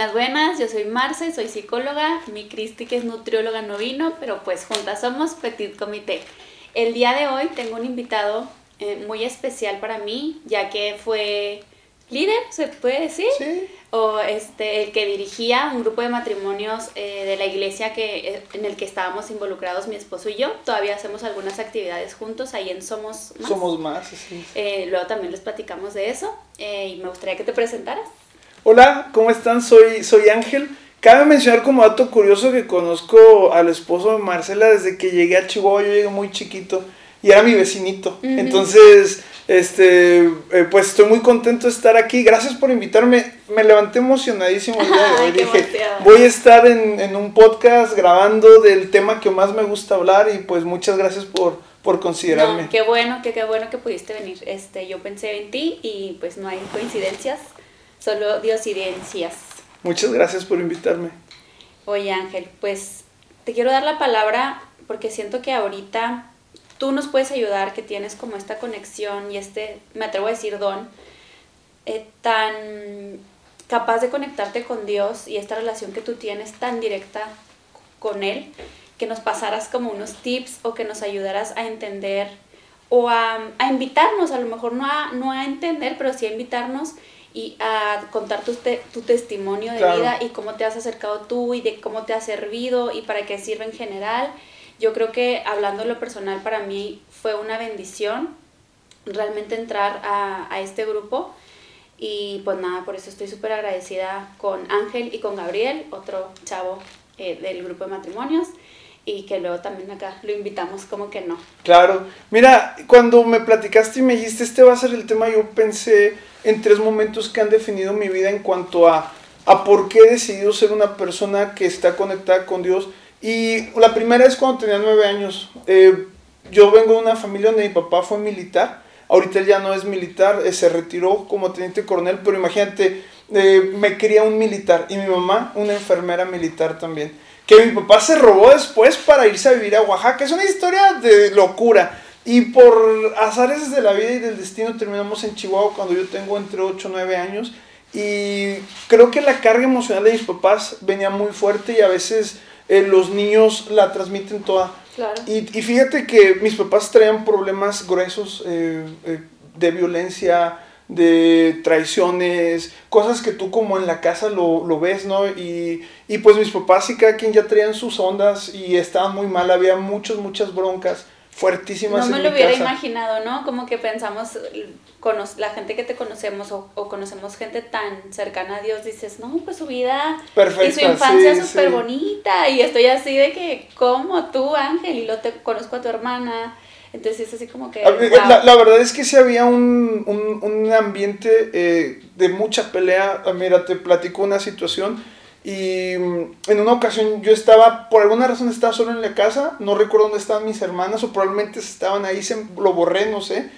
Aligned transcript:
Buenas, 0.00 0.14
buenas, 0.14 0.58
yo 0.58 0.66
soy 0.66 0.86
Marce, 0.86 1.30
soy 1.30 1.46
psicóloga, 1.46 2.22
mi 2.32 2.48
Cristi 2.48 2.86
que 2.86 2.96
es 2.96 3.04
nutrióloga 3.04 3.60
no 3.60 3.76
vino, 3.76 4.14
pero 4.18 4.42
pues 4.42 4.64
juntas 4.64 5.02
somos 5.02 5.32
Petit 5.34 5.76
Comité. 5.76 6.22
El 6.72 6.94
día 6.94 7.12
de 7.12 7.28
hoy 7.28 7.48
tengo 7.54 7.76
un 7.76 7.84
invitado 7.84 8.48
eh, 8.78 9.04
muy 9.06 9.24
especial 9.24 9.78
para 9.78 9.98
mí, 9.98 10.40
ya 10.46 10.70
que 10.70 10.96
fue 11.04 11.62
líder, 12.08 12.38
se 12.48 12.68
puede 12.68 12.98
decir, 12.98 13.26
Sí. 13.36 13.66
o 13.90 14.20
este, 14.20 14.84
el 14.84 14.92
que 14.92 15.04
dirigía 15.04 15.70
un 15.74 15.82
grupo 15.82 16.00
de 16.00 16.08
matrimonios 16.08 16.88
eh, 16.94 17.26
de 17.26 17.36
la 17.36 17.44
iglesia 17.44 17.92
que, 17.92 18.26
eh, 18.36 18.42
en 18.54 18.64
el 18.64 18.76
que 18.76 18.86
estábamos 18.86 19.30
involucrados 19.30 19.86
mi 19.86 19.96
esposo 19.96 20.30
y 20.30 20.36
yo. 20.36 20.50
Todavía 20.64 20.94
hacemos 20.94 21.24
algunas 21.24 21.58
actividades 21.58 22.14
juntos 22.14 22.54
ahí 22.54 22.70
en 22.70 22.80
Somos 22.80 23.34
Más. 23.38 23.48
Somos 23.50 23.78
más, 23.78 24.08
sí. 24.08 24.42
Eh, 24.54 24.86
luego 24.88 25.06
también 25.06 25.30
les 25.30 25.40
platicamos 25.42 25.92
de 25.92 26.08
eso 26.08 26.34
eh, 26.56 26.88
y 26.88 26.96
me 27.02 27.10
gustaría 27.10 27.36
que 27.36 27.44
te 27.44 27.52
presentaras. 27.52 28.08
Hola, 28.62 29.08
¿cómo 29.12 29.30
están? 29.30 29.62
Soy, 29.62 30.04
soy 30.04 30.28
Ángel. 30.28 30.68
Cabe 31.00 31.24
mencionar 31.24 31.62
como 31.62 31.82
dato 31.82 32.10
curioso 32.10 32.52
que 32.52 32.66
conozco 32.66 33.54
al 33.54 33.68
esposo 33.68 34.12
de 34.12 34.18
Marcela 34.18 34.68
desde 34.68 34.98
que 34.98 35.10
llegué 35.10 35.38
a 35.38 35.46
Chihuahua, 35.46 35.82
yo 35.82 35.88
llegué 35.88 36.08
muy 36.08 36.30
chiquito 36.30 36.84
y 37.22 37.30
era 37.30 37.42
mi 37.42 37.54
vecinito. 37.54 38.18
Entonces, 38.22 39.22
este, 39.48 40.26
eh, 40.52 40.66
pues 40.70 40.88
estoy 40.88 41.06
muy 41.06 41.20
contento 41.20 41.68
de 41.68 41.72
estar 41.72 41.96
aquí. 41.96 42.22
Gracias 42.22 42.54
por 42.54 42.70
invitarme. 42.70 43.32
Me 43.48 43.64
levanté 43.64 43.98
emocionadísimo 43.98 44.78
el 44.78 44.86
día 44.86 45.04
de 45.04 45.20
hoy. 45.24 45.32
Dije, 45.32 45.68
voy 46.04 46.22
a 46.22 46.26
estar 46.26 46.66
en, 46.66 47.00
en 47.00 47.16
un 47.16 47.32
podcast 47.32 47.96
grabando 47.96 48.60
del 48.60 48.90
tema 48.90 49.20
que 49.20 49.30
más 49.30 49.54
me 49.54 49.62
gusta 49.62 49.94
hablar 49.94 50.28
y 50.34 50.38
pues 50.38 50.64
muchas 50.64 50.98
gracias 50.98 51.24
por, 51.24 51.58
por 51.82 51.98
considerarme. 51.98 52.64
No, 52.64 52.68
qué 52.68 52.82
bueno, 52.82 53.20
que 53.22 53.32
qué 53.32 53.44
bueno 53.44 53.70
que 53.70 53.78
pudiste 53.78 54.12
venir. 54.12 54.38
Este, 54.46 54.86
yo 54.86 54.98
pensé 54.98 55.44
en 55.44 55.50
ti 55.50 55.78
y 55.82 56.18
pues 56.20 56.36
no 56.36 56.48
hay 56.48 56.58
coincidencias, 56.72 57.38
solo 58.00 58.40
diosidencias. 58.40 59.34
Muchas 59.84 60.12
gracias 60.12 60.44
por 60.44 60.58
invitarme. 60.58 61.10
Oye 61.84 62.12
Ángel, 62.12 62.48
pues 62.60 63.04
te 63.44 63.52
quiero 63.52 63.70
dar 63.70 63.84
la 63.84 63.98
palabra 63.98 64.62
porque 64.86 65.10
siento 65.10 65.40
que 65.40 65.52
ahorita 65.52 66.30
tú 66.78 66.92
nos 66.92 67.06
puedes 67.06 67.30
ayudar, 67.30 67.74
que 67.74 67.82
tienes 67.82 68.16
como 68.16 68.36
esta 68.36 68.58
conexión 68.58 69.30
y 69.30 69.36
este, 69.36 69.78
me 69.94 70.06
atrevo 70.06 70.26
a 70.26 70.30
decir, 70.30 70.58
don, 70.58 70.88
eh, 71.86 72.06
tan 72.22 73.20
capaz 73.68 73.98
de 73.98 74.10
conectarte 74.10 74.64
con 74.64 74.86
Dios 74.86 75.28
y 75.28 75.36
esta 75.36 75.54
relación 75.54 75.92
que 75.92 76.00
tú 76.00 76.14
tienes 76.14 76.52
tan 76.54 76.80
directa 76.80 77.28
con 77.98 78.22
Él, 78.22 78.52
que 78.98 79.06
nos 79.06 79.20
pasaras 79.20 79.68
como 79.68 79.90
unos 79.90 80.14
tips 80.14 80.58
o 80.62 80.74
que 80.74 80.84
nos 80.84 81.02
ayudaras 81.02 81.56
a 81.56 81.66
entender 81.66 82.28
o 82.88 83.08
a, 83.08 83.38
a 83.58 83.70
invitarnos, 83.70 84.32
a 84.32 84.40
lo 84.40 84.46
mejor 84.46 84.72
no 84.72 84.84
a, 84.84 85.12
no 85.12 85.30
a 85.30 85.44
entender, 85.44 85.96
pero 85.96 86.12
sí 86.12 86.26
a 86.26 86.32
invitarnos 86.32 86.94
y 87.32 87.56
a 87.60 88.04
contar 88.10 88.42
tu, 88.44 88.54
te- 88.54 88.82
tu 88.92 89.02
testimonio 89.02 89.72
de 89.72 89.78
Claro. 89.78 90.00
vida 90.00 90.18
y 90.20 90.28
cómo 90.30 90.54
te 90.54 90.64
has 90.64 90.76
acercado 90.76 91.20
tú 91.22 91.54
y 91.54 91.60
de 91.60 91.80
cómo 91.80 92.04
te 92.04 92.12
ha 92.14 92.20
servido 92.20 92.92
y 92.92 93.02
para 93.02 93.24
qué 93.26 93.38
sirve 93.38 93.64
en 93.64 93.72
general. 93.72 94.32
Yo 94.78 94.92
creo 94.92 95.12
que 95.12 95.42
hablando 95.46 95.84
lo 95.84 95.98
personal 96.00 96.40
para 96.42 96.60
mí 96.60 97.00
fue 97.10 97.34
una 97.34 97.58
bendición 97.58 98.34
realmente 99.06 99.54
entrar 99.54 100.00
a, 100.04 100.46
a 100.52 100.60
este 100.60 100.84
grupo 100.86 101.32
y 101.98 102.40
pues 102.44 102.58
nada, 102.58 102.84
por 102.84 102.94
eso 102.96 103.10
estoy 103.10 103.28
súper 103.28 103.52
agradecida 103.52 104.34
con 104.38 104.70
Ángel 104.70 105.14
y 105.14 105.18
con 105.20 105.36
Gabriel, 105.36 105.86
otro 105.90 106.28
chavo 106.44 106.78
eh, 107.18 107.36
del 107.40 107.62
grupo 107.62 107.84
de 107.84 107.90
matrimonios 107.90 108.48
y 109.16 109.22
que 109.22 109.40
luego 109.40 109.60
también 109.60 109.90
acá 109.90 110.16
lo 110.22 110.32
invitamos 110.32 110.84
como 110.84 111.10
que 111.10 111.20
no. 111.20 111.38
Claro. 111.62 112.06
Mira, 112.30 112.76
cuando 112.86 113.24
me 113.24 113.40
platicaste 113.40 114.00
y 114.00 114.02
me 114.02 114.16
dijiste 114.16 114.44
este 114.44 114.62
va 114.62 114.72
a 114.72 114.76
ser 114.76 114.94
el 114.94 115.06
tema, 115.06 115.28
yo 115.28 115.50
pensé 115.50 116.14
en 116.44 116.62
tres 116.62 116.78
momentos 116.78 117.28
que 117.28 117.40
han 117.40 117.50
definido 117.50 117.92
mi 117.92 118.08
vida 118.08 118.30
en 118.30 118.40
cuanto 118.40 118.88
a, 118.88 119.12
a 119.46 119.64
por 119.64 119.88
qué 119.88 120.00
he 120.00 120.10
decidido 120.10 120.52
ser 120.52 120.72
una 120.72 120.96
persona 120.96 121.54
que 121.54 121.66
está 121.66 121.96
conectada 121.96 122.46
con 122.46 122.62
Dios. 122.62 122.88
Y 123.20 123.70
la 123.78 123.92
primera 123.94 124.24
es 124.24 124.36
cuando 124.36 124.58
tenía 124.58 124.78
nueve 124.78 125.06
años. 125.06 125.50
Eh, 125.66 126.06
yo 126.50 126.70
vengo 126.70 126.94
de 126.94 127.00
una 127.00 127.16
familia 127.16 127.50
donde 127.50 127.68
mi 127.68 127.74
papá 127.74 128.02
fue 128.02 128.18
militar. 128.18 128.82
Ahorita 129.08 129.42
ya 129.42 129.58
no 129.58 129.74
es 129.74 129.84
militar, 129.84 130.40
eh, 130.44 130.52
se 130.52 130.68
retiró 130.68 131.26
como 131.28 131.52
teniente 131.52 131.84
coronel, 131.84 132.20
pero 132.24 132.38
imagínate, 132.38 133.02
eh, 133.32 133.72
me 133.76 133.98
quería 133.98 134.22
un 134.22 134.38
militar 134.38 134.86
y 134.88 134.96
mi 134.96 135.06
mamá 135.06 135.52
una 135.56 135.72
enfermera 135.72 136.24
militar 136.24 136.78
también. 136.78 137.12
Que 137.50 137.66
mi 137.66 137.72
papá 137.72 138.00
se 138.00 138.14
robó 138.14 138.50
después 138.50 138.96
para 138.96 139.26
irse 139.26 139.48
a 139.48 139.52
vivir 139.52 139.74
a 139.74 139.82
Oaxaca. 139.82 140.24
Es 140.24 140.30
una 140.30 140.44
historia 140.44 140.92
de 141.02 141.32
locura. 141.32 142.00
Y 142.24 142.42
por 142.42 143.12
azares 143.18 143.72
de 143.72 143.80
la 143.80 143.92
vida 143.92 144.12
y 144.12 144.18
del 144.20 144.36
destino 144.36 144.76
terminamos 144.76 145.24
en 145.24 145.34
Chihuahua 145.34 145.74
cuando 145.74 145.94
yo 145.94 146.06
tengo 146.06 146.38
entre 146.38 146.60
8 146.60 146.86
o 146.86 146.90
9 146.92 147.16
años. 147.16 147.52
Y 147.92 148.54
creo 148.86 149.10
que 149.10 149.20
la 149.20 149.40
carga 149.40 149.64
emocional 149.64 150.04
de 150.04 150.12
mis 150.12 150.22
papás 150.22 150.76
venía 150.82 151.10
muy 151.10 151.32
fuerte 151.32 151.72
y 151.72 151.80
a 151.80 151.88
veces 151.88 152.36
eh, 152.68 152.86
los 152.86 153.10
niños 153.10 153.66
la 153.68 153.92
transmiten 153.92 154.44
toda. 154.44 154.70
Claro. 154.94 155.20
Y, 155.26 155.38
y 155.58 155.62
fíjate 155.62 156.06
que 156.06 156.36
mis 156.36 156.54
papás 156.54 156.92
traían 156.92 157.24
problemas 157.24 157.84
gruesos 157.84 158.44
eh, 158.46 158.84
eh, 159.04 159.22
de 159.56 159.70
violencia, 159.72 160.56
de 160.94 161.60
traiciones, 161.64 162.72
cosas 162.88 163.22
que 163.22 163.32
tú 163.32 163.50
como 163.50 163.78
en 163.78 163.86
la 163.86 164.00
casa 164.00 164.28
lo, 164.28 164.66
lo 164.66 164.80
ves, 164.80 165.06
¿no? 165.06 165.26
Y, 165.28 165.86
y 166.08 166.18
pues 166.18 166.36
mis 166.36 166.50
papás 166.50 166.90
y 166.90 166.96
cada 166.96 167.16
quien 167.16 167.32
ya 167.32 167.44
traían 167.46 167.74
sus 167.74 168.00
ondas 168.00 168.54
y 168.54 168.76
estaban 168.76 169.14
muy 169.14 169.26
mal, 169.26 169.50
había 169.50 169.76
muchas, 169.76 170.16
muchas 170.16 170.54
broncas 170.54 171.06
fuertísimas 171.30 172.06
No 172.06 172.10
me 172.12 172.16
en 172.18 172.24
lo 172.24 172.30
mi 172.30 172.34
hubiera 172.36 172.50
casa. 172.52 172.62
imaginado, 172.64 173.24
¿no? 173.24 173.44
Como 173.44 173.64
que 173.66 173.78
pensamos, 173.78 174.36
cono- 174.98 175.24
la 175.38 175.50
gente 175.50 175.76
que 175.76 175.84
te 175.84 175.94
conocemos 175.94 176.50
o, 176.52 176.68
o 176.74 176.88
conocemos 176.88 177.36
gente 177.36 177.62
tan 177.62 178.12
cercana 178.12 178.56
a 178.56 178.60
Dios, 178.60 178.84
dices, 178.84 179.20
no, 179.20 179.38
pues 179.44 179.56
su 179.56 179.66
vida 179.66 180.16
y 180.18 180.26
su 180.26 180.34
Perfecta, 180.34 180.82
infancia 180.82 181.34
sí, 181.36 181.40
súper 181.42 181.68
sí. 181.68 181.72
bonita. 181.72 182.48
Y 182.48 182.60
estoy 182.60 182.86
así 182.86 183.16
de 183.16 183.32
que, 183.32 183.68
como 183.76 184.26
tú, 184.26 184.54
Ángel? 184.56 184.98
Y 184.98 185.06
lo 185.06 185.18
te 185.18 185.30
conozco 185.42 185.76
a 185.76 185.80
tu 185.80 185.88
hermana. 185.88 186.56
Entonces 186.92 187.28
es 187.28 187.34
así 187.34 187.46
como 187.46 187.70
que... 187.70 187.82
Wow. 187.84 188.10
La, 188.28 188.42
la 188.42 188.56
verdad 188.56 188.80
es 188.80 188.92
que 188.92 189.04
sí 189.04 189.16
había 189.16 189.44
un, 189.44 190.02
un, 190.06 190.42
un 190.42 190.72
ambiente 190.72 191.50
eh, 191.52 192.02
de 192.16 192.28
mucha 192.28 192.72
pelea. 192.72 193.22
Ah, 193.24 193.32
Mira, 193.32 193.64
te 193.64 193.76
platico 193.76 194.22
una 194.22 194.40
situación. 194.40 195.02
Y 195.44 195.96
mm, 195.96 196.32
en 196.48 196.60
una 196.60 196.72
ocasión 196.72 197.22
yo 197.22 197.32
estaba, 197.32 197.88
por 197.88 198.02
alguna 198.02 198.26
razón 198.26 198.48
estaba 198.48 198.72
solo 198.72 198.90
en 198.90 199.02
la 199.02 199.14
casa. 199.14 199.56
No 199.60 199.76
recuerdo 199.76 200.08
dónde 200.08 200.18
estaban 200.18 200.44
mis 200.44 200.60
hermanas 200.62 201.04
o 201.04 201.12
probablemente 201.12 201.60
estaban 201.60 202.04
ahí, 202.04 202.22
se, 202.22 202.44
lo 202.58 202.72
borré, 202.72 203.06
no 203.06 203.20
sé. 203.20 203.48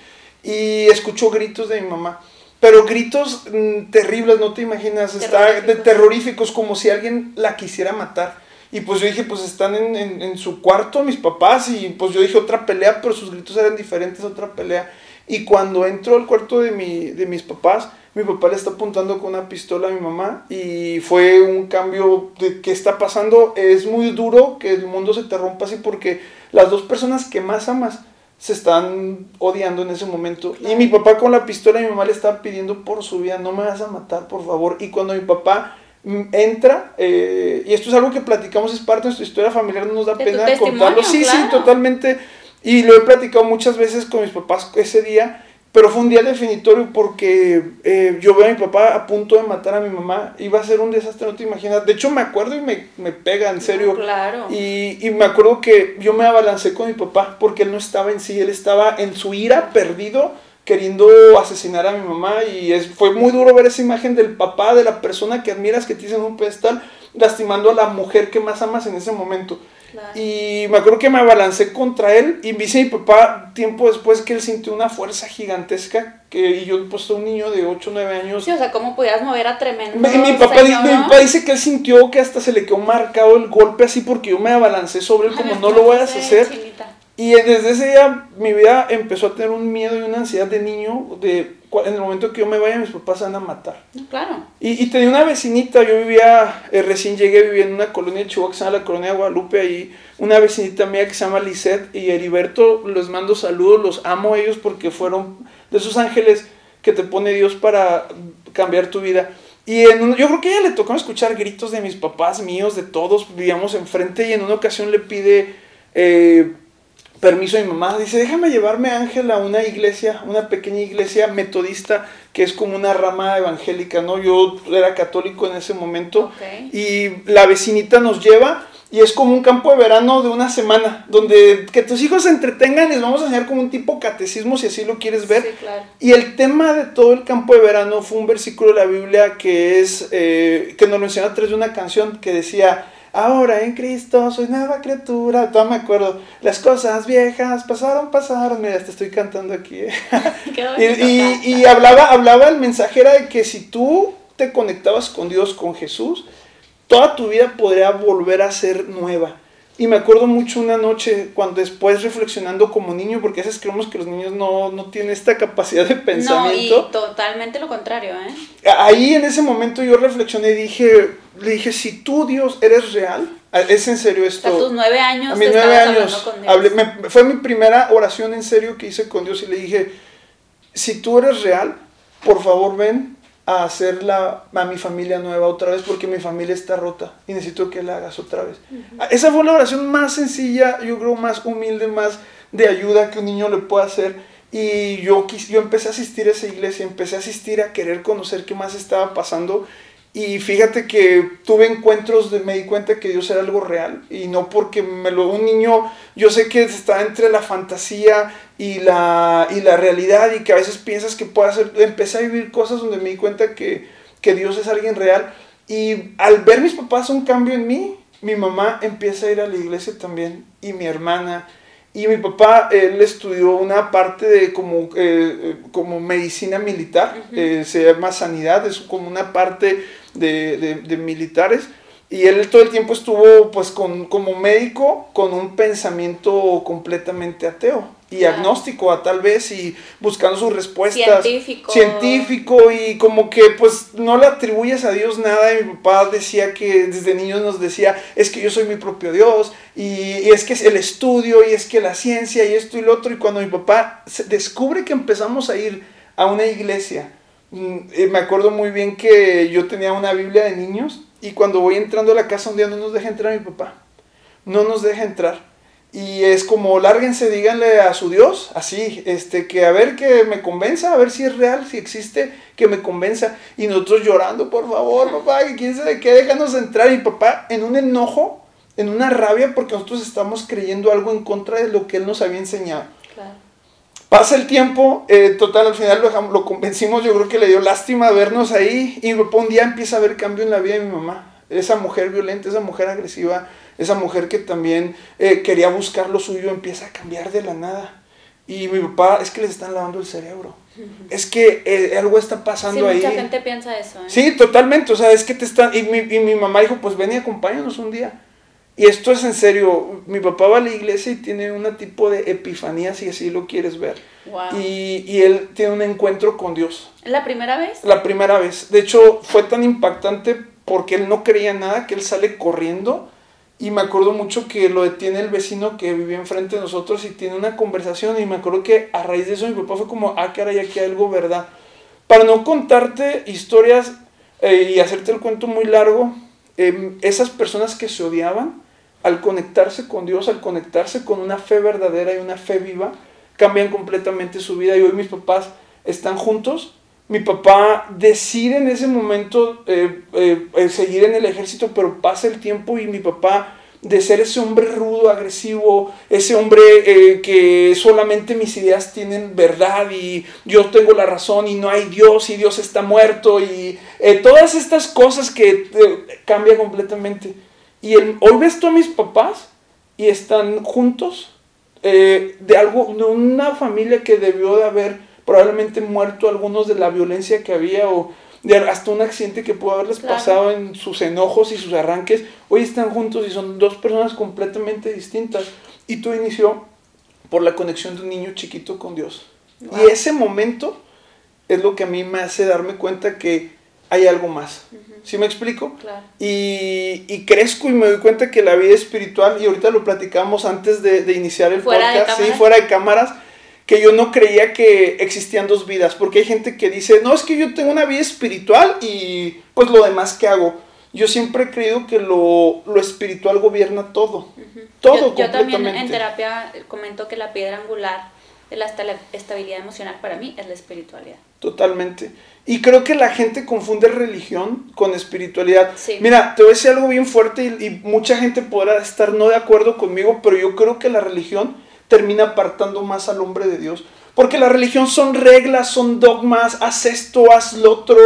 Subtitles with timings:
[0.43, 2.21] Y escucho gritos de mi mamá.
[2.61, 5.15] Pero gritos mm, terribles, no te imaginas.
[5.15, 8.37] Está de terroríficos, como si alguien la quisiera matar.
[8.73, 12.13] Y pues yo dije, pues están en, en, en su cuarto mis papás y pues
[12.13, 14.91] yo dije otra pelea, pero sus gritos eran diferentes, otra pelea.
[15.27, 19.19] Y cuando entro al cuarto de, mi, de mis papás, mi papá le está apuntando
[19.19, 23.55] con una pistola a mi mamá y fue un cambio de qué está pasando.
[23.57, 27.41] Es muy duro que el mundo se te rompa así porque las dos personas que
[27.41, 28.01] más amas
[28.39, 30.57] se están odiando en ese momento.
[30.61, 33.39] Y mi papá con la pistola y mi mamá le estaba pidiendo por su vida,
[33.39, 34.79] no me vas a matar, por favor.
[34.81, 39.09] Y cuando mi papá entra, eh, y esto es algo que platicamos, es parte de
[39.09, 41.03] nuestra historia familiar, no nos da pena contarlo.
[41.03, 42.19] Sí, sí, totalmente.
[42.65, 46.23] Y lo he platicado muchas veces con mis papás ese día, pero fue un día
[46.23, 50.35] definitorio porque eh, yo veo a mi papá a punto de matar a mi mamá.
[50.39, 51.87] Iba a ser un desastre, no te imaginas.
[51.87, 53.89] De hecho, me acuerdo y me, me pega, en serio.
[53.89, 54.49] No, claro.
[54.51, 58.13] Y, y me acuerdo que yo me abalancé con mi papá porque él no estaba
[58.13, 60.33] en sí, él estaba en su ira perdido
[60.65, 61.09] queriendo
[61.41, 64.85] asesinar a mi mamá y es, fue muy duro ver esa imagen del papá, de
[64.85, 66.83] la persona que admiras, que te dicen un pedestal,
[67.15, 69.59] lastimando a la mujer que más amas en ese momento.
[69.91, 70.09] Claro.
[70.19, 74.23] Y me acuerdo que me abalancé contra él y me dice mi papá tiempo después
[74.23, 77.93] que él sintió una fuerza gigantesca que y yo pues un niño de 8 o
[77.93, 80.83] 9 años Sí, o sea, cómo pudieras mover a tremendo mi, mi papá, di- señor,
[80.85, 81.03] mi ¿no?
[81.03, 84.31] papá dice que él sintió que hasta se le quedó marcado el golpe así porque
[84.31, 86.49] yo me abalancé sobre él Ay, como no lo voy a hacer.
[86.49, 86.87] chinita.
[87.17, 90.61] Y desde ese día mi vida empezó a tener un miedo y una ansiedad de
[90.61, 93.83] niño de en el momento que yo me vaya mis papás se van a matar.
[94.11, 94.45] claro.
[94.61, 98.29] Y, y, tenía una vecinita, yo vivía, eh, recién llegué, vivía en una colonia de
[98.29, 101.41] Chihuahua que se llama la colonia de Guadalupe, ahí una vecinita mía que se llama
[101.41, 105.39] Lisette y Heriberto, les mando saludos, los amo a ellos porque fueron
[105.71, 106.47] de esos ángeles
[106.83, 108.07] que te pone Dios para
[108.53, 109.31] cambiar tu vida.
[109.65, 112.77] Y en yo creo que a ella le tocó escuchar gritos de mis papás, míos,
[112.77, 115.55] de todos, vivíamos enfrente y en una ocasión le pide
[115.95, 116.53] eh,
[117.23, 121.29] permiso a mi mamá, dice, déjame llevarme a Ángel a una iglesia, una pequeña iglesia
[121.29, 124.19] metodista que es como una rama evangélica, ¿no?
[124.19, 126.33] Yo era católico en ese momento
[126.73, 131.07] y la vecinita nos lleva y es como un campo de verano de una semana,
[131.09, 134.67] donde que tus hijos se entretengan, les vamos a enseñar como un tipo catecismo si
[134.67, 135.43] así lo quieres ver.
[135.43, 135.85] Sí, claro.
[136.01, 139.39] Y el tema de todo el campo de verano fue un versículo de la Biblia
[139.39, 143.63] que es, eh, que nos lo enseñó a través de una canción que decía, ahora
[143.63, 148.91] en Cristo soy nueva criatura, todavía me acuerdo, las cosas viejas pasaron, pasaron, mira, te
[148.91, 149.81] estoy cantando aquí.
[149.81, 151.39] ¿eh?
[151.45, 155.55] y, y, y hablaba, hablaba el mensajero de que si tú te conectabas con Dios,
[155.55, 156.25] con Jesús,
[156.87, 159.37] toda tu vida podría volver a ser nueva.
[159.83, 163.89] Y me acuerdo mucho una noche cuando después reflexionando como niño, porque a veces creemos
[163.89, 166.83] que los niños no, no tienen esta capacidad de pensamiento.
[166.83, 168.71] No, y totalmente lo contrario, ¿eh?
[168.79, 173.29] Ahí en ese momento yo reflexioné y dije, le dije, si tú Dios eres real,
[173.69, 174.47] es en serio esto.
[174.47, 175.33] A tus nueve años.
[175.33, 176.15] A mis nueve años.
[176.19, 176.55] Con Dios.
[176.55, 179.93] Hablé, me, fue mi primera oración en serio que hice con Dios y le dije,
[180.73, 181.75] si tú eres real,
[182.25, 186.55] por favor ven a hacer la, a mi familia nueva otra vez porque mi familia
[186.55, 188.59] está rota y necesito que la hagas otra vez.
[189.11, 192.19] Esa fue la oración más sencilla, yo creo más humilde, más
[192.53, 194.33] de ayuda que un niño le puede hacer.
[194.53, 198.45] Y yo, yo empecé a asistir a esa iglesia, empecé a asistir a querer conocer
[198.45, 199.67] qué más estaba pasando
[200.15, 204.05] y fíjate que tuve encuentros, de, me di cuenta que Dios era algo real.
[204.11, 208.81] Y no porque me lo, un niño, yo sé que está entre la fantasía y
[208.81, 211.73] la, y la realidad y que a veces piensas que puede hacer.
[211.77, 213.89] Empecé a vivir cosas donde me di cuenta que,
[214.21, 215.33] que Dios es alguien real.
[215.67, 219.49] Y al ver mis papás un cambio en mí, mi mamá empieza a ir a
[219.49, 220.45] la iglesia también.
[220.61, 221.49] Y mi hermana.
[221.95, 227.85] Y mi papá, él estudió una parte de como, eh, como medicina militar, eh, se
[227.85, 229.85] llama sanidad, es como una parte
[230.15, 231.69] de, de, militares.
[232.13, 237.89] Y él todo el tiempo estuvo pues con, como médico con un pensamiento completamente ateo
[238.11, 241.23] y agnóstico a tal vez y buscando sus respuestas.
[241.23, 241.73] Científico.
[241.73, 246.53] Científico y como que pues no le atribuyes a Dios nada y mi papá decía
[246.53, 250.45] que desde niños nos decía es que yo soy mi propio Dios y, y es
[250.45, 253.17] que es el estudio y es que la ciencia y esto y lo otro y
[253.17, 255.83] cuando mi papá descubre que empezamos a ir
[256.17, 257.11] a una iglesia
[257.53, 261.61] Mm, eh, me acuerdo muy bien que yo tenía una Biblia de niños y cuando
[261.61, 263.75] voy entrando a la casa un día no nos deja entrar mi papá.
[264.45, 265.53] No nos deja entrar.
[265.93, 270.41] Y es como, lárguense, díganle a su Dios, así, este, que a ver que me
[270.41, 273.39] convenza, a ver si es real, si existe, que me convenza.
[273.57, 276.91] Y nosotros llorando, por favor, papá, que quién sabe qué, déjanos entrar.
[276.93, 278.45] Y papá, en un enojo,
[278.77, 282.21] en una rabia, porque nosotros estamos creyendo algo en contra de lo que él nos
[282.21, 282.85] había enseñado.
[284.13, 287.61] Pasa el tiempo, eh, total, al final lo, lo, convencimos, yo creo que le dio
[287.61, 290.93] lástima vernos ahí y un día empieza a haber cambio en la vida de mi
[290.93, 291.35] mamá.
[291.49, 296.51] Esa mujer violenta, esa mujer agresiva, esa mujer que también eh, quería buscar lo suyo,
[296.51, 298.03] empieza a cambiar de la nada.
[298.47, 300.57] Y mi papá, es que les están lavando el cerebro.
[301.09, 302.97] Es que eh, algo está pasando sí, ahí.
[302.97, 303.99] Mucha gente piensa eso.
[304.01, 304.09] ¿eh?
[304.09, 304.93] Sí, totalmente.
[304.93, 305.75] O sea, es que te están.
[305.75, 308.21] Y mi, y mi mamá dijo: Pues ven y acompáñanos un día.
[308.77, 312.09] Y esto es en serio, mi papá va a la iglesia y tiene un tipo
[312.09, 313.97] de epifanía, si así lo quieres ver.
[314.57, 316.91] Y, y, él tiene un encuentro con Dios.
[317.05, 317.85] ¿La primera vez?
[317.85, 318.71] La primera vez.
[318.71, 323.11] De hecho, fue tan impactante porque él no creía nada, que él sale corriendo.
[323.59, 327.11] Y me acuerdo mucho que lo detiene el vecino que vivía enfrente de nosotros y
[327.11, 328.21] tiene una conversación.
[328.21, 330.79] Y me acuerdo que a raíz de eso mi papá fue como, ah, caray, aquí
[330.79, 331.47] hay algo verdad.
[332.07, 333.93] Para no contarte historias
[334.41, 336.13] eh, y hacerte el cuento muy largo,
[336.69, 338.63] eh, esas personas que se odiaban,
[339.03, 342.93] al conectarse con Dios, al conectarse con una fe verdadera y una fe viva,
[343.37, 344.77] cambian completamente su vida.
[344.77, 345.49] Y hoy mis papás
[345.85, 346.75] están juntos.
[347.09, 352.41] Mi papá decide en ese momento eh, eh, seguir en el ejército, pero pasa el
[352.41, 358.35] tiempo y mi papá, de ser ese hombre rudo, agresivo, ese hombre eh, que solamente
[358.35, 362.59] mis ideas tienen verdad y yo tengo la razón y no hay Dios y Dios
[362.59, 363.79] está muerto y
[364.23, 365.69] todas estas cosas que
[366.25, 367.35] cambia completamente.
[367.81, 369.49] Y hoy ves tú a mis papás
[369.97, 371.33] y están juntos
[371.83, 376.91] eh, de algo, de una familia que debió de haber probablemente muerto algunos de la
[376.91, 378.13] violencia que había o
[378.43, 382.25] de hasta un accidente que pudo haberles pasado en sus enojos y sus arranques.
[382.49, 385.45] Hoy están juntos y son dos personas completamente distintas.
[385.87, 386.65] Y todo inició
[387.31, 389.27] por la conexión de un niño chiquito con Dios.
[389.61, 390.77] Y ese momento
[391.49, 393.53] es lo que a mí me hace darme cuenta que
[393.91, 394.67] hay algo más.
[395.05, 395.75] ¿Sí me explico?
[395.75, 396.03] Claro.
[396.19, 400.45] Y, y, crezco y me doy cuenta que la vida espiritual, y ahorita lo platicamos
[400.45, 403.13] antes de, de iniciar el Fuera de podcast, sí, fuera de cámaras,
[403.73, 407.23] que yo no creía que existían dos vidas, porque hay gente que dice, no, es
[407.23, 410.61] que yo tengo una vida espiritual y pues lo demás que hago.
[410.93, 414.29] Yo siempre he creído que lo, lo espiritual gobierna todo,
[414.83, 415.81] todo yo, yo también completamente.
[415.81, 418.11] en terapia comento que la piedra angular
[418.51, 421.17] de la esta- estabilidad emocional para mí es la espiritualidad.
[421.39, 422.11] Totalmente.
[422.45, 425.71] Y creo que la gente confunde religión con espiritualidad.
[425.77, 425.97] Sí.
[426.01, 429.31] Mira, te voy a decir algo bien fuerte y, y mucha gente podrá estar no
[429.31, 431.57] de acuerdo conmigo, pero yo creo que la religión
[431.93, 433.85] termina apartando más al hombre de Dios.
[434.15, 437.99] Porque la religión son reglas, son dogmas, haz esto, haz lo otro.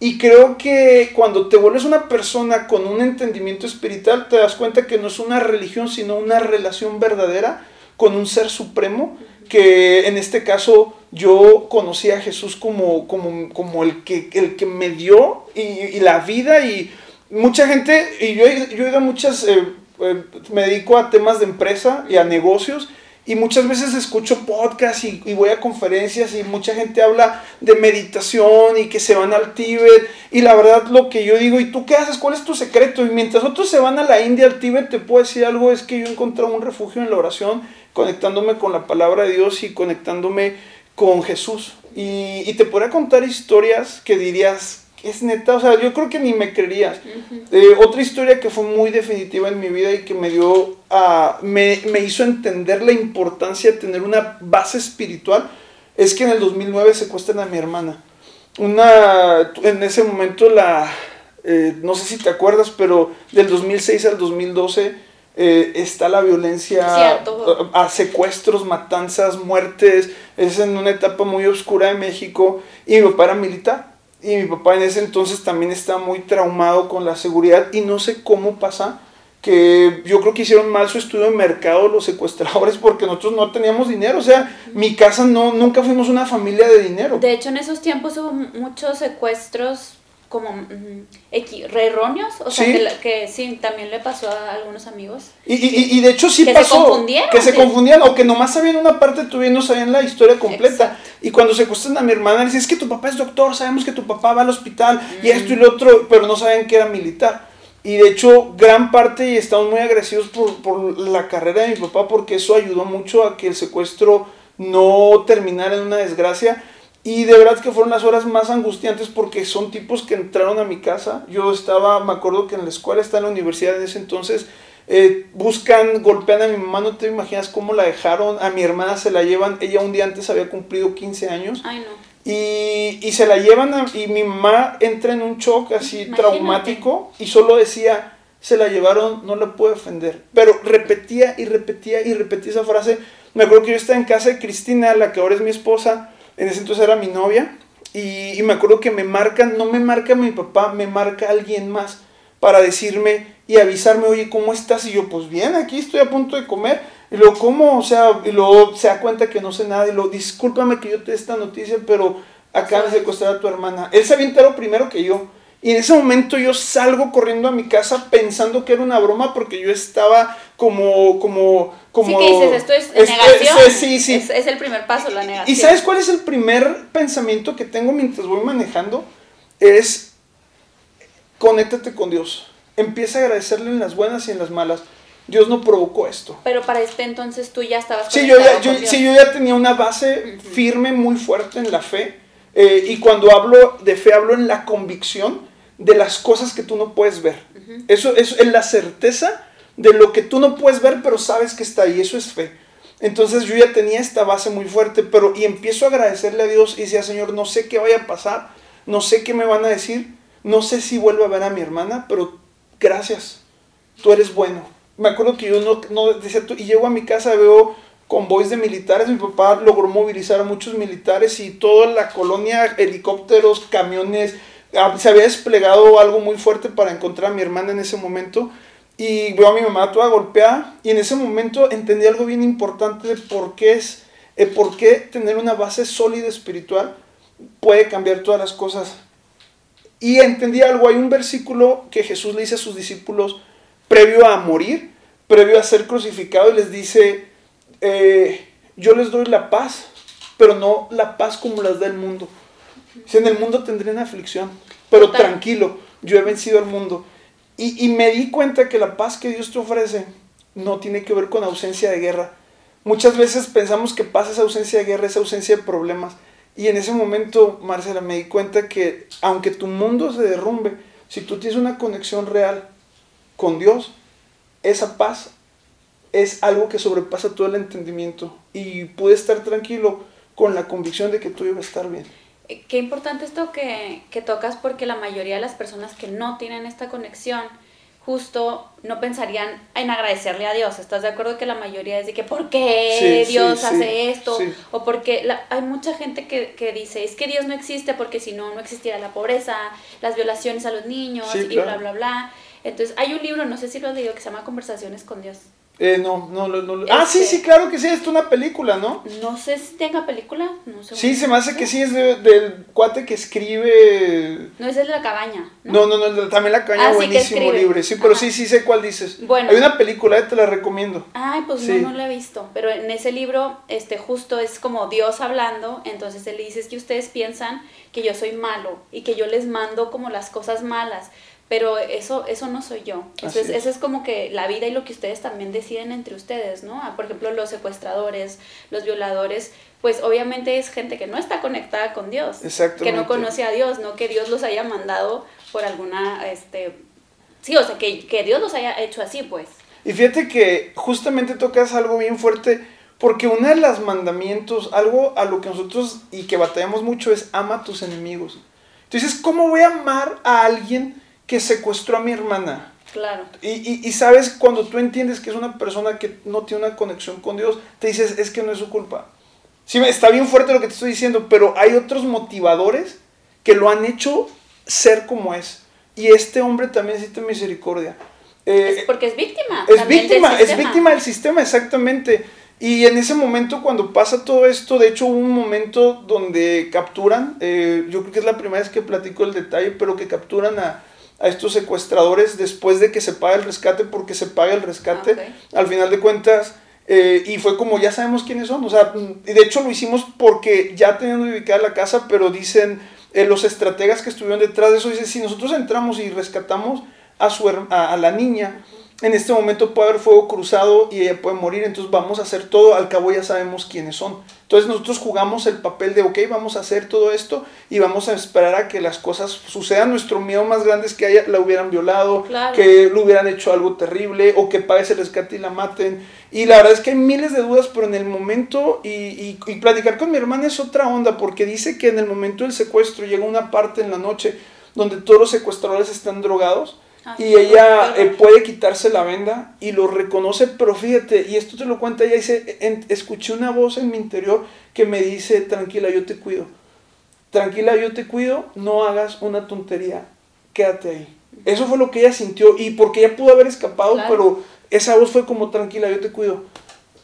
[0.00, 4.88] Y creo que cuando te vuelves una persona con un entendimiento espiritual, te das cuenta
[4.88, 7.64] que no es una religión, sino una relación verdadera
[7.96, 9.16] con un ser supremo,
[9.48, 14.66] que en este caso yo conocí a Jesús como, como, como el, que, el que
[14.66, 16.92] me dio y, y la vida y
[17.30, 18.44] mucha gente, y yo,
[18.76, 19.64] yo he ido a muchas, eh,
[20.00, 22.88] eh, me dedico a temas de empresa y a negocios.
[23.28, 28.78] Y muchas veces escucho podcasts y, voy a conferencias y mucha gente habla de meditación
[28.78, 30.08] y que se van al Tíbet.
[30.30, 32.16] Y la verdad lo que yo digo, ¿y tú qué haces?
[32.16, 33.04] ¿Cuál es tu secreto?
[33.04, 35.82] Y mientras otros se van a la India, al Tíbet, te puedo decir algo, es
[35.82, 37.60] que yo he encontrado un refugio en la oración,
[37.92, 40.56] conectándome con la palabra de Dios y conectándome
[40.94, 41.74] con Jesús.
[41.94, 46.18] Y, y te podría contar historias que dirías, es neta, o sea, yo creo que
[46.18, 46.98] ni me creerías.
[47.52, 51.38] Eh, otra historia que fue muy definitiva en mi vida y que me dio, a
[51.42, 55.48] me, me hizo entender la importancia de tener una base espiritual
[55.96, 58.02] es que en el 2009 secuestran a mi hermana.
[58.58, 60.90] Una, en ese momento la,
[61.44, 64.94] eh, no sé si te acuerdas, pero del 2006 al 2012
[65.36, 70.10] eh, está la violencia a, a secuestros, matanzas, muertes.
[70.36, 73.97] Es en una etapa muy oscura de México y mi papá era militar.
[74.22, 77.98] Y mi papá en ese entonces también estaba muy traumado con la seguridad y no
[77.98, 79.00] sé cómo pasa
[79.40, 83.52] que yo creo que hicieron mal su estudio de mercado los secuestradores porque nosotros no
[83.52, 87.18] teníamos dinero, o sea, mi casa no, nunca fuimos una familia de dinero.
[87.18, 89.97] De hecho, en esos tiempos hubo muchos secuestros
[90.28, 92.72] como mm, erróneos, o sea, Sí.
[92.72, 95.30] que, la- que sí, también le pasó a algunos amigos.
[95.46, 96.84] Y, y, y de hecho sí Que se pasó.
[96.84, 99.62] confundieron, que se confundían o que nomás sabían una parte de tu vida y no
[99.62, 100.84] sabían la historia completa.
[100.84, 101.10] Exacto.
[101.22, 103.84] Y cuando secuestran a mi hermana, le dicen, es que tu papá es doctor, sabemos
[103.84, 105.30] que tu papá va al hospital y Mm.
[105.30, 107.48] esto y lo otro, pero no sabían que era militar.
[107.82, 111.76] Y de hecho, gran parte, y estamos muy agradecidos por, por la carrera de mi
[111.76, 114.26] papá, porque eso ayudó mucho a que el secuestro
[114.58, 116.62] no terminara en una desgracia.
[117.10, 120.64] Y de verdad que fueron las horas más angustiantes porque son tipos que entraron a
[120.64, 121.24] mi casa.
[121.28, 124.46] Yo estaba, me acuerdo que en la escuela, estaba en la universidad en ese entonces,
[124.88, 128.96] eh, buscan, golpean a mi mamá, no te imaginas cómo la dejaron, a mi hermana
[128.96, 132.30] se la llevan, ella un día antes había cumplido 15 años Ay, no.
[132.30, 136.22] y, y se la llevan a- y mi mamá entra en un shock así Imagínate.
[136.22, 140.22] traumático y solo decía, se la llevaron, no la puedo defender.
[140.34, 142.98] Pero repetía y repetía y repetía esa frase.
[143.34, 146.10] Me acuerdo que yo estaba en casa de Cristina, la que ahora es mi esposa,
[146.38, 147.58] en ese entonces era mi novia,
[147.92, 151.70] y, y me acuerdo que me marcan, no me marca mi papá, me marca alguien
[151.70, 151.98] más
[152.40, 154.86] para decirme y avisarme, oye, ¿cómo estás?
[154.86, 156.80] Y yo, pues bien, aquí estoy a punto de comer.
[157.10, 157.78] Y luego, ¿cómo?
[157.78, 159.88] O sea, y luego se da cuenta que no sé nada.
[159.88, 162.20] Y luego, discúlpame que yo te dé esta noticia, pero
[162.52, 163.88] acabas de secuestrar a tu hermana.
[163.92, 165.26] Él se había enterado primero que yo.
[165.60, 169.34] Y en ese momento yo salgo corriendo a mi casa pensando que era una broma
[169.34, 172.08] porque yo estaba como, como, como...
[172.20, 173.58] sí que dices, esto es es- negación.
[173.66, 174.14] es- sí, sí.
[174.14, 175.48] Es, es el primer paso, la negación.
[175.50, 179.04] ¿Y sabes cuál es el primer pensamiento que tengo mientras voy manejando?
[179.58, 180.12] Es
[181.38, 182.46] conéctate con Dios.
[182.76, 184.82] Empieza a agradecerle en las buenas y en las malas.
[185.26, 186.38] Dios no provocó esto.
[186.44, 188.90] Pero para este entonces tú ya estabas Sí, yo ya, conectado yo, con Dios.
[188.90, 192.18] sí, yo ya tenía una base firme, muy fuerte en la fe.
[192.54, 195.47] Eh, y cuando hablo de fe, hablo en la convicción
[195.78, 197.40] de las cosas que tú no puedes ver.
[197.88, 199.44] Eso es la certeza
[199.76, 202.00] de lo que tú no puedes ver, pero sabes que está ahí.
[202.00, 202.52] Eso es fe.
[203.00, 206.74] Entonces yo ya tenía esta base muy fuerte, pero y empiezo a agradecerle a Dios
[206.78, 208.50] y decía, Señor, no sé qué vaya a pasar,
[208.86, 211.60] no sé qué me van a decir, no sé si vuelvo a ver a mi
[211.60, 212.38] hermana, pero
[212.80, 213.42] gracias,
[214.02, 214.66] tú eres bueno.
[214.96, 217.76] Me acuerdo que yo no, no decía, tú, y llego a mi casa, veo
[218.08, 223.60] convoys de militares, mi papá logró movilizar a muchos militares y toda la colonia, helicópteros,
[223.70, 224.34] camiones,
[224.72, 228.50] se había desplegado algo muy fuerte para encontrar a mi hermana en ese momento.
[228.96, 233.06] Y veo a mi mamá toda golpeada y en ese momento entendí algo bien importante
[233.06, 234.02] de por qué es,
[234.36, 236.96] eh, por qué tener una base sólida espiritual
[237.60, 238.96] puede cambiar todas las cosas.
[240.00, 243.40] Y entendí algo, hay un versículo que Jesús le dice a sus discípulos
[243.88, 244.92] previo a morir,
[245.26, 247.26] previo a ser crucificado y les dice,
[247.80, 249.86] eh, yo les doy la paz,
[250.36, 252.28] pero no la paz como las da el mundo.
[253.04, 254.50] Dice, en el mundo tendré una aflicción,
[254.90, 257.04] pero tranquilo, yo he vencido al mundo.
[257.56, 260.06] Y, y me di cuenta que la paz que Dios te ofrece
[260.54, 262.32] no tiene que ver con ausencia de guerra.
[262.84, 266.14] Muchas veces pensamos que pasa esa ausencia de guerra, esa ausencia de problemas.
[266.56, 270.76] Y en ese momento, Marcela, me di cuenta que aunque tu mundo se derrumbe,
[271.08, 272.68] si tú tienes una conexión real
[273.36, 273.92] con Dios,
[274.62, 275.30] esa paz
[276.12, 278.36] es algo que sobrepasa todo el entendimiento.
[278.52, 282.06] Y pude estar tranquilo con la convicción de que tú ibas a estar bien.
[282.48, 286.38] Eh, qué importante esto que, que tocas porque la mayoría de las personas que no
[286.38, 287.42] tienen esta conexión,
[288.08, 290.78] justo no pensarían en agradecerle a Dios.
[290.78, 294.38] ¿Estás de acuerdo que la mayoría es de que ¿por qué Dios hace esto?
[294.70, 298.32] O porque hay mucha gente que, que, dice, es que Dios no existe porque si
[298.32, 299.58] no, no existiera la pobreza,
[300.00, 302.32] las violaciones a los niños y bla, bla, bla.
[302.64, 305.20] Entonces hay un libro, no sé si lo has leído, que se llama Conversaciones con
[305.20, 305.40] Dios.
[305.80, 306.86] Eh, no, no, no, no.
[306.90, 309.04] Ah, sí, este sí, claro que sí, es una película, ¿no?
[309.22, 310.96] No sé si tenga película, no sé.
[310.96, 314.50] Sí, se me hace que sí, es del cuate que escribe...
[314.58, 315.48] No, es el de la cabaña.
[315.62, 317.84] No, no, no, también la cabaña, ah, buenísimo libre.
[317.84, 319.24] Sí, pero sí, sí sé cuál dices.
[319.24, 319.50] Bueno.
[319.50, 321.06] Hay una película, eh, te la recomiendo.
[321.14, 322.48] Ay, pues no, no la he visto.
[322.54, 326.76] Pero en ese libro, este, justo es como Dios hablando, entonces él dice, es que
[326.76, 331.10] ustedes piensan que yo soy malo y que yo les mando como las cosas malas
[331.48, 333.04] pero eso, eso no soy yo.
[333.16, 336.62] Entonces, eso es como que la vida y lo que ustedes también deciden entre ustedes,
[336.62, 336.80] ¿no?
[336.82, 338.38] Ah, por ejemplo, los secuestradores,
[338.70, 342.40] los violadores, pues obviamente es gente que no está conectada con Dios,
[342.82, 346.76] que no conoce a Dios, no que Dios los haya mandado por alguna, este,
[347.40, 349.48] sí, o sea, que, que Dios los haya hecho así, pues.
[349.84, 352.66] Y fíjate que justamente tocas algo bien fuerte,
[352.98, 357.30] porque uno de los mandamientos, algo a lo que nosotros y que batallamos mucho es
[357.32, 358.38] ama a tus enemigos.
[358.84, 361.00] Entonces, ¿cómo voy a amar a alguien?
[361.28, 362.72] Que secuestró a mi hermana.
[362.92, 363.24] Claro.
[363.42, 367.20] Y, y, sabes, cuando tú entiendes que es una persona que no tiene una conexión
[367.20, 369.08] con Dios, te dices, es que no es su culpa.
[369.66, 372.98] Sí, está bien fuerte lo que te estoy diciendo, pero hay otros motivadores
[373.44, 374.30] que lo han hecho
[374.66, 375.64] ser como es.
[375.94, 377.94] Y este hombre también necesita misericordia.
[378.46, 379.66] Eh, es porque es víctima.
[379.68, 382.24] Es víctima, es víctima del sistema, exactamente.
[382.58, 387.36] Y en ese momento, cuando pasa todo esto, de hecho hubo un momento donde capturan,
[387.40, 390.58] eh, yo creo que es la primera vez que platico el detalle, pero que capturan
[390.58, 390.82] a,
[391.18, 395.16] a estos secuestradores después de que se paga el rescate, porque se paga el rescate,
[395.52, 396.54] al final de cuentas,
[396.86, 400.06] eh, y fue como ya sabemos quiénes son, o sea, y de hecho lo hicimos
[400.16, 402.80] porque ya teniendo ubicada la casa, pero dicen
[403.12, 406.82] eh, los estrategas que estuvieron detrás de eso, dicen, si nosotros entramos y rescatamos
[407.18, 408.64] a, su, a, a la niña,
[409.00, 412.50] en este momento puede haber fuego cruzado y ella puede morir, entonces vamos a hacer
[412.50, 414.16] todo, al cabo ya sabemos quiénes son.
[414.42, 418.14] Entonces nosotros jugamos el papel de, ok, vamos a hacer todo esto y vamos a
[418.14, 419.90] esperar a que las cosas sucedan.
[419.90, 422.24] Nuestro miedo más grande es que ella la hubieran violado,
[422.56, 426.04] que le hubieran hecho algo terrible o que pague ese rescate y la maten.
[426.32, 429.38] Y la verdad es que hay miles de dudas, pero en el momento, y, y,
[429.46, 432.52] y platicar con mi hermana es otra onda, porque dice que en el momento del
[432.52, 434.36] secuestro llega una parte en la noche
[434.74, 439.72] donde todos los secuestradores están drogados Ah, y ella eh, puede quitarse la venda y
[439.72, 442.58] lo reconoce, pero fíjate, y esto te lo cuenta ella, dice,
[442.90, 444.44] escuché una voz en mi interior
[444.74, 446.44] que me dice, tranquila, yo te cuido.
[447.30, 450.06] Tranquila, yo te cuido, no hagas una tontería,
[450.52, 451.16] quédate ahí.
[451.46, 455.10] Eso fue lo que ella sintió y porque ella pudo haber escapado, pero esa voz
[455.10, 456.44] fue como, tranquila, yo te cuido,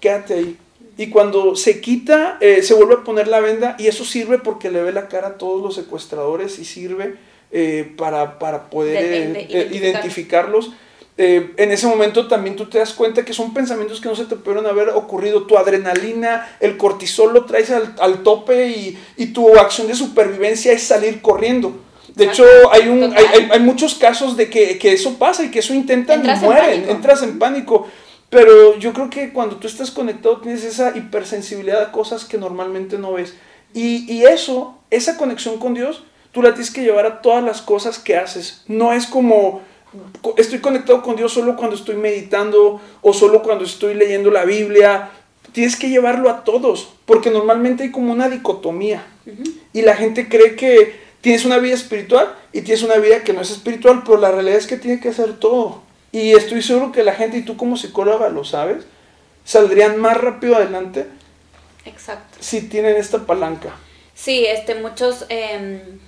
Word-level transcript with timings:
quédate 0.01 0.35
ahí. 0.35 0.59
Y 0.99 1.09
cuando 1.09 1.57
se 1.57 1.81
quita, 1.81 2.37
eh, 2.43 2.63
se 2.63 2.75
vuelve 2.75 2.95
a 2.95 3.05
poner 3.05 3.27
la 3.27 3.41
venda 3.41 3.75
y 3.79 3.87
eso 3.87 4.05
sirve 4.05 4.39
porque 4.39 4.71
le 4.71 4.83
ve 4.83 4.93
la 4.93 5.09
cara 5.09 5.29
a 5.29 5.39
todos 5.39 5.63
los 5.63 5.75
secuestradores 5.75 6.59
y 6.59 6.67
sirve 6.67 7.17
eh, 7.57 7.95
para, 7.97 8.41
para, 8.41 8.69
poder 8.69 9.47
eh, 9.49 9.69
identificarlos. 9.71 10.73
Eh, 11.17 11.53
en 11.57 11.71
ese 11.71 11.87
momento 11.87 12.27
también 12.27 12.57
tú 12.57 12.67
te 12.67 12.79
das 12.79 12.93
cuenta 12.93 13.25
que 13.25 13.33
son 13.33 13.55
pensamientos 13.55 14.01
que 14.01 14.09
no 14.09 14.17
se 14.17 14.25
te 14.25 14.35
pudieron 14.35 14.67
haber 14.67 14.89
ocurrido. 14.89 15.45
Tu 15.45 15.57
adrenalina, 15.57 16.57
el 16.59 16.77
cortisol 16.77 17.33
lo 17.33 17.45
traes 17.45 17.71
al, 17.71 17.95
al 18.01 18.25
tope 18.25 18.71
y, 18.71 18.99
y, 19.17 19.27
tu 19.27 19.57
acción 19.57 19.87
de 19.87 19.95
supervivencia 19.95 20.73
es 20.73 20.83
salir 20.83 21.23
corriendo. 21.23 21.77
De 22.17 22.25
hecho, 22.25 22.45
hay, 22.73 22.89
un, 22.89 23.05
hay, 23.05 23.49
hay, 23.49 23.61
muchos 23.61 23.95
casos 23.95 24.37
de 24.37 24.51
que, 24.51 24.77
que, 24.77 24.93
eso 24.93 25.17
pasa 25.17 25.45
y 25.45 25.53
que 25.53 25.61
eso 25.61 25.75
intentan 25.75 26.29
y 26.29 26.45
mueren, 26.45 26.89
entras 26.89 27.23
en 27.23 27.39
pánico. 27.39 27.87
Pero 28.31 28.77
yo 28.81 28.93
creo 28.93 29.11
que 29.11 29.33
cuando 29.33 29.59
tú 29.59 29.69
estás 29.69 29.93
conectado 29.93 30.41
tienes 30.41 30.65
esa 30.65 30.97
hipersensibilidad 30.97 31.83
a 31.83 31.93
cosas 31.93 32.25
que 32.25 32.37
normalmente 32.37 32.99
no 32.99 33.13
ves. 33.13 33.35
Y, 33.73 34.13
y 34.13 34.25
eso, 34.25 34.77
esa 34.91 35.17
conexión 35.17 35.59
con 35.59 35.75
Dios, 35.75 36.03
tú 36.35 36.43
la 36.43 36.51
tienes 36.51 36.73
que 36.73 36.83
llevar 36.83 37.07
a 37.07 37.23
todas 37.23 37.43
las 37.43 37.63
cosas 37.63 37.99
que 37.99 38.17
haces. 38.17 38.63
No 38.67 38.93
es 38.93 39.07
como 39.07 39.63
estoy 40.37 40.59
conectado 40.59 41.01
con 41.03 41.15
Dios 41.15 41.33
solo 41.33 41.57
cuando 41.57 41.77
estoy 41.77 41.97
meditando 41.97 42.81
o 43.01 43.13
solo 43.13 43.43
cuando 43.43 43.65
estoy 43.65 43.95
leyendo 43.95 44.31
la 44.31 44.45
Biblia. 44.45 45.11
Tienes 45.53 45.77
que 45.77 45.89
llevarlo 45.89 46.29
a 46.29 46.43
todos, 46.43 46.93
porque 47.05 47.31
normalmente 47.31 47.85
hay 47.85 47.93
como 47.93 48.13
una 48.13 48.29
dicotomía. 48.29 49.07
Y 49.73 49.83
la 49.83 49.95
gente 49.95 50.29
cree 50.29 50.57
que 50.57 51.01
tienes 51.21 51.45
una 51.45 51.59
vida 51.59 51.75
espiritual 51.75 52.35
y 52.53 52.63
tienes 52.63 52.83
una 52.83 52.97
vida 52.97 53.23
que 53.23 53.33
no 53.33 53.41
es 53.41 53.53
espiritual, 53.53 54.03
pero 54.05 54.19
la 54.19 54.33
realidad 54.33 54.59
es 54.59 54.67
que 54.67 54.77
tiene 54.77 55.01
que 55.01 55.11
hacer 55.11 55.39
todo. 55.39 55.83
Y 56.11 56.33
estoy 56.33 56.63
seguro 56.63 56.91
que 56.91 57.05
la 57.05 57.15
gente, 57.15 57.39
y 57.39 57.43
tú 57.43 57.57
como 57.57 57.77
psicóloga 57.77 58.29
lo 58.29 58.45
sabes, 58.45 58.85
saldrían 59.45 60.01
más 60.01 60.17
rápido 60.17 60.57
adelante 60.57 61.07
Exacto. 61.85 62.39
si 62.41 62.63
tienen 62.63 62.97
esta 62.97 63.25
palanca. 63.25 63.77
Sí, 64.15 64.45
este, 64.47 64.75
muchos... 64.75 65.27
Em, 65.29 66.01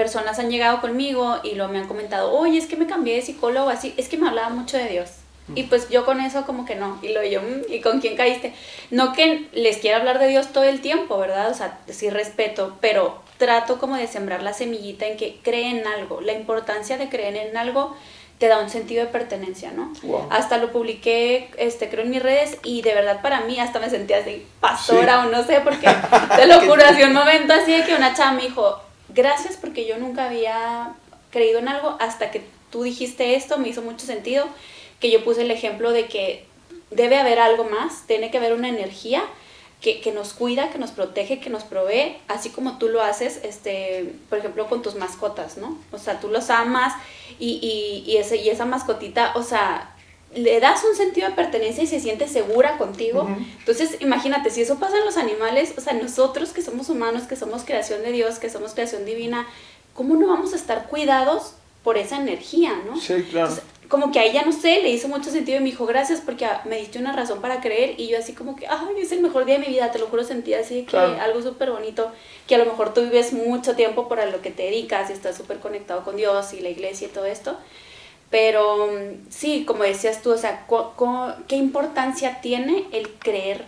personas 0.00 0.38
han 0.38 0.50
llegado 0.50 0.80
conmigo 0.80 1.40
y 1.42 1.56
lo 1.56 1.68
me 1.68 1.78
han 1.78 1.86
comentado, 1.86 2.32
oye, 2.32 2.56
es 2.56 2.64
que 2.64 2.76
me 2.76 2.86
cambié 2.86 3.16
de 3.16 3.20
psicólogo, 3.20 3.68
así, 3.68 3.92
es 3.98 4.08
que 4.08 4.16
me 4.16 4.28
hablaba 4.28 4.48
mucho 4.48 4.78
de 4.78 4.88
Dios. 4.88 5.10
Y 5.54 5.64
pues 5.64 5.90
yo 5.90 6.06
con 6.06 6.20
eso 6.20 6.46
como 6.46 6.64
que 6.64 6.74
no, 6.74 6.98
y 7.02 7.08
lo 7.08 7.22
yo, 7.22 7.42
mm, 7.42 7.70
¿y 7.70 7.80
con 7.82 8.00
quién 8.00 8.16
caíste? 8.16 8.54
No 8.90 9.12
que 9.12 9.48
les 9.52 9.76
quiera 9.76 9.98
hablar 9.98 10.18
de 10.18 10.28
Dios 10.28 10.54
todo 10.54 10.64
el 10.64 10.80
tiempo, 10.80 11.18
¿verdad? 11.18 11.50
O 11.50 11.54
sea, 11.54 11.80
sí 11.88 12.08
respeto, 12.08 12.78
pero 12.80 13.20
trato 13.36 13.78
como 13.78 13.96
de 13.96 14.06
sembrar 14.06 14.42
la 14.42 14.54
semillita 14.54 15.06
en 15.06 15.18
que 15.18 15.38
creen 15.42 15.80
en 15.80 15.86
algo. 15.86 16.22
La 16.22 16.32
importancia 16.32 16.96
de 16.96 17.10
creer 17.10 17.36
en 17.36 17.58
algo 17.58 17.94
te 18.38 18.48
da 18.48 18.58
un 18.58 18.70
sentido 18.70 19.04
de 19.04 19.12
pertenencia, 19.12 19.70
¿no? 19.70 19.92
Hasta 20.30 20.56
lo 20.56 20.72
publiqué, 20.72 21.50
este, 21.58 21.90
creo 21.90 22.04
en 22.04 22.10
mis 22.10 22.22
redes 22.22 22.56
y 22.62 22.80
de 22.80 22.94
verdad 22.94 23.20
para 23.20 23.42
mí 23.42 23.60
hasta 23.60 23.80
me 23.80 23.90
sentía 23.90 24.18
así, 24.18 24.46
pastora 24.60 25.26
o 25.26 25.30
no 25.30 25.44
sé, 25.44 25.60
porque 25.60 25.86
te 26.36 26.46
lo 26.46 26.60
juro, 26.60 26.82
hace 26.82 27.04
un 27.04 27.12
momento 27.12 27.52
así 27.52 27.72
de 27.72 27.84
que 27.84 27.94
una 27.94 28.14
chava 28.14 28.32
me 28.32 28.42
dijo, 28.42 28.80
gracias 29.14 29.56
porque 29.56 29.86
yo 29.86 29.98
nunca 29.98 30.26
había 30.26 30.94
creído 31.30 31.58
en 31.58 31.68
algo 31.68 31.96
hasta 32.00 32.30
que 32.30 32.42
tú 32.70 32.82
dijiste 32.82 33.34
esto, 33.34 33.58
me 33.58 33.68
hizo 33.68 33.82
mucho 33.82 34.06
sentido, 34.06 34.46
que 35.00 35.10
yo 35.10 35.24
puse 35.24 35.42
el 35.42 35.50
ejemplo 35.50 35.92
de 35.92 36.06
que 36.06 36.44
debe 36.90 37.18
haber 37.18 37.38
algo 37.38 37.64
más, 37.64 38.04
tiene 38.06 38.30
que 38.30 38.38
haber 38.38 38.52
una 38.52 38.68
energía 38.68 39.22
que, 39.80 40.00
que, 40.00 40.12
nos 40.12 40.34
cuida, 40.34 40.70
que 40.70 40.78
nos 40.78 40.90
protege, 40.90 41.40
que 41.40 41.48
nos 41.48 41.64
provee, 41.64 42.16
así 42.28 42.50
como 42.50 42.78
tú 42.78 42.88
lo 42.88 43.00
haces, 43.02 43.40
este, 43.44 44.14
por 44.28 44.38
ejemplo, 44.38 44.68
con 44.68 44.82
tus 44.82 44.94
mascotas, 44.94 45.56
¿no? 45.56 45.78
O 45.90 45.98
sea, 45.98 46.20
tú 46.20 46.28
los 46.28 46.50
amas 46.50 46.94
y, 47.38 47.58
y, 47.62 48.10
y, 48.10 48.18
ese, 48.18 48.36
y 48.36 48.50
esa 48.50 48.66
mascotita, 48.66 49.32
o 49.36 49.42
sea, 49.42 49.94
le 50.34 50.60
das 50.60 50.84
un 50.84 50.96
sentido 50.96 51.28
de 51.28 51.34
pertenencia 51.34 51.82
y 51.82 51.86
se 51.86 52.00
siente 52.00 52.28
segura 52.28 52.78
contigo. 52.78 53.28
Entonces, 53.58 53.96
imagínate, 54.00 54.50
si 54.50 54.62
eso 54.62 54.78
pasa 54.78 54.98
en 54.98 55.04
los 55.04 55.16
animales, 55.16 55.74
o 55.76 55.80
sea, 55.80 55.92
nosotros 55.92 56.50
que 56.50 56.62
somos 56.62 56.88
humanos, 56.88 57.24
que 57.24 57.36
somos 57.36 57.64
creación 57.64 58.02
de 58.02 58.12
Dios, 58.12 58.38
que 58.38 58.48
somos 58.48 58.74
creación 58.74 59.04
divina, 59.04 59.46
¿cómo 59.94 60.14
no 60.16 60.28
vamos 60.28 60.52
a 60.52 60.56
estar 60.56 60.86
cuidados 60.86 61.54
por 61.82 61.96
esa 61.96 62.16
energía, 62.16 62.80
no? 62.86 63.00
Sí, 63.00 63.26
claro. 63.30 63.56
Como 63.88 64.12
que 64.12 64.20
a 64.20 64.24
ella, 64.24 64.44
no 64.46 64.52
sé, 64.52 64.80
le 64.82 64.90
hizo 64.90 65.08
mucho 65.08 65.32
sentido 65.32 65.58
y 65.58 65.60
me 65.60 65.70
dijo, 65.70 65.84
gracias 65.84 66.20
porque 66.20 66.46
me 66.64 66.76
diste 66.76 67.00
una 67.00 67.12
razón 67.12 67.40
para 67.40 67.60
creer 67.60 67.98
y 67.98 68.06
yo 68.06 68.18
así 68.18 68.34
como 68.34 68.54
que, 68.54 68.68
ay, 68.68 68.94
es 69.00 69.10
el 69.10 69.20
mejor 69.20 69.46
día 69.46 69.58
de 69.58 69.66
mi 69.66 69.72
vida, 69.72 69.90
te 69.90 69.98
lo 69.98 70.06
juro, 70.06 70.22
sentí 70.22 70.54
así 70.54 70.84
que 70.84 70.96
algo 70.96 71.42
súper 71.42 71.72
bonito, 71.72 72.12
que 72.46 72.54
a 72.54 72.58
lo 72.58 72.66
mejor 72.66 72.94
tú 72.94 73.02
vives 73.02 73.32
mucho 73.32 73.74
tiempo 73.74 74.06
para 74.06 74.26
lo 74.26 74.42
que 74.42 74.52
te 74.52 74.62
dedicas 74.62 75.10
y 75.10 75.12
estás 75.12 75.36
súper 75.36 75.58
conectado 75.58 76.04
con 76.04 76.14
Dios 76.16 76.52
y 76.52 76.60
la 76.60 76.68
iglesia 76.68 77.08
y 77.08 77.10
todo 77.10 77.24
esto, 77.24 77.58
pero 78.30 78.88
mm, 78.88 79.30
sí, 79.30 79.64
como 79.66 79.84
decías 79.84 80.22
tú, 80.22 80.32
o 80.32 80.38
sea, 80.38 80.66
¿qué 81.48 81.56
importancia 81.56 82.40
tiene 82.40 82.86
el 82.92 83.10
creer 83.10 83.64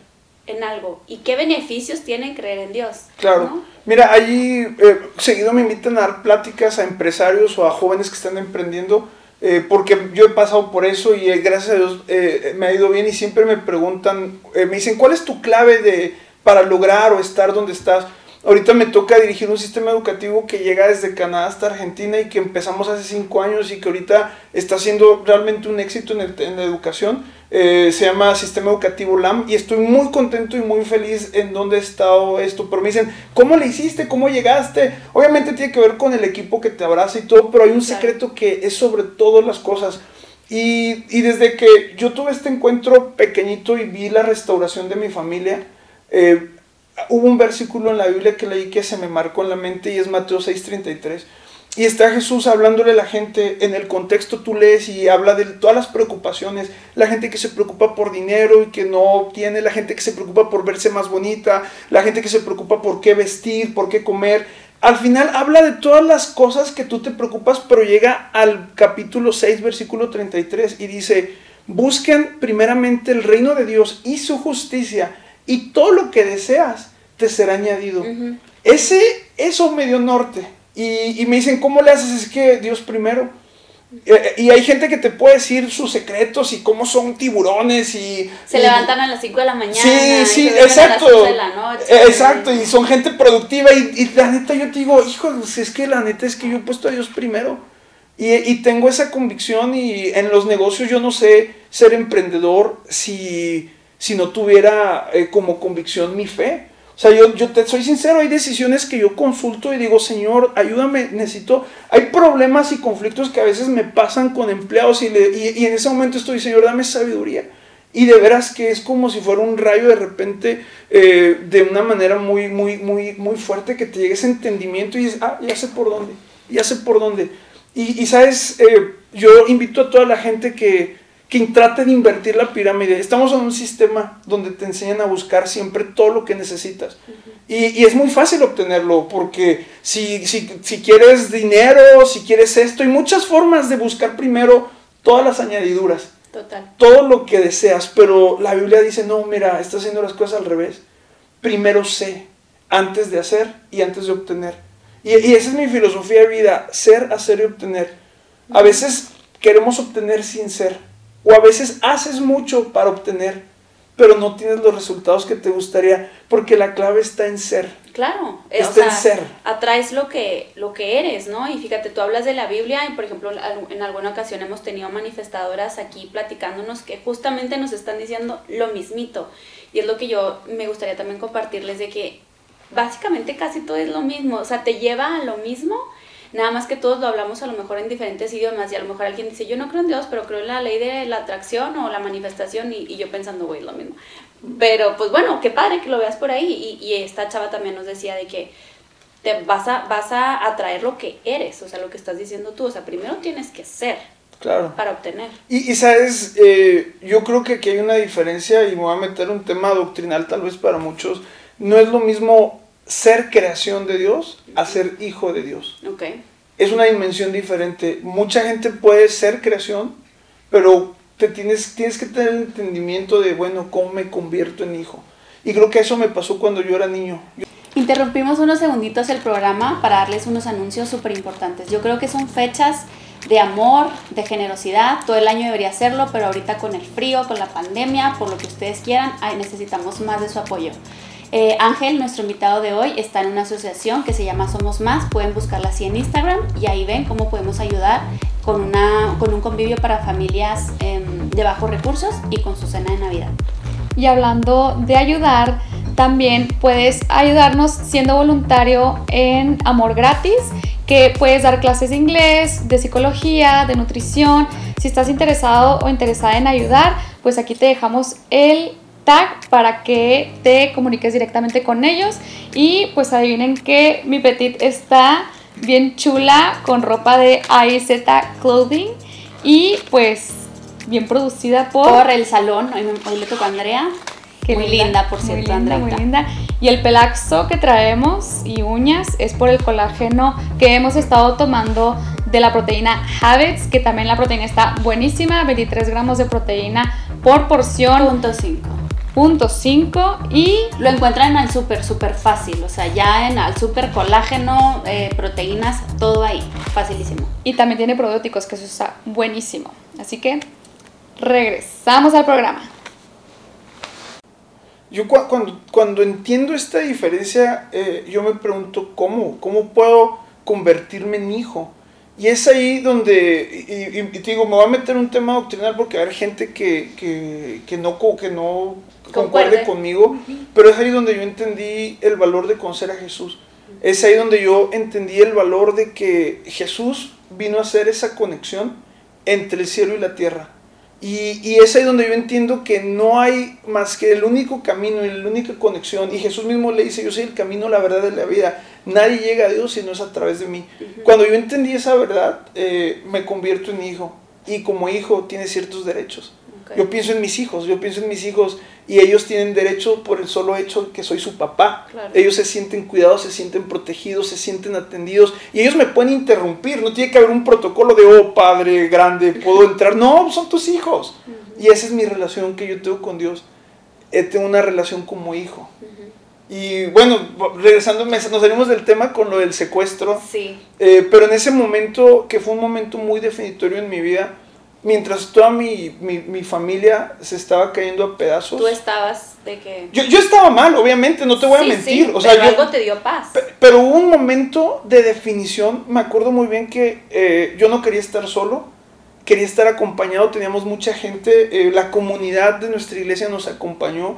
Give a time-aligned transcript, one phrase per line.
[0.46, 2.96] en algo y qué beneficios tiene creer en Dios?
[3.18, 3.62] Claro.
[3.84, 8.16] Mira, allí eh, seguido me invitan a dar pláticas a empresarios o a jóvenes que
[8.16, 9.08] están emprendiendo
[9.44, 12.74] eh, porque yo he pasado por eso y eh, gracias a Dios eh, me ha
[12.74, 17.12] ido bien y siempre me preguntan, me dicen, ¿cuál es tu clave de, para lograr
[17.12, 18.06] o estar donde estás?
[18.44, 22.38] Ahorita me toca dirigir un sistema educativo que llega desde Canadá hasta Argentina y que
[22.38, 26.64] empezamos hace cinco años y que ahorita está siendo realmente un éxito en, en la
[26.64, 27.24] educación
[27.54, 31.76] eh, se llama Sistema Educativo LAM y estoy muy contento y muy feliz en donde
[31.76, 34.08] he estado esto, pero me dicen, ¿cómo le hiciste?
[34.08, 34.94] ¿Cómo llegaste?
[35.12, 37.82] Obviamente tiene que ver con el equipo que te abraza y todo, pero hay un
[37.82, 40.00] secreto que es sobre todas las cosas.
[40.48, 45.10] Y, y, desde que yo tuve este encuentro pequeñito y vi la restauración de mi
[45.10, 45.66] familia,
[46.10, 46.48] eh,
[47.08, 49.94] hubo un versículo en la Biblia que leí que se me marcó en la mente
[49.94, 51.24] y es Mateo 6:33
[51.74, 55.46] y está Jesús hablándole a la gente, en el contexto tú lees y habla de
[55.46, 59.70] todas las preocupaciones, la gente que se preocupa por dinero y que no obtiene, la
[59.70, 63.14] gente que se preocupa por verse más bonita, la gente que se preocupa por qué
[63.14, 64.46] vestir, por qué comer.
[64.82, 69.32] Al final habla de todas las cosas que tú te preocupas, pero llega al capítulo
[69.32, 71.32] 6, versículo 33 y dice,
[71.66, 77.28] busquen primeramente el reino de Dios y su justicia y todo lo que deseas te
[77.28, 78.04] será añadido.
[78.64, 79.00] Ese,
[79.36, 80.46] eso me dio norte.
[80.74, 82.22] Y, me dicen, ¿cómo le haces?
[82.22, 83.30] Es que Dios primero.
[84.06, 88.30] Eh, y hay gente que te puede decir sus secretos y cómo son tiburones y...
[88.46, 89.76] Se levantan a las 5 de la mañana.
[89.76, 91.26] Sí, sí, exacto.
[91.88, 96.00] exacto, y son gente productiva y, la neta yo te digo, hijo, es que la
[96.00, 97.58] neta es que yo he puesto a Dios primero.
[98.16, 103.70] Y, tengo esa convicción y en los negocios yo no sé ser emprendedor si,
[104.02, 106.66] si no tuviera eh, como convicción mi fe.
[106.92, 110.50] O sea, yo, yo te soy sincero, hay decisiones que yo consulto y digo, Señor,
[110.56, 111.64] ayúdame, necesito...
[111.88, 115.88] Hay problemas y conflictos que a veces me pasan con empleados y, y, en ese
[115.88, 117.44] momento estoy, Señor, dame sabiduría.
[117.92, 121.82] Y de veras que es como si fuera un rayo de repente, eh, de una
[121.82, 125.54] manera muy, muy, muy, muy fuerte, que te llegue ese entendimiento y dices, ah, ya
[125.54, 126.14] sé por dónde,
[126.50, 127.30] ya sé por dónde.
[127.72, 131.01] Y, y sabes, eh, yo invito a toda la gente que,
[131.32, 133.00] que trate de invertir la pirámide.
[133.00, 136.98] Estamos en un sistema donde te enseñan a buscar siempre todo lo que necesitas.
[137.48, 142.90] y, es muy fácil obtenerlo, porque si, si, si, quieres dinero, si quieres esto, hay
[142.90, 144.68] muchas formas de buscar primero
[145.02, 146.10] todas las añadiduras.
[146.30, 146.70] Total.
[146.76, 150.44] Todo lo que deseas, pero la Biblia dice, no, mira, estás haciendo las cosas al
[150.44, 150.82] revés.
[151.40, 152.26] Primero sé,
[152.68, 154.54] antes de hacer y antes de obtener.
[155.02, 157.94] Y, y esa es mi filosofía de vida, ser, hacer y obtener.
[158.50, 159.08] A veces
[159.40, 160.91] queremos obtener sin ser
[161.24, 163.42] o a veces haces mucho para obtener,
[163.96, 167.68] pero no tienes los resultados que te gustaría, porque la clave está en ser.
[167.92, 169.20] Claro, eh, está en ser.
[169.44, 171.48] Atraes lo que, lo que eres, ¿no?
[171.50, 174.88] Y fíjate, tú hablas de la Biblia y, por ejemplo, en alguna ocasión hemos tenido
[174.88, 179.28] manifestadoras aquí platicándonos que justamente nos están diciendo lo mismito.
[179.74, 182.20] Y es lo que yo me gustaría también compartirles de que
[182.74, 185.76] básicamente casi todo es lo mismo, o sea, te lleva a lo mismo
[186.32, 188.88] Nada más que todos lo hablamos a lo mejor en diferentes idiomas y a lo
[188.88, 191.18] mejor alguien dice, yo no creo en Dios, pero creo en la ley de la
[191.18, 193.96] atracción o la manifestación y, yo pensando, güey, lo mismo.
[194.58, 197.86] Pero pues bueno, qué padre que lo veas por ahí y, esta chava también nos
[197.86, 198.50] decía de que
[199.22, 202.52] te vas a, vas a atraer lo que eres, o sea, lo que estás diciendo
[202.52, 203.98] tú, o sea, primero tienes que ser.
[204.40, 204.72] Claro.
[204.74, 205.30] Para obtener.
[205.48, 209.30] Y, sabes, eh, yo creo que aquí hay una diferencia y me voy a meter
[209.30, 211.22] un tema doctrinal tal vez para muchos.
[211.58, 215.78] No es lo mismo ser creación de Dios a ser hijo de Dios.
[215.94, 216.22] Okay.
[216.58, 218.00] Es una dimensión diferente.
[218.02, 219.94] Mucha gente puede ser creación,
[220.50, 225.02] pero te tienes, tienes que tener el entendimiento de, bueno, ¿cómo me convierto en hijo?
[225.44, 227.20] Y creo que eso me pasó cuando yo era niño.
[227.74, 231.70] Interrumpimos unos segunditos el programa para darles unos anuncios súper importantes.
[231.70, 232.82] Yo creo que son fechas
[233.28, 234.98] de amor, de generosidad.
[235.06, 238.36] Todo el año debería hacerlo, pero ahorita con el frío, con la pandemia, por lo
[238.36, 240.72] que ustedes quieran, necesitamos más de su apoyo.
[241.34, 245.06] Eh, Ángel, nuestro invitado de hoy, está en una asociación que se llama Somos Más.
[245.10, 248.02] Pueden buscarla así en Instagram y ahí ven cómo podemos ayudar
[248.42, 252.92] con, una, con un convivio para familias em, de bajos recursos y con su cena
[252.92, 253.30] de Navidad.
[253.96, 255.58] Y hablando de ayudar,
[255.94, 260.36] también puedes ayudarnos siendo voluntario en Amor Gratis,
[260.86, 264.48] que puedes dar clases de inglés, de psicología, de nutrición.
[264.78, 268.72] Si estás interesado o interesada en ayudar, pues aquí te dejamos el
[269.04, 272.18] tag para que te comuniques directamente con ellos
[272.54, 275.24] y pues adivinen que mi petit está
[275.56, 278.04] bien chula con ropa de AIZ
[278.40, 278.88] Clothing
[279.44, 280.32] y pues
[280.86, 283.88] bien producida por, por el salón, hoy, le tocó a Andrea.
[284.48, 286.26] muy linda, por cierto, muy linda, Muy linda.
[286.60, 291.96] Y el pelaxo que traemos y uñas es por el colágeno que hemos estado tomando
[292.30, 297.46] de la proteína Habits, que también la proteína está buenísima, 23 gramos de proteína por
[297.46, 298.06] porción.
[298.06, 298.81] Punto 5.
[299.14, 303.90] Punto 5 y lo encuentran al súper, súper fácil, o sea, ya en al súper
[303.90, 307.28] colágeno, eh, proteínas, todo ahí, facilísimo.
[307.44, 309.70] Y también tiene probióticos, que eso está buenísimo.
[310.00, 310.40] Así que
[311.20, 312.62] regresamos al programa.
[314.90, 321.32] Yo cuando, cuando entiendo esta diferencia, eh, yo me pregunto cómo, cómo puedo convertirme en
[321.32, 321.70] hijo.
[322.18, 325.98] Y es ahí donde, y, te digo, me voy a meter un tema doctrinal porque
[325.98, 328.76] hay gente que, que, que no, que no
[329.12, 330.16] concuerde conmigo,
[330.54, 333.38] pero es ahí donde yo entendí el valor de conocer a Jesús.
[333.82, 338.74] Es ahí donde yo entendí el valor de que Jesús vino a hacer esa conexión
[339.24, 340.50] entre el cielo y la tierra.
[341.00, 345.04] Y, y, es ahí donde yo entiendo que no hay más que el único camino
[345.04, 346.14] y la única conexión.
[346.14, 348.62] Y Jesús mismo le dice, yo soy el camino, la verdad y la vida.
[348.86, 350.64] Nadie llega a Dios si no es a través de mí.
[351.02, 354.14] Cuando yo entendí esa verdad, eh, me convierto en hijo.
[354.46, 356.34] Y como hijo tiene ciertos derechos.
[356.76, 360.20] Yo pienso en mis hijos, yo pienso en mis hijos y ellos tienen derecho por
[360.20, 361.86] el solo hecho de que soy su papá.
[362.14, 366.82] Ellos se sienten cuidados, se sienten protegidos, se sienten atendidos y ellos me pueden interrumpir.
[366.82, 369.96] No tiene que haber un protocolo de, oh padre grande, puedo entrar.
[369.96, 371.14] No, son tus hijos.
[371.58, 373.44] Y esa es mi relación que yo tengo con Dios.
[374.10, 375.68] Eh, tengo una relación como hijo.
[376.48, 377.18] Y bueno,
[377.62, 380.20] regresando, nos salimos del tema con lo del secuestro.
[380.30, 380.60] Sí.
[380.78, 384.34] Eh, pero en ese momento, que fue un momento muy definitorio en mi vida,
[384.82, 388.58] mientras toda mi, mi, mi, familia se estaba cayendo a pedazos.
[388.58, 389.88] Tú estabas de que...
[389.92, 392.10] Yo, yo estaba mal, obviamente, no te voy a mentir.
[392.12, 393.28] o sea, pero algo te dio paz.
[393.58, 398.00] Pero, hubo un momento de definición, me acuerdo muy bien que eh, yo no quería
[398.00, 398.66] estar solo,
[399.24, 404.16] quería estar acompañado, teníamos mucha gente, eh, la comunidad de nuestra iglesia nos acompañó,